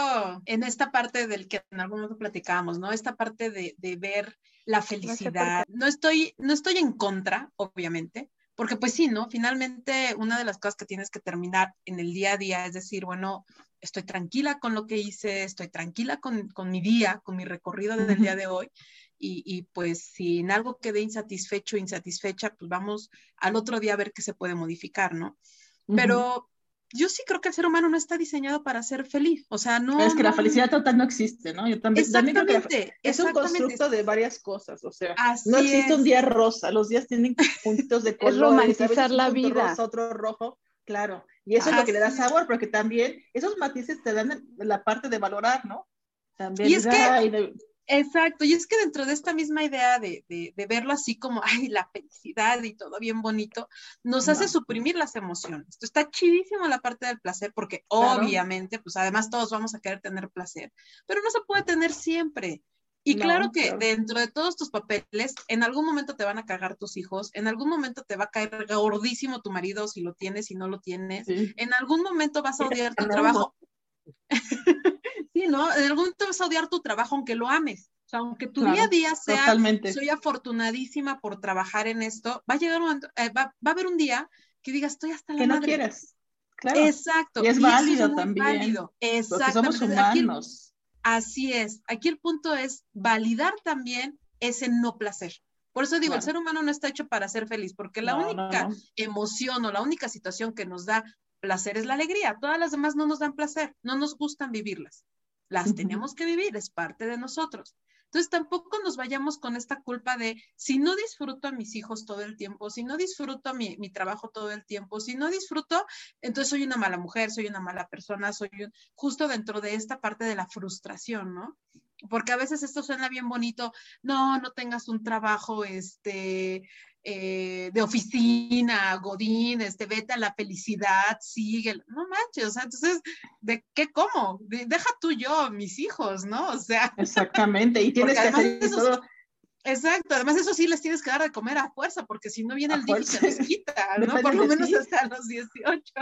en 0.46 0.62
esta 0.62 0.90
parte 0.90 1.26
del 1.26 1.48
que 1.48 1.62
en 1.70 1.80
algún 1.80 2.00
momento 2.00 2.18
platicábamos, 2.18 2.78
¿no? 2.78 2.90
Esta 2.90 3.16
parte 3.16 3.50
de, 3.50 3.74
de 3.78 3.96
ver 3.96 4.36
la 4.64 4.82
felicidad. 4.82 5.64
No 5.68 5.86
estoy, 5.86 6.34
no 6.36 6.52
estoy 6.52 6.76
en 6.76 6.92
contra, 6.92 7.50
obviamente, 7.56 8.30
porque 8.58 8.76
pues 8.76 8.92
sí, 8.92 9.06
¿no? 9.06 9.30
Finalmente, 9.30 10.16
una 10.18 10.36
de 10.36 10.44
las 10.44 10.58
cosas 10.58 10.74
que 10.74 10.84
tienes 10.84 11.10
que 11.10 11.20
terminar 11.20 11.74
en 11.84 12.00
el 12.00 12.12
día 12.12 12.32
a 12.32 12.36
día 12.36 12.66
es 12.66 12.72
decir, 12.72 13.04
bueno, 13.04 13.46
estoy 13.80 14.02
tranquila 14.02 14.58
con 14.58 14.74
lo 14.74 14.84
que 14.84 14.96
hice, 14.96 15.44
estoy 15.44 15.68
tranquila 15.68 16.18
con, 16.18 16.50
mi 16.68 16.80
día, 16.80 17.20
con 17.22 17.36
mi 17.36 17.44
recorrido 17.44 17.96
del 17.96 18.18
día 18.18 18.34
de 18.34 18.48
hoy. 18.48 18.68
Y, 19.16 19.62
pues 19.72 20.02
si 20.12 20.40
en 20.40 20.50
algo 20.50 20.78
quedé 20.78 21.02
insatisfecho, 21.02 21.76
insatisfecha, 21.76 22.52
pues 22.56 22.68
vamos 22.68 23.10
al 23.36 23.54
otro 23.54 23.78
día 23.78 23.92
a 23.92 23.96
ver 23.96 24.12
qué 24.12 24.22
se 24.22 24.34
puede 24.34 24.56
modificar, 24.56 25.14
¿no? 25.14 25.38
Pero 25.86 26.50
yo 26.92 27.08
sí 27.08 27.22
creo 27.26 27.40
que 27.40 27.48
el 27.48 27.54
ser 27.54 27.66
humano 27.66 27.88
no 27.88 27.96
está 27.96 28.16
diseñado 28.16 28.62
para 28.62 28.82
ser 28.82 29.04
feliz. 29.04 29.46
O 29.48 29.58
sea, 29.58 29.78
no. 29.78 30.00
Es 30.00 30.14
que 30.14 30.22
la 30.22 30.32
felicidad 30.32 30.70
total 30.70 30.96
no 30.96 31.04
existe, 31.04 31.52
¿no? 31.52 31.68
Yo 31.68 31.80
también, 31.80 32.06
creo 32.06 32.62
que 32.66 32.92
es 33.02 33.20
un 33.20 33.32
constructo 33.32 33.90
de 33.90 34.02
varias 34.02 34.38
cosas. 34.40 34.84
O 34.84 34.92
sea, 34.92 35.14
no 35.44 35.58
existe 35.58 35.94
un 35.94 36.04
día 36.04 36.22
rosa. 36.22 36.70
Los 36.70 36.88
días 36.88 37.06
tienen 37.06 37.36
puntitos 37.64 38.04
de 38.04 38.16
color. 38.16 38.34
es 38.34 38.40
romantizar 38.40 39.10
la 39.10 39.30
vida. 39.30 39.74
otro 39.78 40.12
rojo. 40.12 40.58
Claro, 40.84 41.26
y 41.44 41.56
eso 41.56 41.68
es 41.68 41.76
lo 41.76 41.84
que 41.84 41.92
le 41.92 41.98
da 41.98 42.10
sabor, 42.10 42.46
porque 42.46 42.66
también 42.66 43.22
esos 43.34 43.58
matices 43.58 44.02
te 44.02 44.14
dan 44.14 44.48
la 44.56 44.84
parte 44.84 45.10
de 45.10 45.18
valorar, 45.18 45.66
¿no? 45.66 45.86
También 46.34 46.70
y 46.70 46.74
es 46.74 46.86
que, 46.86 47.52
exacto, 47.88 48.44
y 48.44 48.52
es 48.52 48.66
que 48.66 48.76
dentro 48.78 49.04
de 49.04 49.12
esta 49.12 49.34
misma 49.34 49.64
idea 49.64 49.98
de, 49.98 50.24
verlo 50.68 50.92
así 50.92 51.18
como, 51.18 51.42
ay, 51.44 51.68
la 51.68 51.88
felicidad 51.92 52.62
y 52.62 52.74
todo 52.74 52.98
bien 52.98 53.22
bonito, 53.22 53.68
nos 54.02 54.28
hace 54.28 54.48
suprimir 54.48 54.96
las 54.96 55.16
emociones. 55.16 55.68
Esto 55.70 55.86
está 55.86 56.10
chidísimo 56.10 56.68
la 56.68 56.78
parte 56.78 57.06
del 57.06 57.20
placer, 57.20 57.52
porque 57.54 57.84
obviamente, 57.88 58.78
pues 58.78 58.96
además 58.96 59.30
todos 59.30 59.50
vamos 59.50 59.74
a 59.74 59.80
querer 59.80 60.00
tener 60.00 60.30
placer, 60.30 60.72
pero 61.06 61.20
no 61.22 61.30
se 61.30 61.40
puede 61.46 61.62
tener 61.62 61.92
siempre. 61.92 62.62
Y 63.04 63.16
claro 63.16 63.50
que 63.52 63.72
dentro 63.72 64.20
de 64.20 64.28
todos 64.28 64.56
tus 64.56 64.70
papeles, 64.70 65.34
en 65.48 65.62
algún 65.62 65.86
momento 65.86 66.14
te 66.14 66.24
van 66.24 66.36
a 66.36 66.44
cagar 66.44 66.76
tus 66.76 66.98
hijos, 66.98 67.30
en 67.32 67.48
algún 67.48 67.70
momento 67.70 68.02
te 68.06 68.16
va 68.16 68.24
a 68.24 68.30
caer 68.30 68.66
gordísimo 68.68 69.40
tu 69.40 69.50
marido 69.50 69.88
si 69.88 70.02
lo 70.02 70.12
tienes, 70.12 70.50
y 70.50 70.56
no 70.56 70.68
lo 70.68 70.80
tienes, 70.80 71.26
en 71.28 71.72
algún 71.74 72.02
momento 72.02 72.42
vas 72.42 72.60
a 72.60 72.66
odiar 72.66 72.94
tu 72.94 73.06
trabajo. 73.06 73.54
sí, 75.38 75.48
¿no? 75.48 75.72
En 75.74 75.84
algún 75.84 75.96
momento 75.96 76.26
vas 76.26 76.40
a 76.40 76.46
odiar 76.46 76.68
tu 76.68 76.80
trabajo 76.80 77.14
aunque 77.14 77.34
lo 77.34 77.48
ames. 77.48 77.90
O 78.06 78.08
sea, 78.08 78.18
aunque 78.20 78.46
tu 78.46 78.64
día 78.64 78.84
a 78.84 78.88
día 78.88 79.14
sea, 79.14 79.54
soy 79.92 80.08
afortunadísima 80.08 81.20
por 81.20 81.40
trabajar 81.40 81.88
en 81.88 82.02
esto, 82.02 82.42
va 82.50 82.54
a 82.54 82.58
llegar 82.58 82.80
un 82.80 82.86
momento, 82.86 83.08
eh, 83.16 83.28
va, 83.30 83.54
a 83.64 83.70
haber 83.70 83.86
un 83.86 83.98
día 83.98 84.30
que 84.62 84.72
digas, 84.72 84.92
estoy 84.92 85.10
hasta 85.10 85.34
la 85.34 85.40
que 85.40 85.46
no 85.46 85.60
quieres. 85.60 86.16
Claro. 86.56 86.80
Exacto. 86.80 87.44
Y 87.44 87.48
es 87.48 87.60
válido 87.60 88.14
también. 88.14 88.46
Válido. 88.46 88.94
Exacto. 89.00 89.52
somos 89.52 89.80
humanos. 89.80 90.74
Así 91.02 91.52
es. 91.52 91.82
Aquí 91.86 92.08
el 92.08 92.18
punto 92.18 92.54
es 92.54 92.84
validar 92.92 93.54
también 93.62 94.18
ese 94.40 94.68
no 94.68 94.96
placer. 94.96 95.34
Por 95.72 95.84
eso 95.84 96.00
digo, 96.00 96.14
el 96.14 96.22
ser 96.22 96.36
humano 96.36 96.62
no 96.62 96.70
está 96.70 96.88
hecho 96.88 97.06
para 97.06 97.28
ser 97.28 97.46
feliz, 97.46 97.74
porque 97.74 98.02
la 98.02 98.16
única 98.16 98.68
emoción 98.96 99.64
o 99.64 99.70
la 99.70 99.80
única 99.80 100.08
situación 100.08 100.52
que 100.52 100.66
nos 100.66 100.86
da 100.86 101.04
placer 101.40 101.76
es 101.76 101.86
la 101.86 101.94
alegría. 101.94 102.36
Todas 102.40 102.58
las 102.58 102.72
demás 102.72 102.96
no 102.96 103.06
nos 103.06 103.20
dan 103.20 103.34
placer, 103.34 103.76
no 103.82 103.96
nos 103.96 104.16
gustan 104.16 104.50
vivirlas. 104.50 105.04
Las 105.48 105.74
tenemos 105.74 106.14
que 106.14 106.26
vivir, 106.26 106.56
es 106.56 106.70
parte 106.70 107.06
de 107.06 107.18
nosotros. 107.18 107.76
Entonces 108.08 108.30
tampoco 108.30 108.78
nos 108.82 108.96
vayamos 108.96 109.38
con 109.38 109.54
esta 109.54 109.82
culpa 109.82 110.16
de 110.16 110.42
si 110.56 110.78
no 110.78 110.96
disfruto 110.96 111.48
a 111.48 111.52
mis 111.52 111.74
hijos 111.74 112.06
todo 112.06 112.22
el 112.22 112.38
tiempo, 112.38 112.70
si 112.70 112.82
no 112.82 112.96
disfruto 112.96 113.52
mi, 113.52 113.76
mi 113.78 113.90
trabajo 113.90 114.30
todo 114.30 114.50
el 114.50 114.64
tiempo, 114.64 114.98
si 114.98 115.14
no 115.14 115.28
disfruto, 115.28 115.84
entonces 116.22 116.48
soy 116.48 116.62
una 116.62 116.76
mala 116.76 116.96
mujer, 116.96 117.30
soy 117.30 117.46
una 117.48 117.60
mala 117.60 117.86
persona, 117.88 118.32
soy 118.32 118.48
justo 118.94 119.28
dentro 119.28 119.60
de 119.60 119.74
esta 119.74 120.00
parte 120.00 120.24
de 120.24 120.36
la 120.36 120.46
frustración, 120.46 121.34
¿no? 121.34 121.58
Porque 122.08 122.32
a 122.32 122.36
veces 122.36 122.62
esto 122.62 122.82
suena 122.82 123.10
bien 123.10 123.28
bonito, 123.28 123.74
no, 124.02 124.38
no 124.38 124.52
tengas 124.52 124.88
un 124.88 125.02
trabajo, 125.02 125.64
este, 125.64 126.66
eh, 127.10 127.70
de 127.72 127.80
oficina, 127.80 128.94
Godín, 128.96 129.62
este, 129.62 129.86
vete 129.86 130.12
a 130.12 130.18
la 130.18 130.34
felicidad, 130.34 131.16
sigue, 131.22 131.74
no 131.86 132.06
manches, 132.06 132.44
o 132.44 132.50
sea, 132.50 132.64
entonces, 132.64 133.00
¿de 133.40 133.64
qué 133.72 133.90
como? 133.90 134.40
deja 134.42 134.90
tú 135.00 135.12
yo, 135.12 135.50
mis 135.50 135.78
hijos, 135.78 136.26
¿no? 136.26 136.50
O 136.50 136.58
sea. 136.58 136.92
Exactamente, 136.98 137.80
y 137.80 137.92
tienes 137.94 138.12
que 138.12 138.28
hacer 138.28 138.58
eso. 138.62 139.00
Exacto, 139.64 140.16
además 140.16 140.36
eso 140.36 140.52
sí 140.52 140.66
les 140.66 140.82
tienes 140.82 141.00
que 141.00 141.08
dar 141.08 141.22
de 141.22 141.32
comer 141.32 141.56
a 141.56 141.72
fuerza, 141.72 142.04
porque 142.04 142.28
si 142.28 142.44
no 142.44 142.54
viene 142.54 142.74
el 142.74 142.84
día 142.84 143.02
se 143.02 143.22
les 143.22 143.38
quita, 143.38 143.74
¿no? 144.06 144.20
Por 144.20 144.34
lo 144.34 144.46
menos 144.46 144.70
hasta 144.74 145.06
los 145.06 145.26
18. 145.28 145.94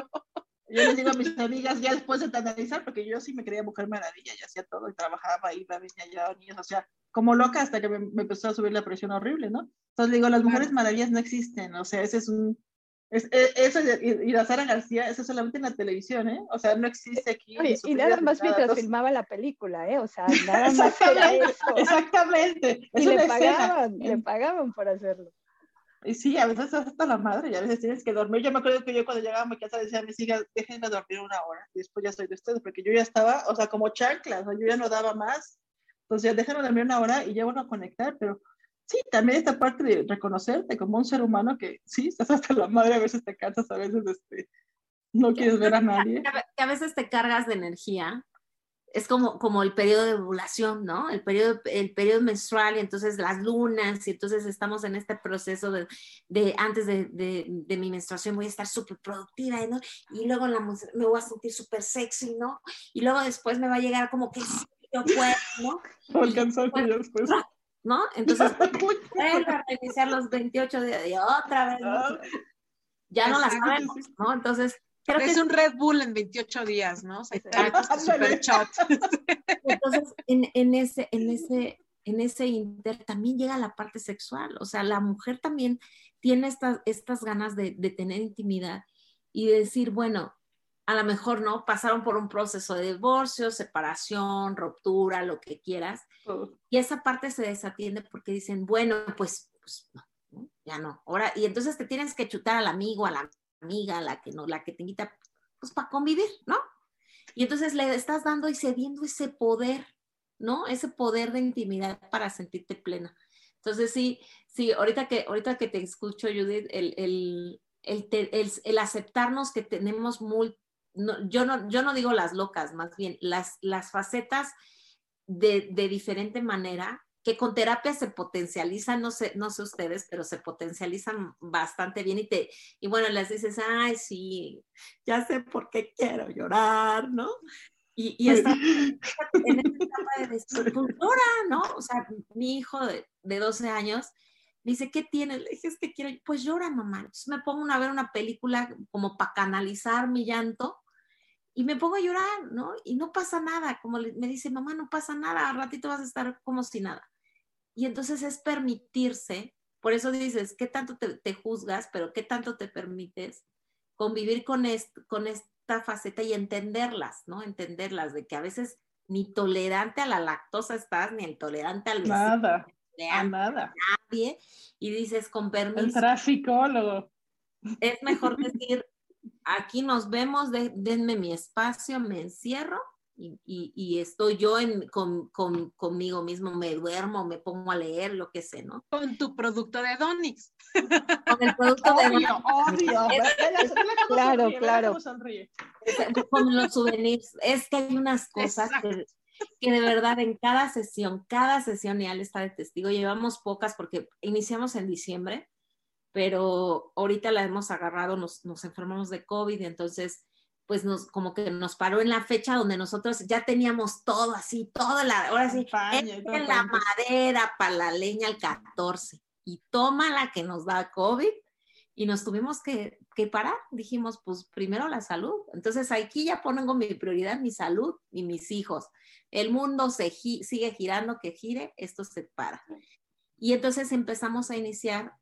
Yo 0.69 0.83
les 0.83 0.97
digo 0.97 1.11
a 1.11 1.15
mis 1.15 1.39
amigas, 1.39 1.81
ya 1.81 1.95
después 1.95 2.21
de 2.21 2.37
analizar, 2.37 2.85
porque 2.85 3.07
yo 3.07 3.21
sí 3.21 3.33
me 3.35 3.45
creía 3.45 3.63
mujer 3.63 3.89
maravilla, 3.89 4.33
y 4.35 4.45
hacía 4.45 4.65
todo, 4.65 4.89
y 4.89 4.95
trabajaba, 4.95 5.55
iba, 5.55 5.79
venía 5.79 6.25
allá, 6.25 6.37
niños, 6.39 6.59
o 6.59 6.65
sea, 6.65 6.89
como 7.13 7.35
loca 7.35 7.63
hasta 7.63 7.81
que 7.81 7.89
me, 7.89 7.97
empezó 8.21 8.49
a 8.49 8.55
subir 8.55 8.73
la 8.73 8.85
presión 8.85 9.13
horrible, 9.13 9.49
¿no? 9.49 9.71
Entonces 9.91 10.15
digo, 10.15 10.29
las 10.29 10.43
mujeres 10.43 10.73
maravillas 10.73 11.11
no 11.11 11.19
existen, 11.19 11.75
o 11.77 11.85
sea, 11.85 12.03
ese 12.03 12.19
es 12.19 12.29
un, 12.29 12.59
es, 13.11 13.29
e, 13.31 13.51
eso 13.57 13.79
y, 13.81 14.33
la 14.33 14.45
Sara 14.45 14.65
García, 14.65 15.09
eso 15.09 15.23
solamente 15.23 15.59
en 15.59 15.63
la 15.63 15.75
televisión, 15.75 16.29
¿eh? 16.29 16.45
O 16.51 16.59
sea, 16.59 16.75
no 16.75 16.89
existe 16.89 17.31
aquí. 17.31 17.57
y 17.85 17.95
nada 17.95 18.17
más 18.21 18.43
mientras 18.43 18.75
filmaba 18.75 19.13
la 19.13 19.23
película, 19.23 19.89
¿eh? 19.89 19.99
O 20.01 20.09
sea, 20.09 20.27
nada 20.47 20.73
más 20.73 21.01
era 21.01 21.33
eso. 21.35 21.77
Exactamente. 21.77 22.91
Y 22.95 23.07
le 23.07 23.27
pagaban, 23.27 23.99
le 23.99 24.19
pagaban 24.19 24.73
por 24.73 24.89
hacerlo. 24.89 25.31
Y 26.07 26.15
sí, 26.15 26.39
a 26.39 26.47
veces 26.47 26.73
hasta 26.73 27.05
la 27.07 27.19
madre 27.19 27.51
y 27.51 27.55
a 27.57 27.61
veces 27.61 27.81
tienes 27.81 28.05
que 28.05 28.13
dormir. 28.13 28.43
Yo 28.43 28.53
me 28.53 28.61
acuerdo 28.61 28.85
que 28.85 28.95
yo 28.95 29.05
cuando 29.05 29.23
llegaba 29.23 29.43
a 29.43 29.47
mi 29.47 29.59
casa 29.59 29.79
decía 29.79 29.99
a 29.99 30.03
mis 30.03 30.19
hijas, 30.21 30.47
déjenme 30.55 30.89
dormir 30.89 31.21
una 31.21 31.43
hora 31.43 31.69
y 31.75 31.81
después 31.81 32.05
ya 32.05 32.13
soy 32.13 32.29
de 32.29 32.35
ustedes, 32.35 32.61
porque 32.63 32.83
yo 32.85 32.93
ya 32.93 33.03
estaba, 33.03 33.45
o 33.49 33.57
sea, 33.57 33.67
como 33.67 33.89
chanclas, 33.89 34.45
yo 34.45 34.67
ya 34.67 34.77
no 34.77 34.89
daba 34.89 35.15
más. 35.15 35.59
Entonces, 36.03 36.31
ya 36.31 36.35
déjenme 36.35 36.63
dormir 36.63 36.85
una 36.85 37.01
hora 37.01 37.25
y 37.25 37.35
ya 37.35 37.45
bueno 37.45 37.63
a 37.63 37.69
conectar, 37.69 38.17
pero 38.21 38.41
sí, 38.87 38.99
también 39.11 39.39
esta 39.39 39.59
parte 39.59 39.83
de 39.83 40.07
reconocerte 40.09 40.77
como 40.77 40.99
un 40.99 41.05
ser 41.05 41.23
humano 41.23 41.59
que 41.59 41.81
sí, 41.85 42.09
estás 42.09 42.31
hasta 42.31 42.55
la 42.55 42.69
madre, 42.69 42.95
a 42.95 43.01
veces 43.01 43.25
te 43.25 43.37
cansas, 43.37 43.69
a 43.71 43.77
veces 43.77 44.05
este, 44.07 44.49
no 45.13 45.35
quieres 45.35 45.59
ver 45.59 45.75
a 45.75 45.81
nadie. 45.81 46.23
Que 46.57 46.63
a 46.63 46.67
veces 46.67 46.95
te 46.95 47.09
cargas 47.09 47.47
de 47.47 47.55
energía 47.55 48.25
es 48.97 49.09
como, 49.09 49.39
como 49.39 49.63
el 49.63 49.75
periodo 49.75 50.07
de 50.07 50.15
ovulación, 50.15 50.87
¿no? 50.87 51.11
El 51.11 51.23
periodo, 51.23 51.61
el 51.67 51.93
periodo 51.93 52.23
menstrual 52.23 52.77
y 52.77 52.81
entonces 52.81 53.19
las 53.19 53.43
lunas 53.43 54.09
y 54.09 54.13
entonces 54.13 54.47
estamos 54.47 54.85
en 54.85 54.97
este 54.97 55.17
proceso 55.17 55.71
de, 55.71 55.87
de 56.29 56.55
antes 56.57 56.87
de, 56.87 57.07
de, 57.11 57.77
mi 57.77 57.91
menstruación 57.91 58.37
voy 58.37 58.47
a 58.47 58.49
estar 58.49 58.67
súper 58.67 58.97
productiva, 58.99 59.59
¿no? 59.67 59.79
Y 60.13 60.27
luego 60.27 60.47
la, 60.47 60.61
me 60.61 61.05
voy 61.05 61.19
a 61.19 61.21
sentir 61.21 61.53
súper 61.53 61.83
sexy, 61.83 62.37
¿no? 62.37 62.63
Y 62.95 63.03
luego 63.03 63.21
después 63.21 63.59
me 63.59 63.69
va 63.69 63.75
a 63.75 63.81
llegar 63.81 64.09
como 64.09 64.33
que 64.33 64.41
sí, 64.41 64.65
yo 64.91 65.05
puedo, 65.05 65.35
¿no? 65.61 66.23
Alcanzar 66.23 66.73
que 66.73 66.89
ya 66.89 66.97
después. 66.97 67.29
¿No? 67.85 68.01
Entonces, 68.17 68.51
vuelvo 68.81 69.51
a 69.51 69.65
reiniciar 69.69 70.09
los 70.09 70.31
28 70.31 70.81
días 70.81 71.07
y 71.07 71.13
otra 71.19 71.67
vez, 71.67 71.81
¿no? 71.81 72.19
Ya 73.11 73.29
no 73.29 73.39
la 73.39 73.51
sabemos, 73.51 73.97
¿no? 74.19 74.33
Entonces, 74.33 74.81
Creo 75.07 75.21
es 75.21 75.37
un 75.39 75.49
Red 75.49 75.75
Bull 75.77 76.03
en 76.03 76.15
28 76.15 76.65
días, 76.65 77.05
¿no? 77.05 77.21
O 77.21 77.25
sea, 77.25 77.41
super 77.99 78.41
chat. 78.41 78.69
Entonces, 79.65 80.15
en, 80.27 80.51
en, 80.55 80.75
ese, 80.75 81.09
en, 81.13 81.31
ese, 81.31 81.79
en 82.05 82.21
ese 82.21 82.47
inter 82.47 83.05
también 83.05 83.39
llega 83.39 83.59
la 83.59 83.75
parte 83.75 83.99
sexual. 83.99 84.57
O 84.61 84.65
sea, 84.65 84.83
la 84.83 85.01
mujer 85.01 85.39
también 85.39 85.81
tiene 86.21 86.49
estas, 86.49 86.81
estas 86.87 87.23
ganas 87.23 87.55
de, 87.57 87.75
de 87.79 87.91
tener 87.91 88.21
intimidad 88.21 88.85
y 89.33 89.47
de 89.47 89.61
decir, 89.61 89.91
bueno, 89.91 90.35
a 90.87 90.95
lo 90.95 91.05
mejor 91.05 91.43
no, 91.43 91.65
pasaron 91.65 92.05
por 92.05 92.17
un 92.17 92.29
proceso 92.29 92.75
de 92.75 92.95
divorcio, 92.95 93.51
separación, 93.51 94.57
ruptura, 94.57 95.23
lo 95.25 95.41
que 95.41 95.61
quieras, 95.61 96.07
y 96.71 96.79
esa 96.79 97.03
parte 97.03 97.31
se 97.31 97.43
desatiende 97.43 98.03
porque 98.03 98.33
dicen, 98.33 98.67
bueno, 98.67 98.97
pues, 99.17 99.51
pues 99.61 99.91
no, 99.93 100.49
ya 100.65 100.79
no. 100.79 101.03
Ahora, 101.07 101.33
y 101.35 101.45
entonces 101.45 101.77
te 101.77 101.87
tienes 101.87 102.15
que 102.15 102.29
chutar 102.29 102.57
al 102.57 102.69
amigo, 102.69 103.05
a 103.05 103.11
la 103.11 103.31
amiga, 103.67 104.01
la 104.01 104.21
que 104.21 104.31
no, 104.33 104.47
la 104.47 104.65
que 104.65 104.73
te 104.73 104.83
invita, 104.83 105.13
pues 105.61 105.73
para 105.73 105.89
convivir, 105.89 106.31
¿no? 106.47 106.57
Y 107.35 107.43
entonces 107.43 107.75
le 107.75 107.95
estás 107.95 108.25
dando 108.25 108.49
y 108.49 108.55
cediendo 108.55 109.05
ese 109.05 109.29
poder, 109.29 109.87
¿no? 110.39 110.67
Ese 110.67 110.89
poder 110.89 111.33
de 111.33 111.41
intimidad 111.41 112.01
para 112.11 112.31
sentirte 112.31 112.75
plena. 112.75 113.15
Entonces 113.57 113.93
sí, 113.93 114.21
sí, 114.47 114.73
ahorita 114.73 115.09
que, 115.09 115.25
ahorita 115.29 115.57
que 115.59 115.69
te 115.69 115.83
escucho, 115.83 116.29
Judith, 116.29 116.67
el, 116.71 116.95
el, 116.97 117.61
el, 117.83 118.09
el, 118.65 118.79
aceptarnos 118.79 119.53
que 119.53 119.63
tenemos 119.63 120.21
muy, 120.21 120.57
yo, 121.29 121.45
no, 121.45 121.69
yo 121.69 121.83
no 121.83 121.93
digo 121.93 122.13
las 122.13 122.33
locas, 122.33 122.75
más 122.75 122.97
bien 122.97 123.19
las, 123.21 123.59
las 123.61 123.91
facetas 123.91 124.53
de, 125.27 125.69
de 125.73 125.89
diferente 125.89 126.41
manera 126.41 127.06
que 127.27 127.37
con 127.37 127.57
terapia 127.57 127.93
se 127.93 128.07
potencializan, 128.07 129.01
no 129.03 129.11
sé, 129.11 129.33
no 129.35 129.51
sé 129.51 129.65
ustedes, 129.65 130.07
pero 130.09 130.23
se 130.23 130.39
potencializan 130.39 131.35
bastante 131.41 132.05
bien 132.05 132.21
y 132.21 132.29
te, 132.29 132.49
y 132.79 132.87
bueno, 132.87 133.09
les 133.09 133.31
dices, 133.31 133.59
ay, 133.59 133.97
sí, 133.97 134.65
ya 135.05 135.27
sé 135.27 135.41
por 135.41 135.69
qué 135.69 135.93
quiero 135.93 136.31
llorar, 136.31 137.11
¿no? 137.11 137.29
Y, 137.97 138.15
y 138.17 138.31
está 138.31 138.53
en 138.53 139.01
esta 139.59 139.85
etapa 139.85 140.11
de 140.19 140.27
decir, 140.29 140.73
pues 140.73 140.95
¿no? 141.49 141.63
O 141.77 141.83
sea, 141.83 142.07
mi 142.37 142.59
hijo 142.59 142.87
de, 142.87 143.05
de 143.25 143.39
12 143.41 143.71
años 143.71 144.07
me 144.63 144.71
dice, 144.71 144.93
¿qué 144.93 145.03
tienes? 145.03 145.43
Le 145.43 145.51
dije, 145.51 145.67
es 145.67 145.79
que 145.81 145.93
quiero, 145.93 146.17
pues 146.25 146.45
llora, 146.45 146.71
mamá. 146.71 146.99
Entonces 146.99 147.27
me 147.27 147.41
pongo 147.41 147.69
a 147.73 147.79
ver 147.81 147.91
una 147.91 148.13
película 148.13 148.73
como 148.93 149.17
para 149.17 149.33
canalizar 149.35 150.07
mi 150.07 150.25
llanto 150.25 150.79
y 151.55 151.65
me 151.65 151.75
pongo 151.75 151.97
a 151.97 152.01
llorar, 152.01 152.53
¿no? 152.53 152.73
Y 152.85 152.95
no 152.95 153.11
pasa 153.11 153.41
nada, 153.41 153.81
como 153.83 153.99
me 153.99 154.29
dice, 154.29 154.49
mamá, 154.49 154.75
no 154.75 154.89
pasa 154.89 155.17
nada, 155.17 155.51
al 155.51 155.57
ratito 155.57 155.89
vas 155.89 155.99
a 155.99 156.05
estar 156.05 156.41
como 156.45 156.63
si 156.63 156.81
nada. 156.81 157.03
Y 157.77 157.85
entonces 157.85 158.23
es 158.23 158.39
permitirse, 158.39 159.55
por 159.81 159.93
eso 159.93 160.11
dices, 160.11 160.57
¿qué 160.59 160.67
tanto 160.67 160.97
te, 160.97 161.35
juzgas, 161.35 161.91
pero 161.93 162.15
qué 162.15 162.23
tanto 162.23 162.57
te 162.57 162.69
permites 162.69 163.45
convivir 163.97 164.45
con, 164.45 164.65
con 165.07 165.27
esta 165.27 165.83
faceta 165.83 166.23
y 166.23 166.33
entenderlas, 166.33 167.25
¿no? 167.27 167.43
Entenderlas, 167.43 168.15
de 168.15 168.27
que 168.27 168.35
a 168.35 168.41
veces 168.41 168.79
ni 169.09 169.31
tolerante 169.31 170.01
a 170.01 170.07
la 170.07 170.21
lactosa 170.21 170.75
estás, 170.75 171.13
ni 171.13 171.25
intolerante 171.25 171.91
al 171.91 171.99
vecino. 171.99 172.17
Nada, 172.17 172.67
a 173.13 173.25
nada. 173.25 173.75
Nadie. 174.11 174.39
Y 174.79 174.91
dices, 174.91 175.29
con 175.29 175.51
permiso. 175.51 175.87
El 175.87 175.93
tráfico, 175.93 176.65
Es 177.81 178.03
mejor 178.03 178.39
decir, 178.39 178.87
aquí 179.45 179.83
nos 179.83 180.09
vemos, 180.09 180.51
denme 180.51 181.17
mi 181.17 181.31
espacio, 181.35 182.01
me 182.01 182.23
encierro 182.23 182.81
y, 183.17 183.99
estoy 183.99 184.37
yo 184.37 184.59
en, 184.59 184.89
con, 184.89 185.31
conmigo 185.77 186.23
mismo, 186.23 186.55
me 186.55 186.75
duermo, 186.75 187.25
me 187.25 187.39
pongo 187.39 187.71
a 187.71 187.77
leer, 187.77 188.15
lo 188.15 188.31
que 188.31 188.43
sé, 188.43 188.63
¿no? 188.63 188.85
Con 188.91 189.17
tu 189.17 189.35
producto 189.35 189.81
de 189.81 189.97
Donix. 189.99 190.53
Con 190.73 191.43
el 191.43 191.57
producto 191.57 191.95
de 191.95 192.11
Donix. 192.11 192.31
Obvio, 192.31 193.09
Claro, 194.09 194.51
claro. 194.59 194.97
Con 196.31 196.55
los 196.55 196.75
souvenirs. 196.75 197.37
Es 197.41 197.69
que 197.69 197.77
hay 197.77 197.97
unas 197.97 198.29
cosas 198.29 198.71
que, 198.83 199.07
que, 199.61 199.71
de 199.71 199.81
verdad 199.81 200.19
en 200.19 200.37
cada 200.37 200.71
sesión, 200.71 201.25
cada 201.29 201.63
sesión, 201.63 202.03
y 202.03 202.07
al 202.07 202.21
está 202.21 202.41
de 202.41 202.51
testigo, 202.51 202.91
llevamos 202.91 203.39
pocas 203.39 203.75
porque 203.77 204.09
iniciamos 204.21 204.77
en 204.77 204.89
diciembre, 204.89 205.49
pero 206.13 206.93
ahorita 206.97 207.33
la 207.33 207.45
hemos 207.45 207.71
agarrado, 207.71 208.17
nos, 208.17 208.45
nos 208.45 208.65
enfermamos 208.65 209.09
de 209.09 209.25
COVID, 209.25 209.63
entonces 209.63 210.27
pues 210.67 210.85
nos, 210.85 211.07
como 211.07 211.33
que 211.33 211.51
nos 211.51 211.77
paró 211.77 212.01
en 212.01 212.09
la 212.09 212.25
fecha 212.25 212.57
donde 212.57 212.77
nosotros 212.77 213.21
ya 213.27 213.45
teníamos 213.45 214.05
todo 214.05 214.35
así, 214.35 214.71
toda 214.75 215.05
la, 215.05 215.29
ahora 215.29 215.51
sí, 215.51 215.67
en 215.93 216.47
la 216.47 216.65
madera 216.65 217.53
para 217.59 217.71
la 217.71 217.93
leña 217.93 218.29
el 218.29 218.39
14 218.39 219.23
y 219.45 219.63
toma 219.71 220.11
la 220.11 220.33
que 220.33 220.43
nos 220.43 220.67
da 220.67 220.91
COVID 220.91 221.31
y 221.95 222.05
nos 222.05 222.25
tuvimos 222.25 222.63
que, 222.63 222.99
que, 223.15 223.27
parar. 223.27 223.55
Dijimos, 223.71 224.21
pues 224.23 224.45
primero 224.45 224.89
la 224.89 225.01
salud. 225.01 225.41
Entonces 225.55 225.91
aquí 225.93 226.27
ya 226.27 226.43
pongo 226.43 226.75
mi 226.75 226.93
prioridad, 226.95 227.41
mi 227.41 227.51
salud 227.51 227.95
y 228.11 228.25
mis 228.25 228.51
hijos. 228.51 228.87
El 229.31 229.51
mundo 229.51 229.89
se 229.91 230.11
sigue 230.11 230.73
girando, 230.73 231.19
que 231.23 231.33
gire, 231.33 231.73
esto 231.77 232.05
se 232.05 232.25
para. 232.35 232.63
Y 233.39 233.53
entonces 233.55 233.93
empezamos 233.93 234.51
a 234.51 234.57
iniciar 234.57 235.13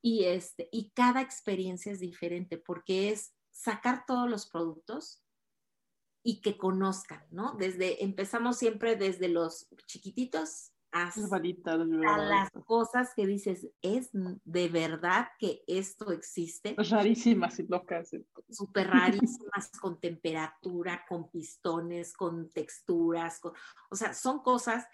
y, 0.00 0.24
este, 0.24 0.68
y 0.70 0.90
cada 0.90 1.20
experiencia 1.20 1.90
es 1.90 2.00
diferente 2.00 2.58
porque 2.58 3.10
es 3.10 3.34
sacar 3.58 4.04
todos 4.06 4.30
los 4.30 4.46
productos 4.46 5.24
y 6.22 6.40
que 6.40 6.56
conozcan, 6.56 7.24
¿no? 7.30 7.54
Desde, 7.58 8.04
empezamos 8.04 8.56
siempre 8.56 8.96
desde 8.96 9.28
los 9.28 9.68
chiquititos 9.86 10.72
hasta 10.90 11.76
las 11.76 12.50
cosas 12.64 13.12
que 13.14 13.26
dices, 13.26 13.68
es 13.82 14.10
de 14.12 14.68
verdad 14.68 15.28
que 15.38 15.62
esto 15.66 16.12
existe. 16.12 16.76
Rarísimas 16.78 17.58
y 17.58 17.66
locas. 17.66 18.10
Súper 18.48 18.88
rarísimas, 18.88 19.70
con 19.80 20.00
temperatura, 20.00 21.04
con 21.08 21.28
pistones, 21.30 22.14
con 22.14 22.50
texturas, 22.50 23.40
o 23.90 23.96
sea, 23.96 24.14
son 24.14 24.40
cosas 24.40 24.86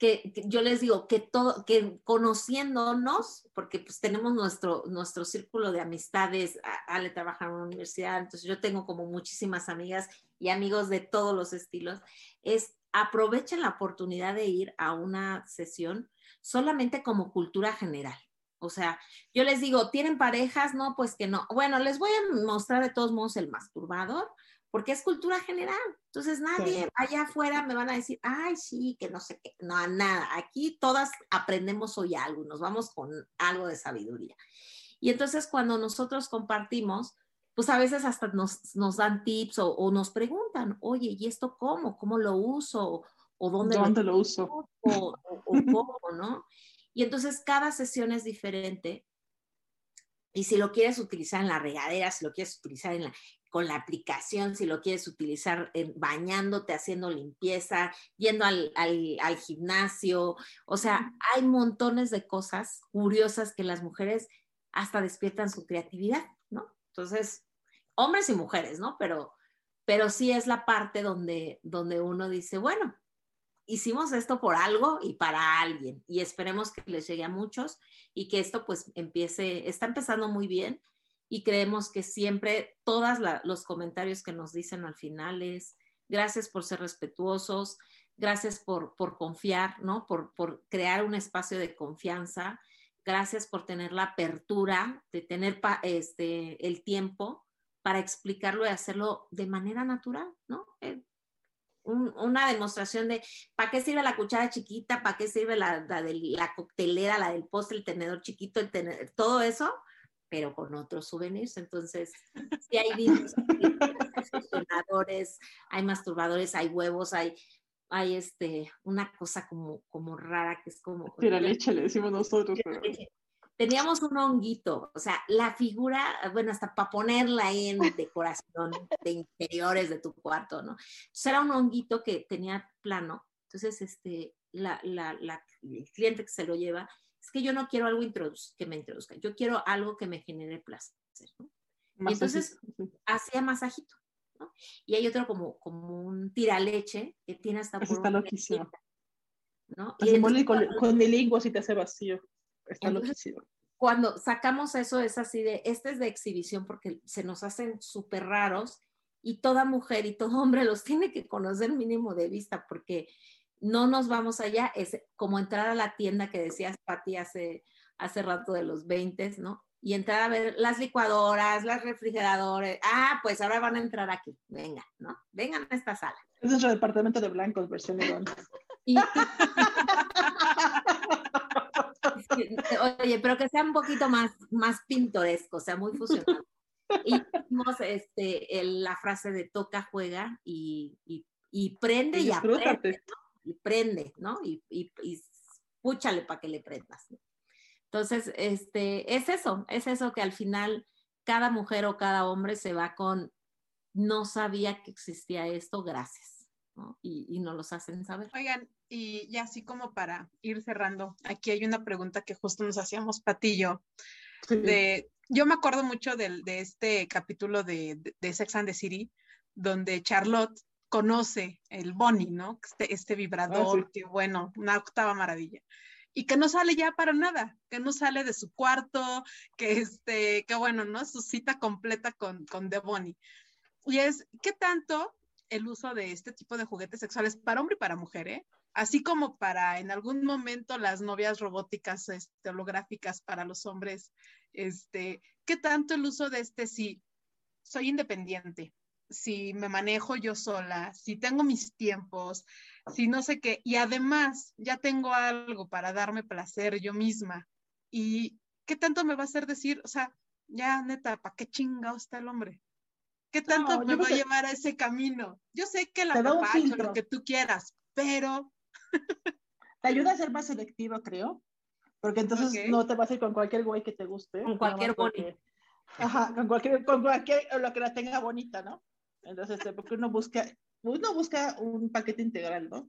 que, 0.00 0.32
yo 0.46 0.62
les 0.62 0.80
digo 0.80 1.06
que 1.06 1.20
todo, 1.20 1.64
que 1.66 2.00
conociéndonos, 2.04 3.46
porque 3.54 3.80
pues 3.80 4.00
tenemos 4.00 4.32
nuestro, 4.32 4.82
nuestro 4.86 5.26
círculo 5.26 5.70
de 5.72 5.82
amistades, 5.82 6.58
Ale 6.88 7.10
trabaja 7.10 7.44
en 7.44 7.52
una 7.52 7.64
universidad, 7.64 8.18
entonces 8.18 8.48
yo 8.48 8.60
tengo 8.60 8.86
como 8.86 9.04
muchísimas 9.04 9.68
amigas 9.68 10.08
y 10.38 10.48
amigos 10.48 10.88
de 10.88 11.00
todos 11.00 11.36
los 11.36 11.52
estilos, 11.52 12.00
es 12.42 12.78
aprovechen 12.92 13.60
la 13.60 13.68
oportunidad 13.68 14.34
de 14.34 14.46
ir 14.46 14.74
a 14.78 14.94
una 14.94 15.46
sesión 15.46 16.10
solamente 16.40 17.02
como 17.02 17.30
cultura 17.30 17.74
general. 17.74 18.18
O 18.58 18.70
sea, 18.70 18.98
yo 19.34 19.44
les 19.44 19.60
digo, 19.60 19.90
¿tienen 19.90 20.18
parejas? 20.18 20.74
No, 20.74 20.94
pues 20.96 21.14
que 21.14 21.26
no. 21.26 21.46
Bueno, 21.50 21.78
les 21.78 21.98
voy 21.98 22.10
a 22.10 22.42
mostrar 22.44 22.82
de 22.82 22.90
todos 22.90 23.12
modos 23.12 23.36
el 23.36 23.50
masturbador, 23.50 24.30
porque 24.70 24.92
es 24.92 25.02
cultura 25.02 25.40
general. 25.40 25.78
Entonces 26.06 26.40
nadie 26.40 26.88
allá 26.94 27.22
afuera 27.22 27.62
me 27.62 27.74
van 27.74 27.90
a 27.90 27.94
decir, 27.94 28.18
ay, 28.22 28.56
sí, 28.56 28.96
que 28.98 29.10
no 29.10 29.20
sé 29.20 29.40
qué, 29.42 29.54
no, 29.60 29.86
nada. 29.88 30.28
Aquí 30.36 30.78
todas 30.80 31.10
aprendemos 31.30 31.98
hoy 31.98 32.14
algo, 32.14 32.44
nos 32.44 32.60
vamos 32.60 32.90
con 32.90 33.10
algo 33.38 33.66
de 33.66 33.76
sabiduría. 33.76 34.36
Y 35.00 35.10
entonces 35.10 35.46
cuando 35.46 35.78
nosotros 35.78 36.28
compartimos, 36.28 37.14
pues 37.54 37.68
a 37.68 37.78
veces 37.78 38.04
hasta 38.04 38.28
nos, 38.28 38.74
nos 38.76 38.96
dan 38.96 39.24
tips 39.24 39.58
o, 39.58 39.90
nos 39.90 40.10
preguntan, 40.10 40.78
oye, 40.80 41.16
¿y 41.18 41.26
esto 41.26 41.56
cómo? 41.58 41.98
¿Cómo 41.98 42.18
lo 42.18 42.36
uso? 42.36 43.04
¿O 43.38 43.50
dónde, 43.50 43.76
¿Dónde 43.76 44.04
lo, 44.04 44.16
uso? 44.18 44.68
O, 44.80 45.14
o 45.24 45.42
cómo, 45.46 45.98
¿no? 46.14 46.44
Y 46.94 47.02
entonces 47.02 47.42
cada 47.44 47.72
sesión 47.72 48.12
es 48.12 48.24
diferente. 48.24 49.06
Y 50.32 50.44
si 50.44 50.56
lo 50.56 50.70
quieres 50.72 50.98
utilizar 50.98 51.40
en 51.40 51.48
la 51.48 51.58
regadera, 51.58 52.10
si 52.10 52.24
lo 52.24 52.32
quieres 52.32 52.58
utilizar 52.58 52.94
en 52.94 53.04
la, 53.04 53.12
con 53.50 53.66
la 53.66 53.74
aplicación, 53.74 54.54
si 54.56 54.64
lo 54.64 54.80
quieres 54.80 55.06
utilizar 55.08 55.72
bañándote, 55.96 56.72
haciendo 56.72 57.10
limpieza, 57.10 57.92
yendo 58.16 58.44
al, 58.44 58.72
gimnasio. 59.44 60.36
O 60.66 60.76
sea, 60.76 61.12
hay 61.34 61.42
montones 61.42 62.10
de 62.10 62.26
cosas 62.26 62.80
curiosas 62.92 63.52
que 63.54 63.64
las 63.64 63.82
mujeres 63.82 64.28
hasta 64.72 65.00
despiertan 65.00 65.50
su 65.50 65.66
creatividad, 65.66 66.24
¿no? 66.48 66.72
Entonces, 66.92 67.44
hombres 67.96 68.28
y 68.28 68.34
mujeres, 68.34 68.78
¿no? 68.78 68.96
Pero, 68.98 69.34
pero 69.84 70.10
sí 70.10 70.30
es 70.30 70.46
la 70.46 70.64
parte 70.64 71.02
donde, 71.02 71.58
donde 71.64 72.00
uno 72.00 72.28
dice, 72.28 72.56
bueno, 72.58 72.94
hicimos 73.72 74.12
esto 74.12 74.40
por 74.40 74.56
algo 74.56 74.98
y 75.02 75.14
para 75.14 75.60
alguien 75.60 76.02
y 76.06 76.20
esperemos 76.20 76.72
que 76.72 76.82
les 76.86 77.06
llegue 77.06 77.24
a 77.24 77.28
muchos 77.28 77.78
y 78.14 78.28
que 78.28 78.40
esto 78.40 78.64
pues 78.64 78.90
empiece, 78.94 79.68
está 79.68 79.86
empezando 79.86 80.28
muy 80.28 80.46
bien 80.46 80.82
y 81.28 81.44
creemos 81.44 81.90
que 81.90 82.02
siempre 82.02 82.76
todos 82.84 83.18
los 83.44 83.64
comentarios 83.64 84.22
que 84.22 84.32
nos 84.32 84.52
dicen 84.52 84.84
al 84.84 84.96
final 84.96 85.42
es 85.42 85.76
gracias 86.08 86.48
por 86.48 86.64
ser 86.64 86.80
respetuosos, 86.80 87.78
gracias 88.16 88.58
por, 88.58 88.96
por 88.96 89.16
confiar, 89.16 89.80
¿no? 89.82 90.06
Por, 90.06 90.34
por, 90.34 90.64
crear 90.68 91.04
un 91.04 91.14
espacio 91.14 91.58
de 91.58 91.74
confianza, 91.76 92.60
gracias 93.04 93.46
por 93.46 93.64
tener 93.64 93.92
la 93.92 94.02
apertura, 94.02 95.04
de 95.12 95.22
tener 95.22 95.60
este, 95.82 96.66
el 96.66 96.82
tiempo 96.82 97.46
para 97.82 98.00
explicarlo 98.00 98.66
y 98.66 98.68
hacerlo 98.68 99.28
de 99.30 99.46
manera 99.46 99.84
natural, 99.84 100.28
¿no? 100.48 100.66
Eh, 100.80 101.02
una 101.90 102.50
demostración 102.50 103.08
de 103.08 103.22
para 103.54 103.70
qué 103.70 103.80
sirve 103.80 104.02
la 104.02 104.16
cuchara 104.16 104.50
chiquita, 104.50 105.02
para 105.02 105.16
qué 105.16 105.28
sirve 105.28 105.56
la, 105.56 105.84
la, 105.88 106.02
de, 106.02 106.14
la 106.14 106.52
coctelera, 106.54 107.18
la 107.18 107.32
del 107.32 107.46
postre, 107.46 107.78
el 107.78 107.84
tenedor 107.84 108.20
chiquito, 108.20 108.60
el 108.60 108.70
tenedor, 108.70 109.10
todo 109.14 109.42
eso 109.42 109.72
pero 110.30 110.54
con 110.54 110.74
otros 110.74 111.08
souvenirs. 111.08 111.56
Entonces, 111.58 112.12
si 112.60 112.78
hay 112.78 112.94
virus, 112.94 113.34
hay 115.68 115.82
masturbadores, 115.82 116.54
hay 116.54 116.68
huevos, 116.68 117.12
hay, 117.12 117.34
hay 117.90 118.14
este, 118.14 118.70
una 118.84 119.12
cosa 119.18 119.46
como, 119.48 119.82
como 119.90 120.16
rara 120.16 120.60
que 120.62 120.70
es 120.70 120.80
como... 120.80 121.14
Tira 121.18 121.40
leche, 121.40 121.72
le 121.72 121.82
decimos 121.82 122.12
nosotros. 122.12 122.58
Teníamos 123.60 124.00
un 124.00 124.16
honguito, 124.16 124.90
o 124.94 124.98
sea, 124.98 125.22
la 125.28 125.52
figura, 125.52 126.02
bueno, 126.32 126.50
hasta 126.50 126.74
para 126.74 126.88
ponerla 126.88 127.48
ahí 127.48 127.68
en 127.68 127.78
decoración 128.08 128.70
de 129.04 129.10
interiores 129.10 129.90
de 129.90 129.98
tu 129.98 130.14
cuarto, 130.14 130.62
¿no? 130.62 130.78
Entonces 130.78 131.26
era 131.26 131.42
un 131.42 131.50
honguito 131.50 132.02
que 132.02 132.24
tenía 132.26 132.66
plano. 132.80 133.26
Entonces, 133.48 133.82
este, 133.82 134.34
la, 134.52 134.80
la, 134.82 135.12
la, 135.20 135.44
el 135.60 135.90
cliente 135.92 136.24
que 136.24 136.32
se 136.32 136.46
lo 136.46 136.54
lleva 136.54 136.88
es 137.20 137.30
que 137.30 137.42
yo 137.42 137.52
no 137.52 137.68
quiero 137.68 137.84
algo 137.84 138.00
que 138.56 138.64
me 138.64 138.76
introduzca, 138.76 139.14
yo 139.16 139.36
quiero 139.36 139.62
algo 139.66 139.98
que 139.98 140.06
me 140.06 140.22
genere 140.22 140.60
placer. 140.60 140.96
Y 141.98 142.12
entonces 142.14 142.58
hacía 143.04 143.42
masajito. 143.42 143.94
¿no? 144.38 144.54
Y 144.86 144.94
hay 144.94 145.06
otro 145.06 145.26
como, 145.26 145.58
como 145.58 146.00
un 146.00 146.32
tiraleche 146.32 147.14
que 147.26 147.34
tiene 147.34 147.60
hasta 147.60 147.78
por 147.78 147.94
está 147.94 148.08
loquísimo. 148.08 148.70
¿no? 149.76 149.96
Y 149.98 150.14
entonces, 150.14 150.46
con, 150.46 150.66
con 150.78 150.96
mi 150.96 151.08
lengua 151.08 151.42
si 151.42 151.50
te 151.50 151.58
hace 151.58 151.74
vacío. 151.74 152.22
Está 152.70 152.90
loquísimo. 152.90 153.42
Cuando 153.76 154.18
sacamos 154.18 154.74
eso 154.74 155.00
es 155.00 155.16
así 155.18 155.42
de, 155.42 155.62
este 155.64 155.90
es 155.90 155.98
de 155.98 156.06
exhibición 156.06 156.66
porque 156.66 157.00
se 157.04 157.24
nos 157.24 157.42
hacen 157.42 157.80
súper 157.80 158.26
raros 158.26 158.82
y 159.22 159.40
toda 159.40 159.64
mujer 159.64 160.06
y 160.06 160.16
todo 160.16 160.40
hombre 160.40 160.64
los 160.64 160.84
tiene 160.84 161.12
que 161.12 161.26
conocer 161.26 161.72
mínimo 161.72 162.14
de 162.14 162.28
vista 162.28 162.66
porque 162.68 163.08
no 163.60 163.86
nos 163.86 164.08
vamos 164.08 164.40
allá, 164.40 164.72
es 164.74 164.98
como 165.16 165.38
entrar 165.38 165.68
a 165.68 165.74
la 165.74 165.94
tienda 165.96 166.30
que 166.30 166.40
decías, 166.40 166.76
Pati, 166.84 167.16
hace, 167.16 167.64
hace 167.98 168.22
rato 168.22 168.52
de 168.52 168.64
los 168.64 168.86
20, 168.86 169.36
¿no? 169.38 169.62
Y 169.82 169.94
entrar 169.94 170.22
a 170.22 170.28
ver 170.28 170.54
las 170.58 170.78
licuadoras, 170.78 171.64
las 171.64 171.82
refrigeradores. 171.82 172.78
Ah, 172.82 173.20
pues 173.22 173.40
ahora 173.40 173.60
van 173.60 173.76
a 173.76 173.80
entrar 173.80 174.10
aquí. 174.10 174.36
Venga, 174.48 174.84
¿no? 174.98 175.16
Vengan 175.32 175.66
a 175.70 175.74
esta 175.74 175.96
sala. 175.96 176.16
Es 176.40 176.50
nuestro 176.50 176.70
departamento 176.70 177.20
de 177.20 177.28
blancos, 177.28 177.68
versión 177.68 177.96
de 177.96 178.24
oye, 183.02 183.18
pero 183.20 183.36
que 183.36 183.48
sea 183.48 183.62
un 183.62 183.72
poquito 183.72 184.08
más, 184.08 184.32
más 184.50 184.80
pintoresco, 184.86 185.58
o 185.58 185.60
sea, 185.60 185.76
muy 185.76 185.96
fusionado. 185.96 186.44
Y 187.04 187.22
vimos 187.48 187.76
este, 187.80 188.48
la 188.62 188.96
frase 188.96 189.30
de 189.30 189.48
toca, 189.48 189.88
juega 189.90 190.40
y, 190.44 190.98
y, 191.50 191.78
prende 191.78 192.18
y, 192.18 192.28
y 192.28 192.32
aprende, 192.32 193.02
¿no? 193.06 193.14
y 193.44 193.54
prende, 193.54 194.12
¿no? 194.16 194.40
Y, 194.42 194.62
y, 194.68 194.92
y 195.02 195.22
púchale 195.80 196.22
para 196.22 196.40
que 196.40 196.48
le 196.48 196.60
prendas. 196.60 197.06
Entonces, 197.84 198.32
este, 198.36 199.14
es 199.14 199.28
eso, 199.28 199.64
es 199.68 199.86
eso 199.86 200.12
que 200.12 200.22
al 200.22 200.32
final 200.32 200.86
cada 201.24 201.50
mujer 201.50 201.86
o 201.86 201.96
cada 201.96 202.24
hombre 202.26 202.56
se 202.56 202.72
va 202.72 202.94
con, 202.94 203.32
no 203.92 204.24
sabía 204.24 204.82
que 204.82 204.90
existía 204.90 205.46
esto, 205.46 205.82
gracias, 205.82 206.48
¿no? 206.76 206.98
Y, 207.02 207.26
y 207.28 207.40
nos 207.40 207.56
los 207.56 207.72
hacen 207.72 208.04
saber. 208.04 208.30
Oigan, 208.34 208.68
y, 208.90 209.36
así 209.36 209.62
como 209.62 209.94
para 209.94 210.28
ir 210.42 210.62
cerrando, 210.62 211.16
aquí 211.24 211.52
hay 211.52 211.64
una 211.64 211.84
pregunta 211.84 212.22
que 212.22 212.34
justo 212.34 212.64
nos 212.64 212.76
hacíamos 212.76 213.20
Patillo, 213.20 213.82
de, 214.48 215.08
yo 215.28 215.46
me 215.46 215.54
acuerdo 215.54 215.84
mucho 215.84 216.16
de, 216.16 216.42
de 216.44 216.58
este 216.58 217.06
capítulo 217.06 217.62
de, 217.62 217.94
de, 217.94 218.16
de 218.20 218.32
Sex 218.32 218.56
and 218.56 218.66
the 218.66 218.74
City, 218.74 219.10
donde 219.54 220.02
Charlotte 220.02 220.60
conoce 220.88 221.60
el 221.68 221.92
Bonnie, 221.92 222.30
¿no? 222.30 222.58
Este, 222.64 222.92
este 222.92 223.14
vibrador, 223.14 223.84
ah, 223.86 223.90
que 223.94 224.04
bueno, 224.04 224.52
una 224.56 224.76
octava 224.76 225.14
maravilla. 225.14 225.60
Y 226.12 226.26
que 226.26 226.36
no 226.36 226.48
sale 226.48 226.74
ya 226.74 226.90
para 226.90 227.12
nada, 227.12 227.56
que 227.70 227.78
no 227.78 227.92
sale 227.92 228.24
de 228.24 228.32
su 228.32 228.52
cuarto, 228.52 229.22
que 229.56 229.78
este, 229.78 230.44
que 230.46 230.54
bueno, 230.56 230.84
¿no? 230.84 231.04
Su 231.04 231.22
cita 231.22 231.60
completa 231.60 232.10
con, 232.10 232.44
con 232.46 232.68
The 232.68 232.80
Bonnie. 232.80 233.16
Y 233.86 233.98
es, 233.98 234.26
¿qué 234.42 234.52
tanto 234.52 235.14
el 235.48 235.68
uso 235.68 235.94
de 235.94 236.10
este 236.10 236.32
tipo 236.32 236.58
de 236.58 236.64
juguetes 236.64 236.98
sexuales 236.98 237.36
para 237.36 237.60
hombre 237.60 237.76
y 237.76 237.78
para 237.78 237.94
mujer, 237.94 238.26
¿eh? 238.26 238.46
Así 238.72 239.02
como 239.02 239.36
para 239.36 239.80
en 239.80 239.90
algún 239.90 240.24
momento 240.24 240.78
las 240.78 241.00
novias 241.00 241.40
robóticas 241.40 242.08
este, 242.08 242.50
holográficas 242.50 243.20
para 243.20 243.44
los 243.44 243.66
hombres, 243.66 244.12
este, 244.52 245.22
¿qué 245.44 245.56
tanto 245.56 245.94
el 245.94 246.04
uso 246.04 246.30
de 246.30 246.40
este 246.40 246.66
sí? 246.66 247.02
Soy 247.62 247.88
independiente, 247.88 248.72
si 249.08 249.52
me 249.54 249.68
manejo 249.68 250.16
yo 250.16 250.34
sola, 250.34 250.94
si 250.94 251.16
tengo 251.16 251.42
mis 251.42 251.74
tiempos, 251.74 252.44
si 252.94 253.08
no 253.08 253.22
sé 253.22 253.40
qué, 253.40 253.60
y 253.64 253.76
además 253.76 254.54
ya 254.56 254.76
tengo 254.76 255.12
algo 255.12 255.68
para 255.68 255.92
darme 255.92 256.22
placer 256.22 256.80
yo 256.80 256.94
misma, 256.94 257.48
y 257.90 258.38
qué 258.66 258.76
tanto 258.76 259.04
me 259.04 259.16
va 259.16 259.22
a 259.22 259.26
hacer 259.26 259.46
decir, 259.46 259.80
o 259.84 259.88
sea, 259.88 260.16
ya 260.46 260.82
neta, 260.82 261.16
¿para 261.16 261.34
qué 261.34 261.46
chingado 261.46 261.96
está 261.96 262.18
el 262.18 262.28
hombre? 262.28 262.60
¿Qué 263.32 263.42
tanto 263.42 263.84
me 263.84 263.96
va 263.96 264.06
a 264.06 264.10
llevar 264.10 264.46
a 264.46 264.52
ese 264.52 264.76
camino? 264.76 265.40
Yo 265.52 265.66
sé 265.66 265.90
que 265.90 266.04
la 266.04 266.14
papacho, 266.14 266.76
lo 266.76 266.92
que 266.92 267.02
tú 267.02 267.22
quieras, 267.24 267.74
pero... 267.94 268.52
te 269.80 269.88
ayuda 269.88 270.12
a 270.12 270.16
ser 270.16 270.30
más 270.30 270.46
selectivo, 270.46 271.02
creo, 271.02 271.42
porque 272.00 272.20
entonces 272.20 272.68
no 272.68 272.86
te 272.86 272.94
vas 272.94 273.10
a 273.10 273.14
ir 273.14 273.20
con 273.20 273.32
cualquier 273.32 273.64
güey 273.64 273.82
que 273.82 273.92
te 273.92 274.06
guste. 274.06 274.42
Con 274.42 274.58
cualquier 274.58 274.94
güey. 274.94 275.38
Ajá, 275.98 276.32
con 276.34 276.46
cualquier, 276.48 276.84
con 276.84 277.02
cualquier, 277.02 277.42
lo 277.60 277.72
que 277.72 277.80
la 277.80 277.92
tenga 277.92 278.20
bonita, 278.20 278.62
¿no? 278.62 278.82
Entonces, 279.22 279.58
este, 279.58 279.72
porque 279.72 279.94
uno 279.94 280.08
busca, 280.08 280.46
uno 280.82 281.14
busca 281.14 281.56
un 281.58 281.90
paquete 281.90 282.22
integral, 282.22 282.70
¿no? 282.70 282.88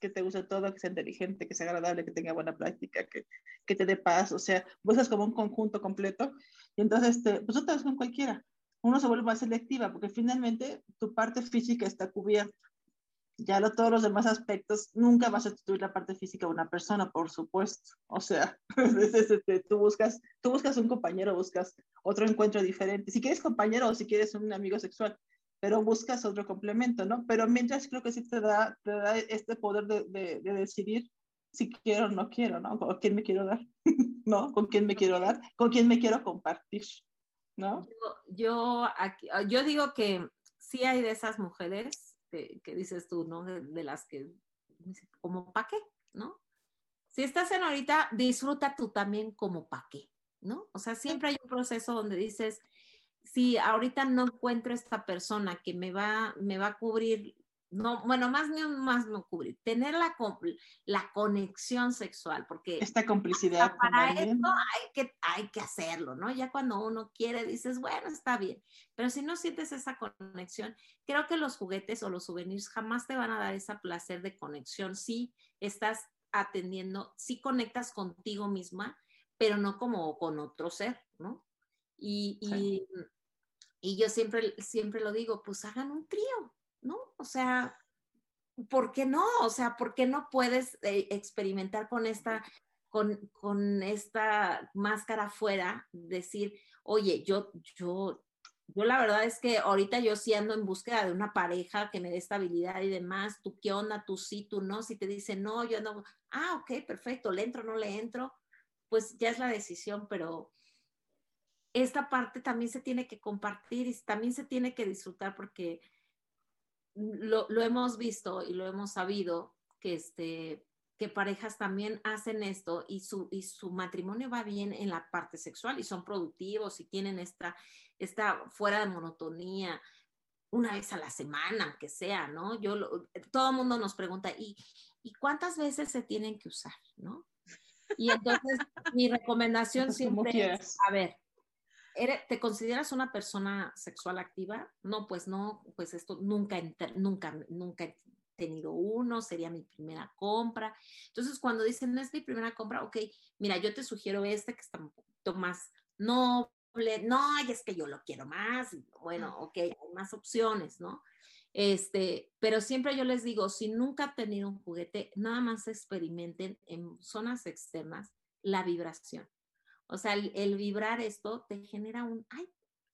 Que 0.00 0.10
te 0.10 0.20
guste 0.20 0.42
todo, 0.42 0.72
que 0.72 0.80
sea 0.80 0.90
inteligente, 0.90 1.46
que 1.46 1.54
sea 1.54 1.68
agradable, 1.68 2.04
que 2.04 2.10
tenga 2.10 2.32
buena 2.32 2.56
práctica, 2.56 3.06
que, 3.06 3.26
que 3.64 3.74
te 3.74 3.86
dé 3.86 3.96
paz, 3.96 4.32
o 4.32 4.38
sea, 4.38 4.66
buscas 4.82 5.08
como 5.08 5.24
un 5.24 5.32
conjunto 5.32 5.80
completo. 5.80 6.32
Y 6.76 6.82
entonces, 6.82 7.16
este, 7.16 7.40
pues 7.40 7.56
no 7.56 7.64
te 7.64 7.72
vas 7.72 7.82
con 7.82 7.96
cualquiera. 7.96 8.44
Uno 8.82 9.00
se 9.00 9.06
vuelve 9.06 9.24
más 9.24 9.38
selectiva, 9.38 9.90
porque 9.90 10.10
finalmente 10.10 10.82
tu 10.98 11.14
parte 11.14 11.40
física 11.40 11.86
está 11.86 12.10
cubierta 12.10 12.52
ya 13.36 13.60
lo, 13.60 13.72
todos 13.72 13.90
los 13.90 14.02
demás 14.02 14.26
aspectos, 14.26 14.90
nunca 14.94 15.28
vas 15.28 15.46
a 15.46 15.50
sustituir 15.50 15.80
la 15.80 15.92
parte 15.92 16.14
física 16.14 16.46
de 16.46 16.52
una 16.52 16.68
persona, 16.68 17.10
por 17.10 17.30
supuesto. 17.30 17.94
O 18.06 18.20
sea, 18.20 18.58
este, 18.76 19.60
tú, 19.68 19.78
buscas, 19.78 20.20
tú 20.40 20.50
buscas 20.50 20.76
un 20.76 20.88
compañero, 20.88 21.34
buscas 21.34 21.74
otro 22.02 22.26
encuentro 22.26 22.62
diferente. 22.62 23.10
Si 23.10 23.20
quieres 23.20 23.40
compañero 23.40 23.88
o 23.88 23.94
si 23.94 24.06
quieres 24.06 24.34
un 24.34 24.52
amigo 24.52 24.78
sexual, 24.78 25.18
pero 25.60 25.82
buscas 25.82 26.24
otro 26.24 26.46
complemento, 26.46 27.04
¿no? 27.04 27.24
Pero 27.26 27.48
mientras 27.48 27.88
creo 27.88 28.02
que 28.02 28.12
sí 28.12 28.28
te 28.28 28.40
da, 28.40 28.78
te 28.82 28.90
da 28.90 29.18
este 29.18 29.56
poder 29.56 29.86
de, 29.86 30.40
de, 30.40 30.52
decidir 30.52 31.10
si 31.52 31.70
quiero 31.70 32.06
o 32.06 32.08
no 32.08 32.28
quiero, 32.28 32.60
¿no? 32.60 32.78
¿Con 32.78 32.98
quién 32.98 33.14
me 33.14 33.22
quiero 33.22 33.46
dar? 33.46 33.60
¿No? 34.26 34.52
¿Con 34.52 34.66
quién 34.66 34.86
me 34.86 34.96
quiero 34.96 35.18
dar? 35.20 35.40
¿Con 35.56 35.70
quién 35.70 35.88
me 35.88 35.98
quiero 35.98 36.22
compartir? 36.22 36.84
¿No? 37.56 37.86
Yo, 37.86 38.16
yo, 38.26 38.88
aquí, 38.98 39.28
yo 39.48 39.62
digo 39.64 39.94
que 39.94 40.28
sí 40.58 40.84
hay 40.84 41.02
de 41.02 41.10
esas 41.10 41.38
mujeres 41.38 42.03
que, 42.62 42.74
dices 42.74 43.08
tú, 43.08 43.24
¿no? 43.24 43.44
De, 43.44 43.84
las 43.84 44.04
que, 44.06 44.32
como 45.20 45.52
pa' 45.52 45.66
qué, 45.68 45.78
¿no? 46.12 46.40
Si 47.08 47.22
estás 47.22 47.50
en 47.52 47.62
ahorita, 47.62 48.08
disfruta 48.12 48.74
tú 48.76 48.88
también 48.88 49.32
como 49.32 49.68
pa' 49.68 49.86
qué, 49.90 50.10
¿no? 50.40 50.68
O 50.72 50.78
sea, 50.78 50.94
siempre 50.94 51.30
hay 51.30 51.36
un 51.42 51.48
proceso 51.48 51.94
donde 51.94 52.16
dices, 52.16 52.60
si 53.22 53.56
ahorita 53.56 54.04
no 54.04 54.24
encuentro 54.24 54.74
esta 54.74 55.06
persona 55.06 55.60
que 55.62 55.74
me 55.74 55.92
va, 55.92 56.34
me 56.40 56.58
va 56.58 56.68
a 56.68 56.78
cubrir 56.78 57.36
no, 57.74 58.02
bueno, 58.06 58.30
más 58.30 58.48
ni 58.48 58.62
más 58.62 59.06
no 59.06 59.26
cubrir, 59.26 59.58
tener 59.64 59.94
la, 59.94 60.16
la 60.86 61.10
conexión 61.12 61.92
sexual, 61.92 62.46
porque 62.46 62.78
esta 62.78 63.04
complicidad. 63.04 63.76
Para 63.76 64.12
eso 64.12 64.46
hay 64.46 64.92
que, 64.94 65.16
hay 65.20 65.48
que 65.48 65.60
hacerlo, 65.60 66.14
¿no? 66.14 66.30
Ya 66.30 66.52
cuando 66.52 66.84
uno 66.84 67.10
quiere 67.12 67.44
dices, 67.44 67.80
bueno, 67.80 68.06
está 68.08 68.38
bien, 68.38 68.62
pero 68.94 69.10
si 69.10 69.22
no 69.22 69.36
sientes 69.36 69.72
esa 69.72 69.98
conexión, 69.98 70.76
creo 71.04 71.26
que 71.26 71.36
los 71.36 71.56
juguetes 71.56 72.04
o 72.04 72.10
los 72.10 72.26
souvenirs 72.26 72.68
jamás 72.68 73.08
te 73.08 73.16
van 73.16 73.32
a 73.32 73.40
dar 73.40 73.54
ese 73.54 73.74
placer 73.76 74.22
de 74.22 74.38
conexión 74.38 74.94
si 74.94 75.34
estás 75.58 76.06
atendiendo, 76.30 77.12
si 77.16 77.40
conectas 77.40 77.92
contigo 77.92 78.46
misma, 78.46 78.96
pero 79.36 79.56
no 79.56 79.78
como 79.78 80.16
con 80.16 80.38
otro 80.38 80.70
ser, 80.70 81.00
¿no? 81.18 81.44
Y, 81.96 82.38
y, 82.40 82.86
y 83.80 83.96
yo 83.96 84.08
siempre, 84.08 84.54
siempre 84.58 85.00
lo 85.00 85.10
digo, 85.10 85.42
pues 85.42 85.64
hagan 85.64 85.90
un 85.90 86.06
trío, 86.06 86.54
¿no? 86.84 86.98
O 87.16 87.24
sea, 87.24 87.76
¿por 88.68 88.92
qué 88.92 89.06
no? 89.06 89.24
O 89.40 89.50
sea, 89.50 89.76
¿por 89.76 89.94
qué 89.94 90.06
no 90.06 90.28
puedes 90.30 90.78
eh, 90.82 91.08
experimentar 91.10 91.88
con 91.88 92.06
esta, 92.06 92.44
con, 92.88 93.28
con, 93.32 93.82
esta 93.82 94.70
máscara 94.74 95.24
afuera? 95.24 95.88
Decir, 95.92 96.58
oye, 96.82 97.24
yo, 97.24 97.50
yo, 97.76 98.24
yo 98.68 98.84
la 98.84 99.00
verdad 99.00 99.24
es 99.24 99.40
que 99.40 99.58
ahorita 99.58 99.98
yo 99.98 100.16
sí 100.16 100.34
ando 100.34 100.54
en 100.54 100.66
búsqueda 100.66 101.04
de 101.04 101.12
una 101.12 101.32
pareja 101.32 101.90
que 101.90 102.00
me 102.00 102.10
dé 102.10 102.18
estabilidad 102.18 102.80
y 102.82 102.88
demás. 102.88 103.40
¿Tú 103.42 103.58
qué 103.60 103.72
onda? 103.72 104.04
¿Tú 104.06 104.16
sí? 104.16 104.46
¿Tú 104.48 104.60
no? 104.60 104.82
Si 104.82 104.96
te 104.96 105.06
dicen 105.06 105.42
no, 105.42 105.64
yo 105.64 105.80
no. 105.80 106.04
Ah, 106.30 106.60
ok, 106.60 106.86
perfecto, 106.86 107.32
le 107.32 107.42
entro, 107.42 107.64
no 107.64 107.76
le 107.76 107.98
entro. 107.98 108.32
Pues 108.88 109.18
ya 109.18 109.30
es 109.30 109.38
la 109.38 109.48
decisión, 109.48 110.06
pero 110.08 110.52
esta 111.72 112.08
parte 112.08 112.40
también 112.40 112.70
se 112.70 112.80
tiene 112.80 113.08
que 113.08 113.20
compartir 113.20 113.88
y 113.88 114.00
también 114.04 114.32
se 114.32 114.44
tiene 114.44 114.74
que 114.74 114.86
disfrutar 114.86 115.34
porque 115.34 115.80
lo, 116.94 117.62
hemos 117.62 117.98
visto 117.98 118.42
y 118.42 118.52
lo 118.54 118.66
hemos 118.66 118.92
sabido 118.92 119.54
que, 119.80 119.94
este, 119.94 120.64
que 120.98 121.08
parejas 121.08 121.58
también 121.58 122.00
hacen 122.04 122.42
esto 122.42 122.84
y 122.88 123.00
su, 123.00 123.28
y 123.30 123.42
su 123.42 123.70
matrimonio 123.70 124.30
va 124.30 124.42
bien 124.42 124.72
en 124.72 124.90
la 124.90 125.08
parte 125.10 125.36
sexual 125.36 125.78
y 125.78 125.82
son 125.82 126.04
productivos 126.04 126.80
y 126.80 126.84
tienen 126.84 127.18
esta, 127.18 127.56
esta 127.98 128.44
fuera 128.50 128.80
de 128.80 128.86
monotonía 128.86 129.80
una 130.50 130.72
vez 130.72 130.92
a 130.92 130.98
la 130.98 131.10
semana, 131.10 131.64
aunque 131.64 131.88
sea, 131.88 132.28
¿no? 132.28 132.60
Yo, 132.60 132.76
todo 133.32 133.50
el 133.50 133.56
mundo 133.56 133.76
nos 133.76 133.94
pregunta, 133.94 134.30
¿y, 134.30 134.56
¿y 135.02 135.12
cuántas 135.14 135.58
veces 135.58 135.90
se 135.90 136.02
tienen 136.02 136.38
que 136.38 136.48
usar, 136.48 136.74
no? 136.96 137.26
Y 137.96 138.10
entonces 138.10 138.58
mi 138.92 139.08
recomendación 139.08 139.92
siempre 139.92 140.54
es, 140.54 140.76
a 140.88 140.92
ver, 140.92 141.16
¿Te 141.94 142.40
consideras 142.40 142.92
una 142.92 143.12
persona 143.12 143.72
sexual 143.76 144.18
activa? 144.18 144.72
No, 144.82 145.06
pues 145.06 145.28
no, 145.28 145.62
pues 145.76 145.94
esto 145.94 146.18
nunca, 146.20 146.60
nunca, 146.96 147.38
nunca 147.48 147.84
he 147.84 147.98
tenido 148.36 148.72
uno, 148.72 149.22
sería 149.22 149.50
mi 149.50 149.62
primera 149.62 150.12
compra. 150.16 150.76
Entonces, 151.08 151.38
cuando 151.38 151.64
dicen, 151.64 151.94
no 151.94 152.00
es 152.00 152.12
mi 152.12 152.20
primera 152.20 152.54
compra, 152.54 152.82
ok, 152.82 152.96
mira, 153.38 153.56
yo 153.58 153.72
te 153.72 153.84
sugiero 153.84 154.24
este 154.24 154.54
que 154.54 154.60
está 154.60 154.78
un 154.78 154.90
poquito 154.90 155.34
más 155.34 155.70
noble, 155.98 157.02
no, 157.04 157.20
y 157.46 157.52
es 157.52 157.62
que 157.62 157.74
yo 157.74 157.86
lo 157.86 158.02
quiero 158.04 158.26
más, 158.26 158.76
bueno, 159.00 159.36
ok, 159.38 159.56
hay 159.58 159.76
más 159.94 160.12
opciones, 160.12 160.80
¿no? 160.80 161.02
Este, 161.52 162.32
pero 162.40 162.60
siempre 162.60 162.96
yo 162.96 163.04
les 163.04 163.22
digo, 163.22 163.48
si 163.48 163.68
nunca 163.68 164.04
han 164.04 164.14
tenido 164.16 164.48
un 164.48 164.58
juguete, 164.64 165.12
nada 165.14 165.40
más 165.40 165.68
experimenten 165.68 166.58
en 166.66 167.00
zonas 167.00 167.46
externas 167.46 168.12
la 168.42 168.64
vibración. 168.64 169.28
O 169.86 169.98
sea, 169.98 170.14
el, 170.14 170.56
vibrar 170.56 171.00
esto 171.00 171.44
te 171.48 171.60
genera 171.66 172.04
un, 172.04 172.26
ay, 172.30 172.48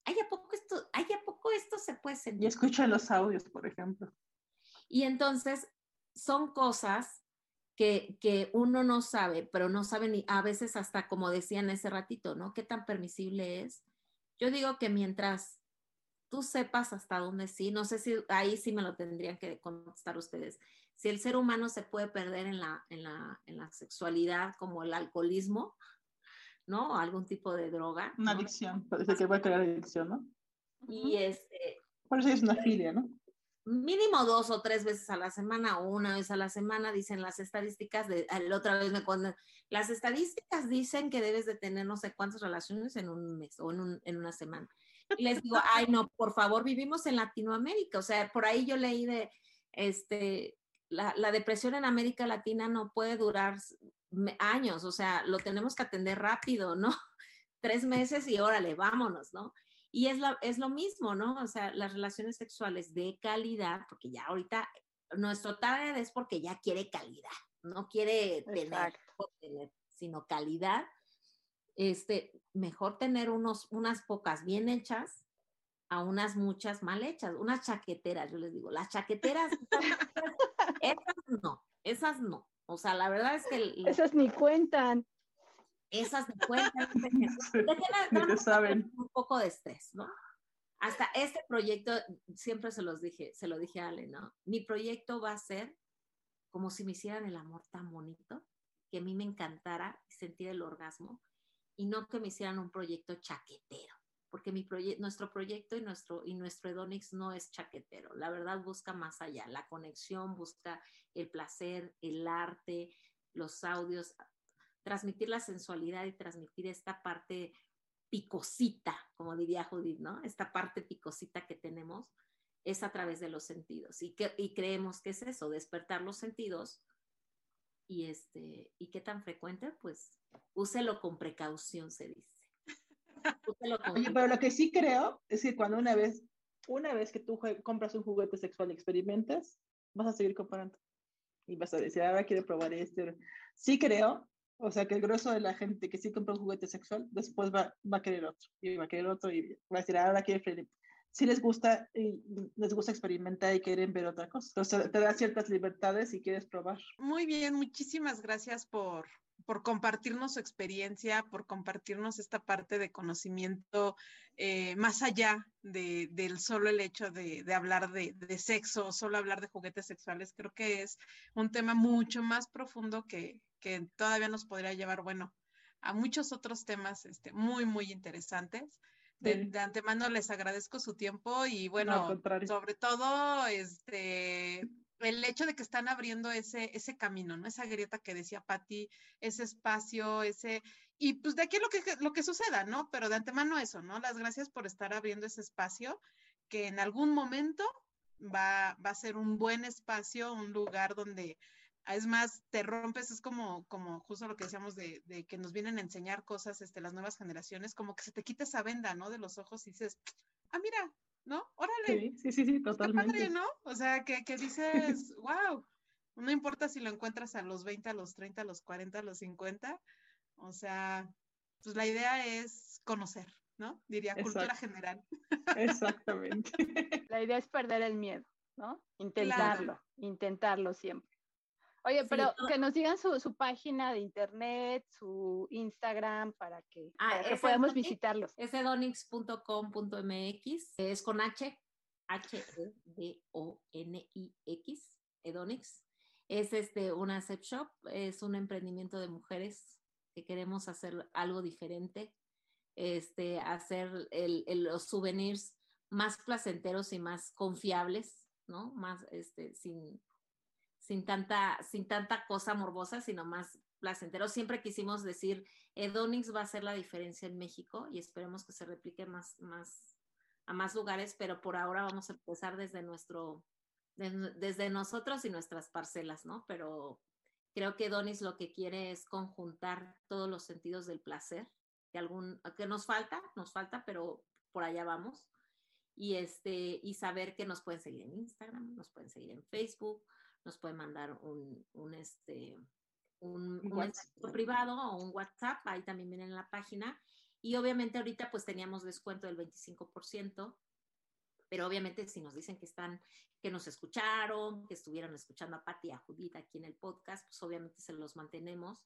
ay, 0.05 0.15
¿a 0.19 0.29
poco 0.29 0.49
esto, 0.53 0.89
ay, 0.93 1.05
¿a 1.13 1.23
poco 1.23 1.51
esto 1.51 1.77
se 1.77 1.95
puede 1.95 2.15
sentir? 2.15 2.43
Y 2.43 2.47
escucha 2.47 2.87
los 2.87 3.11
audios, 3.11 3.43
por 3.45 3.65
ejemplo. 3.65 4.11
Y 4.89 5.03
entonces 5.03 5.67
son 6.13 6.53
cosas 6.53 7.23
que, 7.75 8.17
que, 8.19 8.49
uno 8.53 8.83
no 8.83 9.01
sabe, 9.01 9.43
pero 9.51 9.69
no 9.69 9.83
sabe 9.83 10.09
ni 10.09 10.25
a 10.27 10.41
veces 10.41 10.75
hasta 10.75 11.07
como 11.07 11.29
decían 11.29 11.69
ese 11.69 11.89
ratito, 11.89 12.35
¿no? 12.35 12.53
¿Qué 12.53 12.63
tan 12.63 12.85
permisible 12.85 13.61
es? 13.61 13.83
Yo 14.37 14.51
digo 14.51 14.77
que 14.77 14.89
mientras 14.89 15.61
tú 16.29 16.43
sepas 16.43 16.93
hasta 16.93 17.19
dónde 17.19 17.47
sí, 17.47 17.71
no 17.71 17.85
sé 17.85 17.99
si 17.99 18.15
ahí 18.29 18.57
sí 18.57 18.71
me 18.71 18.81
lo 18.81 18.95
tendrían 18.95 19.37
que 19.37 19.59
contestar 19.59 20.17
ustedes, 20.17 20.59
si 20.95 21.09
el 21.09 21.19
ser 21.19 21.35
humano 21.35 21.67
se 21.67 21.83
puede 21.83 22.07
perder 22.07 22.47
en 22.47 22.59
la, 22.59 22.85
en 22.89 23.03
la, 23.03 23.41
en 23.45 23.57
la 23.57 23.71
sexualidad 23.71 24.55
como 24.57 24.83
el 24.83 24.93
alcoholismo, 24.93 25.75
¿no? 26.71 26.97
Algún 26.97 27.25
tipo 27.25 27.53
de 27.53 27.69
droga. 27.69 28.13
Una 28.17 28.31
adicción, 28.31 28.87
parece 28.87 29.15
que 29.15 29.25
va 29.25 29.35
a 29.35 29.41
crear 29.41 29.61
adicción, 29.61 30.09
¿no? 30.09 30.25
Y 30.87 31.17
este... 31.17 31.77
Por 32.07 32.19
eso 32.19 32.29
es 32.29 32.41
una 32.41 32.55
filia, 32.55 32.93
¿no? 32.93 33.09
Mínimo 33.65 34.23
dos 34.25 34.49
o 34.49 34.61
tres 34.61 34.85
veces 34.85 35.09
a 35.09 35.17
la 35.17 35.29
semana 35.29 35.79
o 35.79 35.89
una 35.89 36.15
vez 36.15 36.31
a 36.31 36.37
la 36.37 36.49
semana, 36.49 36.93
dicen 36.93 37.21
las 37.21 37.39
estadísticas, 37.39 38.07
de, 38.07 38.25
la 38.47 38.55
otra 38.55 38.79
vez 38.79 38.91
me 38.91 39.03
las 39.69 39.89
estadísticas 39.89 40.67
dicen 40.67 41.09
que 41.09 41.21
debes 41.21 41.45
de 41.45 41.55
tener 41.55 41.85
no 41.85 41.97
sé 41.97 42.13
cuántas 42.13 42.41
relaciones 42.41 42.95
en 42.95 43.09
un 43.09 43.37
mes 43.37 43.59
o 43.59 43.71
en, 43.71 43.81
un, 43.81 44.01
en 44.03 44.17
una 44.17 44.31
semana. 44.31 44.67
Y 45.17 45.23
les 45.23 45.43
digo, 45.43 45.57
ay 45.73 45.87
no, 45.89 46.07
por 46.15 46.33
favor, 46.33 46.63
vivimos 46.63 47.05
en 47.05 47.17
Latinoamérica, 47.17 47.99
o 47.99 48.01
sea, 48.01 48.31
por 48.31 48.45
ahí 48.45 48.65
yo 48.65 48.77
leí 48.77 49.05
de, 49.05 49.29
este, 49.73 50.57
la, 50.89 51.13
la, 51.17 51.31
depresión 51.31 51.75
en 51.75 51.85
América 51.85 52.25
Latina 52.25 52.67
no 52.67 52.91
puede 52.93 53.17
durar 53.17 53.57
años, 54.39 54.83
o 54.83 54.91
sea, 54.91 55.23
lo 55.25 55.37
tenemos 55.37 55.75
que 55.75 55.83
atender 55.83 56.19
rápido, 56.19 56.75
¿no? 56.75 56.89
Tres 57.61 57.83
meses 57.83 58.27
y 58.27 58.39
órale, 58.39 58.75
vámonos, 58.75 59.33
¿no? 59.33 59.53
Y 59.91 60.07
es, 60.07 60.19
la, 60.19 60.37
es 60.41 60.57
lo 60.57 60.69
mismo, 60.69 61.15
¿no? 61.15 61.41
O 61.41 61.47
sea, 61.47 61.73
las 61.73 61.93
relaciones 61.93 62.37
sexuales 62.37 62.93
de 62.93 63.19
calidad, 63.21 63.81
porque 63.89 64.09
ya 64.09 64.25
ahorita 64.25 64.69
nuestro 65.17 65.57
target 65.57 65.97
es 65.97 66.11
porque 66.11 66.41
ya 66.41 66.59
quiere 66.59 66.89
calidad, 66.89 67.29
no 67.63 67.87
quiere 67.89 68.43
tener, 68.43 68.93
tener, 69.39 69.71
sino 69.89 70.25
calidad. 70.27 70.85
Este, 71.75 72.41
mejor 72.53 72.97
tener 72.97 73.29
unos, 73.29 73.67
unas 73.71 74.01
pocas 74.03 74.43
bien 74.45 74.69
hechas 74.69 75.25
a 75.89 76.01
unas 76.03 76.37
muchas 76.37 76.83
mal 76.83 77.03
hechas, 77.03 77.35
unas 77.37 77.65
chaqueteras, 77.65 78.31
yo 78.31 78.37
les 78.37 78.53
digo, 78.53 78.71
las 78.71 78.87
chaqueteras, 78.87 79.51
esas 80.81 81.15
no, 81.43 81.61
esas 81.83 82.21
no. 82.21 82.47
O 82.71 82.77
sea, 82.77 82.93
la 82.93 83.09
verdad 83.09 83.35
es 83.35 83.45
que... 83.47 83.89
Esas 83.89 84.13
ni 84.13 84.29
cuentan. 84.29 85.05
Esas 85.89 86.27
ni 86.29 86.35
cuentan. 86.47 86.89
no 88.11 88.37
saben. 88.37 88.91
Un 88.97 89.09
poco 89.09 89.37
de 89.37 89.47
estrés, 89.47 89.89
¿no? 89.93 90.07
hasta 90.81 91.05
este 91.13 91.39
proyecto, 91.47 91.91
siempre 92.35 92.71
se 92.71 92.81
los 92.81 92.99
dije, 92.99 93.31
se 93.35 93.47
lo 93.47 93.59
dije 93.59 93.79
a 93.79 93.89
Ale, 93.89 94.07
¿no? 94.07 94.33
Mi 94.45 94.61
proyecto 94.61 95.21
va 95.21 95.31
a 95.31 95.37
ser 95.37 95.75
como 96.49 96.69
si 96.69 96.83
me 96.83 96.91
hicieran 96.91 97.25
el 97.25 97.37
amor 97.37 97.63
tan 97.71 97.89
bonito, 97.91 98.43
que 98.91 98.97
a 98.97 99.01
mí 99.01 99.13
me 99.15 99.23
encantara 99.23 100.01
sentir 100.09 100.49
el 100.49 100.61
orgasmo, 100.61 101.21
y 101.77 101.85
no 101.85 102.07
que 102.07 102.19
me 102.19 102.27
hicieran 102.27 102.59
un 102.59 102.71
proyecto 102.71 103.15
chaquetero, 103.15 103.95
porque 104.31 104.51
nuestro 104.97 105.29
proyecto 105.29 105.75
y 105.75 105.81
nuestro, 105.81 106.23
y 106.25 106.39
Edonix 106.63 107.13
no 107.13 107.33
es 107.33 107.51
chaquetero, 107.51 108.15
la 108.15 108.29
verdad 108.29 108.63
busca 108.63 108.93
más 108.93 109.21
allá, 109.21 109.45
la 109.47 109.67
conexión, 109.67 110.35
busca 110.35 110.81
el 111.13 111.29
placer, 111.29 111.95
el 112.01 112.25
arte, 112.25 112.89
los 113.33 113.63
audios, 113.65 114.15
transmitir 114.83 115.27
la 115.29 115.41
sensualidad 115.41 116.05
y 116.05 116.13
transmitir 116.13 116.67
esta 116.67 117.03
parte 117.03 117.53
picosita, 118.09 118.97
como 119.15 119.35
diría 119.35 119.65
Judith, 119.65 119.99
¿no? 119.99 120.21
Esta 120.23 120.51
parte 120.51 120.81
picosita 120.81 121.45
que 121.45 121.55
tenemos 121.55 122.07
es 122.63 122.83
a 122.83 122.91
través 122.91 123.19
de 123.19 123.29
los 123.29 123.43
sentidos 123.43 124.01
y, 124.01 124.15
que, 124.15 124.33
y 124.37 124.53
creemos 124.53 125.01
que 125.01 125.11
es 125.11 125.21
eso, 125.23 125.49
despertar 125.49 126.01
los 126.01 126.17
sentidos 126.17 126.81
y 127.87 128.05
este, 128.05 128.71
¿y 128.77 128.87
qué 128.87 129.01
tan 129.01 129.21
frecuente? 129.23 129.71
Pues 129.81 130.17
úselo 130.53 131.01
con 131.01 131.17
precaución, 131.17 131.91
se 131.91 132.07
dice. 132.07 132.40
Oye, 133.95 134.11
pero 134.11 134.27
lo 134.27 134.39
que 134.39 134.51
sí 134.51 134.71
creo 134.71 135.21
es 135.29 135.41
que 135.41 135.55
cuando 135.55 135.77
una 135.77 135.95
vez, 135.95 136.23
una 136.67 136.93
vez 136.93 137.11
que 137.11 137.19
tú 137.19 137.39
compras 137.63 137.95
un 137.95 138.03
juguete 138.03 138.37
sexual 138.37 138.69
y 138.69 138.73
experimentas, 138.73 139.59
vas 139.93 140.07
a 140.07 140.13
seguir 140.13 140.35
comparando. 140.35 140.77
Y 141.47 141.55
vas 141.55 141.73
a 141.73 141.77
decir, 141.77 142.01
ahora 142.01 142.23
quiero 142.23 142.45
probar 142.45 142.73
este. 142.73 143.17
Sí 143.55 143.77
creo, 143.79 144.27
o 144.57 144.71
sea, 144.71 144.87
que 144.87 144.95
el 144.95 145.01
grueso 145.01 145.31
de 145.31 145.39
la 145.39 145.53
gente 145.53 145.89
que 145.89 145.97
sí 145.97 146.11
compra 146.11 146.35
un 146.35 146.41
juguete 146.41 146.67
sexual, 146.67 147.07
después 147.11 147.51
va, 147.51 147.75
va 147.91 147.97
a 147.97 148.01
querer 148.01 148.25
otro, 148.25 148.49
y 148.61 148.75
va 148.77 148.85
a 148.85 148.87
querer 148.87 149.07
otro, 149.07 149.31
y 149.31 149.53
va 149.71 149.77
a 149.77 149.81
decir, 149.81 149.97
ahora 149.97 150.21
quiero 150.21 150.41
si 151.11 151.25
les 151.25 151.41
gusta 151.41 151.89
y 151.93 152.23
les 152.55 152.73
gusta 152.73 152.91
experimentar 152.91 153.53
y 153.53 153.59
quieren 153.59 153.91
ver 153.91 154.05
otra 154.05 154.29
cosa. 154.29 154.47
Entonces 154.49 154.91
te 154.91 154.99
da 154.99 155.13
ciertas 155.13 155.49
libertades 155.49 156.11
si 156.11 156.21
quieres 156.21 156.45
probar. 156.45 156.79
Muy 156.97 157.25
bien, 157.25 157.53
muchísimas 157.55 158.21
gracias 158.21 158.65
por, 158.65 159.07
por 159.45 159.63
compartirnos 159.63 160.33
su 160.33 160.39
experiencia, 160.39 161.23
por 161.23 161.45
compartirnos 161.45 162.19
esta 162.19 162.39
parte 162.39 162.79
de 162.79 162.91
conocimiento 162.91 163.95
eh, 164.37 164.75
más 164.75 165.01
allá 165.01 165.45
de, 165.61 166.07
del 166.11 166.39
solo 166.39 166.69
el 166.69 166.79
hecho 166.79 167.11
de, 167.11 167.43
de 167.43 167.53
hablar 167.53 167.91
de, 167.91 168.13
de, 168.13 168.37
sexo, 168.37 168.91
solo 168.91 169.17
hablar 169.17 169.41
de 169.41 169.47
juguetes 169.47 169.85
sexuales. 169.85 170.33
Creo 170.35 170.51
que 170.51 170.81
es 170.81 170.97
un 171.33 171.51
tema 171.51 171.73
mucho 171.73 172.23
más 172.23 172.47
profundo 172.47 173.05
que, 173.07 173.39
que 173.59 173.87
todavía 173.95 174.29
nos 174.29 174.45
podría 174.45 174.73
llevar, 174.73 175.01
bueno, 175.01 175.33
a 175.81 175.93
muchos 175.93 176.31
otros 176.31 176.65
temas 176.65 177.05
este, 177.05 177.31
muy, 177.31 177.65
muy 177.65 177.91
interesantes 177.91 178.79
de, 179.21 179.59
antemano 179.59 180.09
les 180.09 180.29
agradezco 180.31 180.79
su 180.79 180.95
tiempo 180.95 181.45
y 181.45 181.67
bueno, 181.67 182.19
sobre 182.47 182.73
todo 182.73 183.45
este 183.47 184.67
el 185.01 185.23
hecho 185.23 185.45
de 185.45 185.55
que 185.55 185.63
están 185.63 185.87
abriendo 185.87 186.31
ese, 186.31 186.71
ese 186.73 186.97
camino, 186.97 187.37
¿no? 187.37 187.47
Esa 187.47 187.65
grieta 187.65 187.99
que 187.99 188.13
decía 188.13 188.41
Patti, 188.41 188.89
ese 189.19 189.43
espacio, 189.43 190.23
ese, 190.23 190.63
y 190.97 191.13
pues 191.13 191.35
de 191.35 191.43
aquí 191.43 191.57
lo 191.59 191.69
que, 191.69 191.83
lo 191.99 192.13
que 192.13 192.23
suceda, 192.23 192.63
¿no? 192.63 192.89
Pero 192.91 193.09
de 193.09 193.15
antemano 193.15 193.57
eso, 193.57 193.81
¿no? 193.81 193.99
Las 193.99 194.17
gracias 194.17 194.49
por 194.49 194.67
estar 194.67 194.93
abriendo 194.93 195.25
ese 195.25 195.41
espacio 195.41 195.99
que 196.47 196.67
en 196.67 196.79
algún 196.79 197.13
momento 197.13 197.63
va, 198.19 198.77
va 198.85 198.91
a 198.91 198.95
ser 198.95 199.17
un 199.17 199.37
buen 199.37 199.65
espacio, 199.65 200.33
un 200.33 200.53
lugar 200.53 200.95
donde 200.95 201.37
es 201.87 202.05
más, 202.05 202.43
te 202.51 202.63
rompes, 202.63 203.11
es 203.11 203.21
como, 203.21 203.65
como 203.67 203.99
justo 204.01 204.27
lo 204.27 204.35
que 204.35 204.43
decíamos 204.43 204.75
de, 204.75 205.01
de, 205.05 205.25
que 205.25 205.37
nos 205.37 205.51
vienen 205.51 205.77
a 205.77 205.81
enseñar 205.81 206.23
cosas 206.23 206.61
este, 206.61 206.81
las 206.81 206.93
nuevas 206.93 207.17
generaciones, 207.17 207.73
como 207.73 207.95
que 207.95 208.03
se 208.03 208.11
te 208.11 208.23
quita 208.23 208.43
esa 208.43 208.61
venda, 208.61 208.93
¿no? 208.93 209.09
De 209.09 209.17
los 209.17 209.37
ojos 209.37 209.65
y 209.65 209.71
dices, 209.71 209.97
ah, 210.51 210.59
mira, 210.59 210.91
¿no? 211.25 211.43
Órale. 211.55 212.13
Sí, 212.17 212.31
sí, 212.31 212.45
sí, 212.45 212.61
totalmente. 212.61 213.13
Padre, 213.13 213.29
¿no? 213.29 213.45
O 213.63 213.75
sea, 213.75 214.03
que, 214.03 214.23
que 214.23 214.37
dices, 214.37 215.13
wow, 215.17 215.65
no 216.15 216.31
importa 216.31 216.69
si 216.69 216.79
lo 216.79 216.89
encuentras 216.89 217.35
a 217.35 217.41
los 217.41 217.63
20, 217.63 217.89
a 217.89 217.93
los 217.93 218.15
30, 218.15 218.41
a 218.41 218.45
los 218.45 218.61
40, 218.61 218.99
a 218.99 219.03
los 219.03 219.19
50, 219.19 219.81
o 220.35 220.53
sea, 220.53 221.13
pues 221.63 221.75
la 221.75 221.85
idea 221.85 222.25
es 222.25 222.81
conocer, 222.83 223.27
¿no? 223.57 223.81
Diría 223.87 224.15
cultura 224.15 224.55
general. 224.55 225.03
Exactamente. 225.55 226.51
La 227.09 227.21
idea 227.21 227.37
es 227.37 227.47
perder 227.49 227.81
el 227.81 227.95
miedo, 227.95 228.25
¿no? 228.55 228.81
Intentarlo, 228.97 229.81
intentarlo 229.97 230.73
siempre. 230.73 231.10
Oye, 231.83 232.05
pero 232.05 232.35
que 232.47 232.59
nos 232.59 232.73
digan 232.73 232.97
su, 232.97 233.35
página 233.35 233.91
de 233.91 233.99
internet, 233.99 234.85
su 234.87 235.45
Instagram, 235.49 236.31
para 236.33 236.61
que, 236.63 236.93
ah, 236.99 237.21
podamos 237.41 237.73
visitarlos. 237.73 238.33
Es 238.37 238.53
edonix.com.mx, 238.53 240.73
es 240.77 241.01
con 241.01 241.19
H, 241.21 241.59
H-E-D-O-N-I-X, 242.07 242.59
Edonix. 245.23 245.83
Es 246.27 246.53
este, 246.53 246.93
una 246.93 247.19
set 247.21 247.41
shop, 247.41 247.67
es 247.91 248.21
un 248.21 248.35
emprendimiento 248.35 248.99
de 248.99 249.07
mujeres 249.07 249.79
que 250.13 250.23
queremos 250.23 250.67
hacer 250.67 251.09
algo 251.13 251.41
diferente, 251.41 252.13
este, 252.75 253.39
hacer 253.39 254.07
los 254.47 254.83
souvenirs 254.83 255.55
más 255.89 256.17
placenteros 256.17 256.93
y 256.93 256.99
más 256.99 257.31
confiables, 257.33 258.29
¿no? 258.47 258.71
Más, 258.75 259.03
este, 259.11 259.55
sin 259.55 259.99
sin 260.91 261.05
tanta, 261.05 261.57
sin 261.63 261.87
tanta 261.87 262.25
cosa 262.27 262.53
morbosa, 262.53 262.99
sino 262.99 263.23
más 263.23 263.57
placentero. 263.79 264.27
Siempre 264.27 264.61
quisimos 264.61 265.03
decir, 265.03 265.47
Edonix 265.73 266.35
va 266.35 266.41
a 266.41 266.45
ser 266.45 266.65
la 266.65 266.73
diferencia 266.73 267.29
en 267.29 267.37
México 267.37 267.87
y 267.89 267.97
esperemos 267.97 268.43
que 268.43 268.51
se 268.51 268.65
replique 268.65 269.05
más, 269.05 269.39
más, 269.39 269.97
a 270.47 270.51
más 270.51 270.75
lugares, 270.75 271.15
pero 271.17 271.39
por 271.39 271.55
ahora 271.55 271.83
vamos 271.83 272.09
a 272.09 272.13
empezar 272.13 272.57
desde 272.57 272.83
nuestro, 272.83 273.41
desde 273.95 274.69
nosotros 274.69 275.23
y 275.23 275.29
nuestras 275.29 275.69
parcelas, 275.69 276.25
¿no? 276.25 276.43
Pero 276.45 276.99
creo 277.55 277.77
que 277.77 277.85
Edonix 277.85 278.21
lo 278.21 278.35
que 278.35 278.51
quiere 278.51 278.91
es 278.91 279.05
conjuntar 279.05 279.95
todos 280.09 280.29
los 280.29 280.43
sentidos 280.43 280.87
del 280.87 280.99
placer, 280.99 281.47
que, 281.93 281.99
algún, 281.99 282.41
que 282.57 282.65
nos 282.65 282.85
falta, 282.85 283.23
nos 283.37 283.53
falta, 283.53 283.85
pero 283.85 284.25
por 284.51 284.65
allá 284.65 284.83
vamos. 284.83 285.25
Y, 285.95 286.15
este, 286.15 286.81
y 286.83 286.95
saber 286.95 287.33
que 287.33 287.45
nos 287.45 287.61
pueden 287.61 287.79
seguir 287.79 288.01
en 288.01 288.13
Instagram, 288.13 288.75
nos 288.75 288.89
pueden 288.89 289.09
seguir 289.09 289.31
en 289.31 289.43
Facebook, 289.45 290.03
nos 290.43 290.57
puede 290.57 290.73
mandar 290.73 291.17
un, 291.21 291.65
un 291.73 291.93
este, 291.93 292.57
un, 293.19 293.61
un 293.71 294.31
privado 294.31 294.75
o 294.75 295.03
un 295.03 295.11
WhatsApp, 295.13 295.59
ahí 295.65 295.83
también 295.83 296.09
viene 296.09 296.25
en 296.25 296.35
la 296.35 296.49
página. 296.49 296.99
Y 297.41 297.55
obviamente 297.55 297.97
ahorita 297.97 298.29
pues 298.29 298.45
teníamos 298.45 298.83
descuento 298.83 299.27
del 299.27 299.37
25%, 299.37 300.55
pero 301.49 301.67
obviamente 301.67 302.07
si 302.07 302.21
nos 302.21 302.33
dicen 302.33 302.57
que 302.57 302.65
están, 302.65 303.01
que 303.41 303.51
nos 303.51 303.67
escucharon, 303.67 304.65
que 304.67 304.75
estuvieron 304.75 305.13
escuchando 305.15 305.57
a 305.57 305.63
Pati 305.63 305.87
y 305.87 305.91
a 305.91 305.97
Judith 305.97 306.35
aquí 306.35 306.57
en 306.57 306.65
el 306.65 306.75
podcast, 306.75 307.25
pues 307.27 307.41
obviamente 307.43 307.81
se 307.81 307.93
los 307.93 308.15
mantenemos 308.15 308.79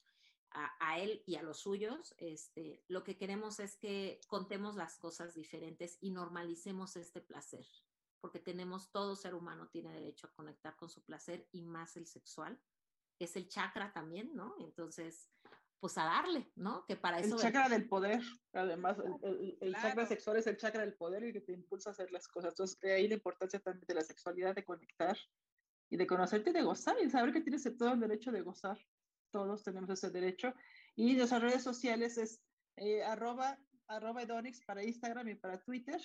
a, 0.52 0.72
a, 0.80 1.00
él 1.00 1.22
y 1.26 1.36
a 1.36 1.44
los 1.44 1.60
suyos. 1.60 2.14
Este, 2.18 2.84
lo 2.88 3.04
que 3.04 3.18
queremos 3.18 3.60
es 3.60 3.76
que 3.78 4.22
contemos 4.28 4.76
las 4.76 4.98
cosas 4.98 5.34
diferentes 5.34 5.98
y 6.00 6.12
normalicemos 6.12 6.96
este 6.96 7.22
placer 7.22 7.66
porque 8.26 8.40
tenemos, 8.40 8.90
todo 8.92 9.16
ser 9.16 9.36
humano 9.36 9.70
tiene 9.72 9.94
derecho 9.94 10.26
a 10.26 10.34
conectar 10.34 10.76
con 10.76 10.90
su 10.90 11.04
placer 11.04 11.48
y 11.52 11.62
más 11.62 11.96
el 11.96 12.08
sexual, 12.08 12.60
que 13.20 13.26
es 13.26 13.36
el 13.36 13.48
chakra 13.48 13.94
también, 13.94 14.36
¿no? 14.36 14.56
Entonces, 14.62 15.30
pues 15.80 15.96
a 16.00 16.06
darle, 16.06 16.52
¿no? 16.56 16.88
Que 16.88 16.96
para 16.96 17.20
eso... 17.20 17.36
El 17.36 17.42
chakra 17.44 17.70
del 17.70 17.88
poder, 17.88 18.24
además, 18.54 18.98
el, 19.22 19.76
chakra 19.76 20.08
sexual 20.08 20.38
es 20.38 20.48
el 20.48 20.58
chakra 20.58 20.82
del 20.82 20.96
poder 20.96 21.24
y 21.24 21.34
que 21.34 21.42
te 21.42 21.54
impulsa 21.54 21.92
a 21.92 21.94
hacer 21.94 22.12
las 22.12 22.28
cosas. 22.28 22.54
Entonces, 22.54 22.80
ahí 22.86 23.08
la 23.08 23.14
importancia 23.14 23.60
también 23.60 23.86
de 23.88 23.94
la 23.94 24.02
sexualidad, 24.02 24.56
de 24.56 24.66
conectar 24.66 25.16
y 25.92 25.96
de 25.96 26.08
conocerte 26.08 26.50
y 26.50 26.54
de 26.54 26.64
gozar 26.64 26.98
y 27.00 27.08
saber 27.12 27.32
que 27.32 27.42
tienes 27.42 27.78
todo 27.78 27.94
el 27.94 28.00
derecho 28.00 28.32
de 28.32 28.42
gozar. 28.42 28.80
Todos 29.30 29.64
tenemos 29.64 29.92
ese 29.92 30.10
derecho. 30.10 30.52
Y 30.96 31.14
nuestras 31.14 31.44
redes 31.44 31.62
sociales 31.62 32.18
es 32.18 32.42
eh, 32.78 33.04
arroba, 33.04 33.60
arroba 33.88 34.24
Edonix 34.24 34.66
para 34.66 34.84
Instagram 34.84 35.28
y 35.30 35.36
para 35.36 35.62
Twitter 35.62 36.02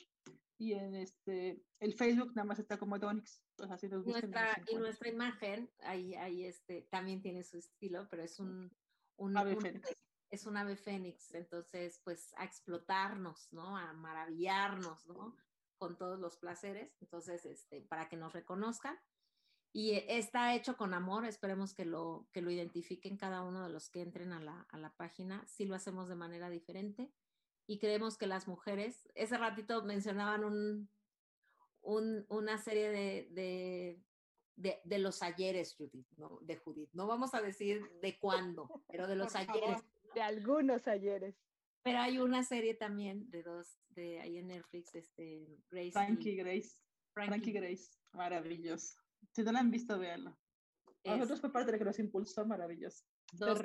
y 0.60 0.74
en 0.74 0.94
este 0.94 1.64
el 1.80 1.94
Facebook 1.94 2.32
nada 2.34 2.44
más 2.44 2.58
está 2.58 2.78
como 2.78 2.98
Donix. 2.98 3.42
así 3.70 3.88
nuestra, 3.88 4.62
y 4.70 4.76
nuestra 4.76 5.08
imagen, 5.08 5.70
ahí, 5.80 6.14
ahí 6.14 6.44
este, 6.44 6.82
también 6.90 7.22
tiene 7.22 7.42
su 7.42 7.56
estilo, 7.56 8.06
pero 8.10 8.22
es 8.22 8.38
un, 8.38 8.70
un 9.16 9.36
ave 9.38 9.56
fénix. 9.56 9.96
Es 10.30 10.46
un 10.46 10.58
ave 10.58 10.76
fénix, 10.76 11.34
entonces 11.34 12.00
pues 12.04 12.34
a 12.36 12.44
explotarnos, 12.44 13.50
¿no? 13.52 13.76
A 13.76 13.94
maravillarnos, 13.94 15.06
¿no? 15.06 15.34
Con 15.78 15.96
todos 15.96 16.20
los 16.20 16.36
placeres, 16.36 16.94
entonces 17.00 17.46
este, 17.46 17.80
para 17.80 18.10
que 18.10 18.18
nos 18.18 18.34
reconozcan. 18.34 18.98
Y 19.72 19.92
está 20.08 20.54
hecho 20.54 20.76
con 20.76 20.92
amor, 20.92 21.24
esperemos 21.24 21.72
que 21.72 21.86
lo, 21.86 22.28
que 22.32 22.42
lo 22.42 22.50
identifiquen 22.50 23.16
cada 23.16 23.42
uno 23.42 23.62
de 23.62 23.72
los 23.72 23.88
que 23.88 24.02
entren 24.02 24.32
a 24.32 24.40
la, 24.40 24.66
a 24.68 24.76
la 24.76 24.94
página. 24.94 25.46
Sí 25.46 25.64
lo 25.64 25.74
hacemos 25.74 26.08
de 26.08 26.16
manera 26.16 26.50
diferente 26.50 27.14
y 27.66 27.78
creemos 27.78 28.18
que 28.18 28.26
las 28.26 28.48
mujeres, 28.48 29.08
ese 29.14 29.38
ratito 29.38 29.82
mencionaban 29.84 30.44
un, 30.44 30.90
un, 31.82 32.26
una 32.28 32.58
serie 32.58 32.90
de, 32.90 33.28
de, 33.30 34.02
de, 34.56 34.80
de, 34.84 34.98
los 34.98 35.22
ayeres, 35.22 35.74
Judith, 35.76 36.06
¿no? 36.16 36.38
de 36.42 36.56
Judith. 36.56 36.90
No 36.92 37.06
vamos 37.06 37.34
a 37.34 37.40
decir 37.40 37.82
de 38.02 38.18
cuándo, 38.18 38.82
pero 38.88 39.06
de 39.06 39.16
los 39.16 39.34
ayeres. 39.36 39.82
De 40.14 40.22
algunos 40.22 40.88
ayeres. 40.88 41.36
Pero 41.82 41.98
hay 41.98 42.18
una 42.18 42.42
serie 42.42 42.74
también 42.74 43.30
de 43.30 43.42
dos, 43.42 43.78
de 43.88 44.20
ahí 44.20 44.36
en 44.36 44.48
Netflix, 44.48 44.94
este, 44.94 45.46
Grace. 45.70 45.92
Frankie 45.92 46.36
Grace. 46.36 46.76
Frankie. 47.14 47.52
Grace, 47.52 47.90
maravilloso. 48.12 48.98
Si 49.32 49.42
no 49.42 49.52
la 49.52 49.60
han 49.60 49.70
visto, 49.70 49.98
véanla. 49.98 50.36
A 51.04 51.16
nosotros 51.16 51.40
fue 51.40 51.52
parte 51.52 51.72
de 51.72 51.78
que 51.78 51.84
nos 51.84 51.98
impulsó, 51.98 52.44
maravilloso. 52.46 53.04
Dos 53.32 53.60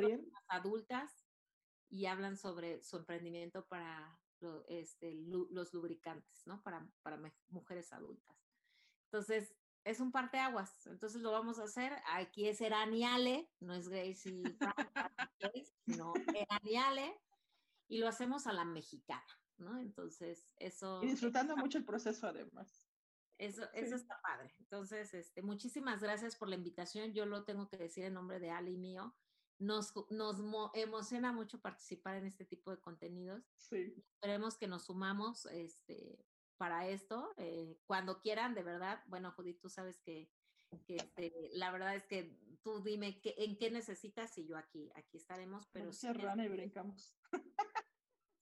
adultas 0.47 1.24
y 1.95 2.07
hablan 2.07 2.35
sobre 2.35 2.83
su 2.83 2.97
emprendimiento 2.97 3.65
para 3.67 4.19
este, 4.67 5.13
los 5.15 5.73
lubricantes, 5.73 6.45
¿no? 6.45 6.61
Para, 6.61 6.85
para 7.01 7.17
mujeres 7.47 7.93
adultas. 7.93 8.37
Entonces, 9.05 9.55
es 9.85 10.01
un 10.01 10.11
parteaguas. 10.11 10.87
Entonces 10.87 11.21
lo 11.21 11.31
vamos 11.31 11.57
a 11.57 11.63
hacer. 11.63 11.93
Aquí 12.11 12.49
es 12.49 12.59
Eraniale, 12.59 13.49
no 13.61 13.73
es 13.73 13.87
Grace 13.87 14.29
y 15.53 15.65
sino 15.85 16.13
Eraniale, 16.33 17.17
y 17.87 17.99
lo 17.99 18.09
hacemos 18.09 18.45
a 18.45 18.51
la 18.53 18.65
mexicana, 18.65 19.23
¿no? 19.57 19.79
Entonces, 19.79 20.49
eso. 20.57 21.01
Y 21.01 21.07
disfrutando 21.07 21.55
mucho 21.55 21.77
el 21.77 21.85
proceso, 21.85 22.27
además. 22.27 22.89
Eso, 23.37 23.63
eso 23.73 23.95
está 23.95 24.19
padre. 24.21 24.53
Entonces, 24.59 25.13
este, 25.13 25.41
muchísimas 25.41 26.01
gracias 26.01 26.35
por 26.35 26.49
la 26.49 26.55
invitación. 26.55 27.13
Yo 27.13 27.25
lo 27.25 27.45
tengo 27.45 27.69
que 27.69 27.77
decir 27.77 28.03
en 28.03 28.15
nombre 28.15 28.39
de 28.39 28.51
Ali 28.51 28.73
y 28.73 28.77
mío. 28.77 29.15
Nos, 29.57 29.93
nos 30.09 30.37
emociona 30.73 31.31
mucho 31.31 31.61
participar 31.61 32.17
en 32.17 32.25
este 32.25 32.45
tipo 32.45 32.71
de 32.71 32.79
contenidos. 32.79 33.43
Sí. 33.57 33.93
Esperemos 33.97 34.57
que 34.57 34.67
nos 34.67 34.85
sumamos 34.85 35.45
este, 35.47 36.25
para 36.57 36.87
esto. 36.87 37.33
Eh, 37.37 37.79
cuando 37.85 38.19
quieran, 38.19 38.53
de 38.53 38.63
verdad. 38.63 39.03
Bueno, 39.07 39.31
Judith, 39.31 39.61
tú 39.61 39.69
sabes 39.69 39.99
que, 40.01 40.29
que 40.85 40.97
este, 40.97 41.49
la 41.53 41.71
verdad 41.71 41.95
es 41.95 42.05
que 42.05 42.37
tú 42.63 42.81
dime 42.83 43.21
qué, 43.21 43.35
en 43.37 43.57
qué 43.57 43.71
necesitas 43.71 44.37
y 44.37 44.45
yo 44.45 44.57
aquí, 44.57 44.91
aquí 44.95 45.17
estaremos. 45.17 45.67
Pero 45.71 45.93
sí, 45.93 46.07
y 46.07 46.47
brincamos. 46.47 47.15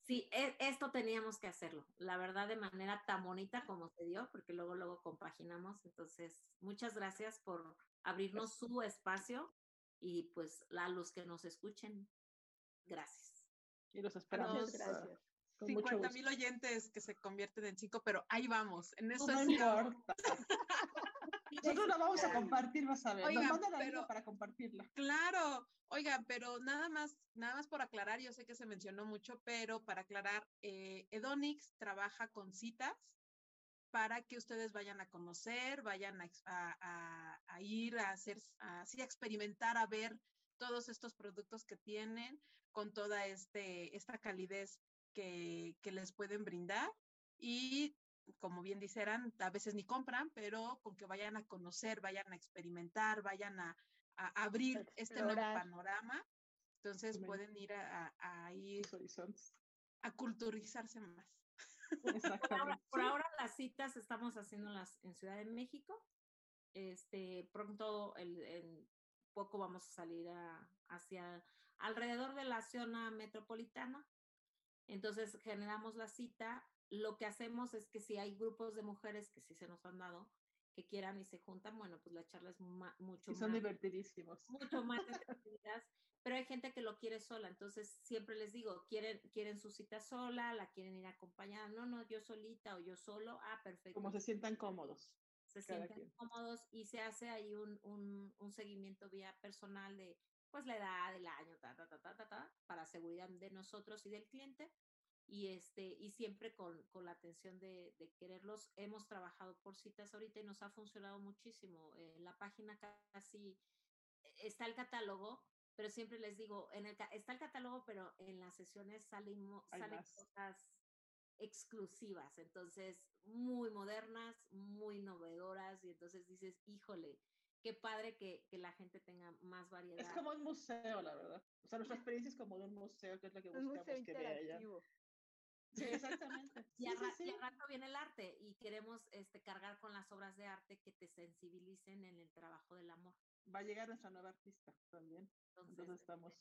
Sí, 0.04 0.28
e, 0.32 0.54
esto 0.58 0.90
teníamos 0.90 1.38
que 1.38 1.46
hacerlo, 1.46 1.86
la 1.96 2.18
verdad, 2.18 2.46
de 2.46 2.56
manera 2.56 3.02
tan 3.06 3.24
bonita 3.24 3.64
como 3.64 3.88
se 3.88 4.04
dio, 4.04 4.28
porque 4.32 4.52
luego, 4.52 4.74
luego 4.74 5.00
compaginamos. 5.00 5.82
Entonces, 5.86 6.44
muchas 6.60 6.94
gracias 6.94 7.38
por 7.38 7.74
abrirnos 8.02 8.52
su 8.52 8.82
espacio 8.82 9.50
y 10.04 10.24
pues 10.34 10.62
a 10.76 10.88
los 10.90 11.10
que 11.12 11.24
nos 11.24 11.46
escuchen, 11.46 12.06
gracias. 12.84 13.46
Y 13.94 14.02
los 14.02 14.14
esperamos. 14.14 14.70
gracias. 14.70 15.18
50 15.64 16.10
mil 16.10 16.28
oyentes 16.28 16.90
que 16.90 17.00
se 17.00 17.14
convierten 17.16 17.64
en 17.64 17.78
cinco, 17.78 18.02
pero 18.04 18.26
ahí 18.28 18.46
vamos. 18.46 18.92
En 18.98 19.10
eso 19.10 19.26
no 19.26 19.50
importa. 19.50 20.14
Nosotros 21.52 21.88
la 21.88 21.96
vamos 21.96 22.22
a 22.22 22.34
compartir, 22.34 22.84
vas 22.86 23.06
a 23.06 23.14
ver. 23.14 23.24
Oigan, 23.24 23.58
pero, 23.78 24.06
para 24.06 24.22
compartirla. 24.24 24.84
Claro, 24.92 25.70
oigan, 25.88 26.24
pero 26.26 26.58
nada 26.58 26.90
más, 26.90 27.16
nada 27.32 27.54
más 27.54 27.66
por 27.66 27.80
aclarar, 27.80 28.20
yo 28.20 28.32
sé 28.32 28.44
que 28.44 28.56
se 28.56 28.66
mencionó 28.66 29.06
mucho, 29.06 29.40
pero 29.44 29.82
para 29.84 30.02
aclarar, 30.02 30.46
eh, 30.60 31.06
Edonix 31.12 31.72
trabaja 31.78 32.28
con 32.28 32.52
citas 32.52 32.92
para 33.94 34.22
que 34.22 34.36
ustedes 34.36 34.72
vayan 34.72 35.00
a 35.00 35.06
conocer, 35.06 35.80
vayan 35.82 36.20
a, 36.46 37.60
ir 37.60 37.96
a 37.96 38.10
hacer, 38.10 38.42
así 38.58 39.00
a 39.00 39.04
experimentar, 39.04 39.76
a 39.76 39.86
ver 39.86 40.18
todos 40.58 40.88
estos 40.88 41.14
productos 41.14 41.64
que 41.64 41.76
tienen 41.76 42.40
con 42.72 42.92
toda 42.92 43.24
este, 43.26 43.94
esta 43.94 44.18
calidez 44.18 44.80
que, 45.12 45.76
que 45.80 45.92
les 45.92 46.10
pueden 46.10 46.44
brindar. 46.44 46.90
Y 47.38 47.94
como 48.40 48.62
bien 48.62 48.80
dijeran, 48.80 49.32
a 49.38 49.50
veces 49.50 49.76
ni 49.76 49.84
compran, 49.84 50.28
pero 50.30 50.80
con 50.82 50.96
que 50.96 51.06
vayan 51.06 51.36
a 51.36 51.46
conocer, 51.46 52.00
vayan 52.00 52.32
a 52.32 52.34
experimentar, 52.34 53.22
vayan 53.22 53.60
a, 53.60 53.76
abrir 54.16 54.90
este 54.96 55.22
nuevo 55.22 55.40
panorama, 55.40 56.26
entonces 56.82 57.20
pueden 57.24 57.56
ir 57.56 57.72
a, 57.72 58.52
ir 58.54 58.88
a 60.02 60.10
culturizarse 60.10 61.00
más. 61.00 61.26
Por 62.90 63.00
ahora, 63.00 63.24
las 63.44 63.56
citas 63.56 63.94
estamos 63.98 64.38
haciéndolas 64.38 64.98
en 65.02 65.14
Ciudad 65.14 65.36
de 65.36 65.44
México. 65.44 66.02
Este, 66.72 67.46
pronto, 67.52 68.16
el, 68.16 68.40
en 68.40 68.88
poco 69.34 69.58
vamos 69.58 69.86
a 69.86 69.92
salir 69.92 70.30
hacia 70.88 71.44
alrededor 71.76 72.34
de 72.34 72.44
la 72.44 72.62
zona 72.62 73.10
metropolitana. 73.10 74.08
Entonces 74.86 75.38
generamos 75.42 75.94
la 75.94 76.08
cita 76.08 76.66
lo 76.88 77.18
que 77.18 77.26
hacemos 77.26 77.74
es 77.74 77.86
que 77.86 78.00
si 78.00 78.16
hay 78.16 78.34
grupos 78.34 78.74
de 78.76 78.82
mujeres 78.82 79.28
que 79.28 79.42
sí 79.42 79.54
se 79.54 79.68
nos 79.68 79.84
han 79.84 79.98
dado, 79.98 80.26
que 80.74 80.86
quieran 80.86 81.20
y 81.20 81.26
se 81.26 81.38
juntan, 81.38 81.76
bueno, 81.76 82.00
pues 82.02 82.14
la 82.14 82.26
charla 82.26 82.48
es 82.48 82.60
mucho 82.60 83.30
y 83.30 83.34
son 83.34 83.52
divertidísimos. 83.52 84.42
Mucho 84.48 84.82
más 84.84 85.00
pero 86.24 86.36
hay 86.36 86.46
gente 86.46 86.72
que 86.72 86.80
lo 86.80 86.96
quiere 86.96 87.20
sola, 87.20 87.48
entonces 87.48 87.98
siempre 88.02 88.34
les 88.34 88.54
digo, 88.54 88.86
quieren, 88.88 89.20
quieren 89.30 89.60
su 89.60 89.70
cita 89.70 90.00
sola, 90.00 90.54
la 90.54 90.70
quieren 90.70 90.96
ir 90.96 91.06
acompañada, 91.06 91.68
no, 91.68 91.84
no, 91.84 92.02
yo 92.08 92.18
solita 92.22 92.76
o 92.76 92.80
yo 92.80 92.96
solo, 92.96 93.38
ah, 93.42 93.60
perfecto. 93.62 93.92
Como 93.92 94.10
se 94.10 94.20
sientan 94.20 94.56
cómodos. 94.56 95.12
Se 95.46 95.60
sientan 95.60 96.10
cómodos 96.16 96.66
y 96.70 96.86
se 96.86 97.00
hace 97.00 97.28
ahí 97.28 97.54
un, 97.54 97.78
un, 97.82 98.34
un, 98.38 98.52
seguimiento 98.52 99.10
vía 99.10 99.36
personal 99.42 99.98
de, 99.98 100.18
pues, 100.50 100.64
la 100.64 100.78
edad, 100.78 101.14
el 101.14 101.26
año, 101.26 101.58
ta, 101.58 101.76
ta, 101.76 101.86
ta, 101.86 102.00
ta, 102.00 102.16
ta, 102.16 102.26
ta, 102.26 102.52
para 102.66 102.86
seguridad 102.86 103.28
de 103.28 103.50
nosotros 103.50 104.06
y 104.06 104.10
del 104.10 104.26
cliente 104.26 104.72
y, 105.26 105.48
este, 105.48 105.82
y 105.82 106.10
siempre 106.10 106.54
con, 106.54 106.82
con 106.84 107.04
la 107.04 107.12
atención 107.12 107.58
de, 107.58 107.94
de, 107.98 108.10
quererlos. 108.14 108.72
Hemos 108.76 109.06
trabajado 109.06 109.58
por 109.58 109.76
citas 109.76 110.14
ahorita 110.14 110.40
y 110.40 110.44
nos 110.44 110.62
ha 110.62 110.70
funcionado 110.70 111.18
muchísimo. 111.18 111.94
En 111.96 112.24
la 112.24 112.36
página 112.38 112.78
casi 113.12 113.58
está 114.38 114.66
el 114.66 114.74
catálogo, 114.74 115.44
pero 115.76 115.90
siempre 115.90 116.18
les 116.18 116.36
digo, 116.36 116.68
en 116.72 116.86
el, 116.86 116.96
está 117.12 117.32
el 117.32 117.38
catálogo, 117.38 117.84
pero 117.84 118.12
en 118.18 118.38
las 118.40 118.54
sesiones 118.54 119.04
salen, 119.06 119.46
salen 119.70 120.02
cosas 120.02 120.68
exclusivas, 121.38 122.38
entonces 122.38 123.02
muy 123.24 123.70
modernas, 123.70 124.36
muy 124.50 125.00
novedoras, 125.00 125.82
y 125.82 125.90
entonces 125.90 126.26
dices, 126.26 126.60
híjole, 126.66 127.18
qué 127.62 127.72
padre 127.72 128.14
que, 128.16 128.44
que, 128.48 128.58
la 128.58 128.72
gente 128.72 129.00
tenga 129.00 129.32
más 129.40 129.68
variedad. 129.70 130.00
Es 130.00 130.12
como 130.12 130.30
un 130.30 130.42
museo, 130.42 131.02
la 131.02 131.14
verdad. 131.14 131.42
O 131.64 131.68
sea, 131.68 131.78
nuestra 131.78 131.96
experiencia 131.96 132.28
es 132.28 132.36
como 132.36 132.58
de 132.58 132.64
un 132.64 132.74
museo, 132.74 133.18
que 133.18 133.28
es 133.28 133.34
lo 133.34 133.42
que 133.42 133.48
buscamos 133.48 134.04
que 134.04 134.12
vea 134.12 134.60
Sí, 135.74 135.84
exactamente. 135.84 136.64
y, 136.78 136.86
al 136.86 136.98
rato 136.98 137.66
viene 137.68 137.86
el 137.86 137.96
arte 137.96 138.36
y 138.40 138.54
queremos 138.54 139.06
este, 139.10 139.40
cargar 139.42 139.78
con 139.78 139.92
las 139.92 140.10
obras 140.12 140.36
de 140.36 140.46
arte 140.46 140.78
que 140.78 140.92
te 140.92 141.08
sensibilicen 141.08 142.04
en 142.04 142.18
el 142.18 142.30
trabajo 142.30 142.74
del 142.76 142.90
amor. 142.90 143.14
Va 143.54 143.58
a 143.58 143.62
llegar 143.62 143.88
nuestra 143.88 144.10
nueva 144.10 144.30
artista 144.30 144.72
también. 144.90 145.28
Entonces, 145.56 145.88
estamos. 146.00 146.32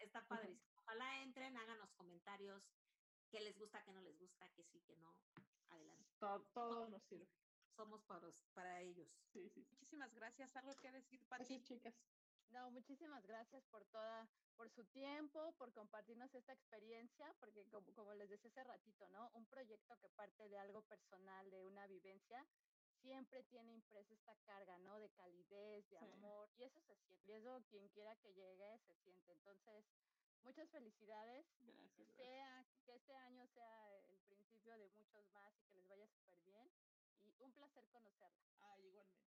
Está, 0.00 0.26
padrísimo. 0.26 0.80
Ojalá 0.82 1.22
entren, 1.22 1.56
hagan 1.56 1.78
los 1.78 1.90
comentarios 1.92 2.62
qué 3.30 3.40
les 3.40 3.58
gusta, 3.58 3.82
qué 3.84 3.92
no 3.92 4.00
les 4.00 4.18
gusta, 4.18 4.48
qué 4.50 4.64
sí, 4.64 4.82
qué 4.86 4.96
no. 4.96 5.16
Adelante. 5.70 6.10
Todo, 6.52 6.88
nos 6.88 7.02
sirve. 7.04 7.26
Somos 7.76 8.02
para, 8.02 8.28
para 8.52 8.80
ellos. 8.82 9.08
Sí, 9.32 9.48
sí. 9.50 9.66
Muchísimas 9.70 10.14
gracias. 10.14 10.54
¿Algo 10.56 10.76
que 10.76 10.92
decir, 10.92 11.24
Pati? 11.26 11.62
chicas. 11.62 11.94
No, 12.54 12.70
muchísimas 12.70 13.26
gracias 13.26 13.64
por 13.64 13.84
toda 13.86 14.28
por 14.56 14.70
su 14.70 14.84
tiempo, 14.84 15.52
por 15.58 15.72
compartirnos 15.72 16.32
esta 16.32 16.52
experiencia, 16.52 17.34
porque 17.40 17.64
como, 17.64 17.92
como, 17.94 18.14
les 18.14 18.30
decía 18.30 18.48
hace 18.50 18.62
ratito, 18.62 19.08
¿no? 19.08 19.28
Un 19.34 19.44
proyecto 19.46 19.98
que 19.98 20.08
parte 20.10 20.48
de 20.48 20.56
algo 20.56 20.80
personal, 20.82 21.50
de 21.50 21.64
una 21.64 21.84
vivencia, 21.88 22.46
siempre 23.02 23.42
tiene 23.50 23.72
impresa 23.72 24.14
esta 24.14 24.36
carga, 24.46 24.78
¿no? 24.78 25.00
De 25.00 25.10
calidez, 25.10 25.90
de 25.90 25.98
amor, 25.98 26.48
y 26.56 26.62
eso 26.62 26.80
se 26.82 26.94
siente. 26.94 27.26
Y 27.26 27.32
eso 27.32 27.60
quien 27.70 27.88
quiera 27.88 28.14
que 28.16 28.32
llegue 28.32 28.78
se 28.86 28.94
siente. 28.98 29.32
Entonces, 29.32 29.84
muchas 30.44 30.70
felicidades. 30.70 31.44
Gracias. 31.58 32.08
Sea, 32.14 32.64
que 32.86 32.94
este 32.94 33.16
año 33.16 33.48
sea 33.48 33.90
el 34.12 34.20
principio 34.28 34.78
de 34.78 34.88
muchos 34.90 35.28
más 35.30 35.52
y 35.58 35.66
que 35.66 35.78
les 35.78 35.88
vaya 35.88 36.06
súper 36.06 36.40
bien. 36.44 36.70
Y 37.24 37.34
un 37.42 37.52
placer 37.52 37.84
conocerla. 37.88 38.46
Ah, 38.60 38.78
igualmente. 38.78 39.33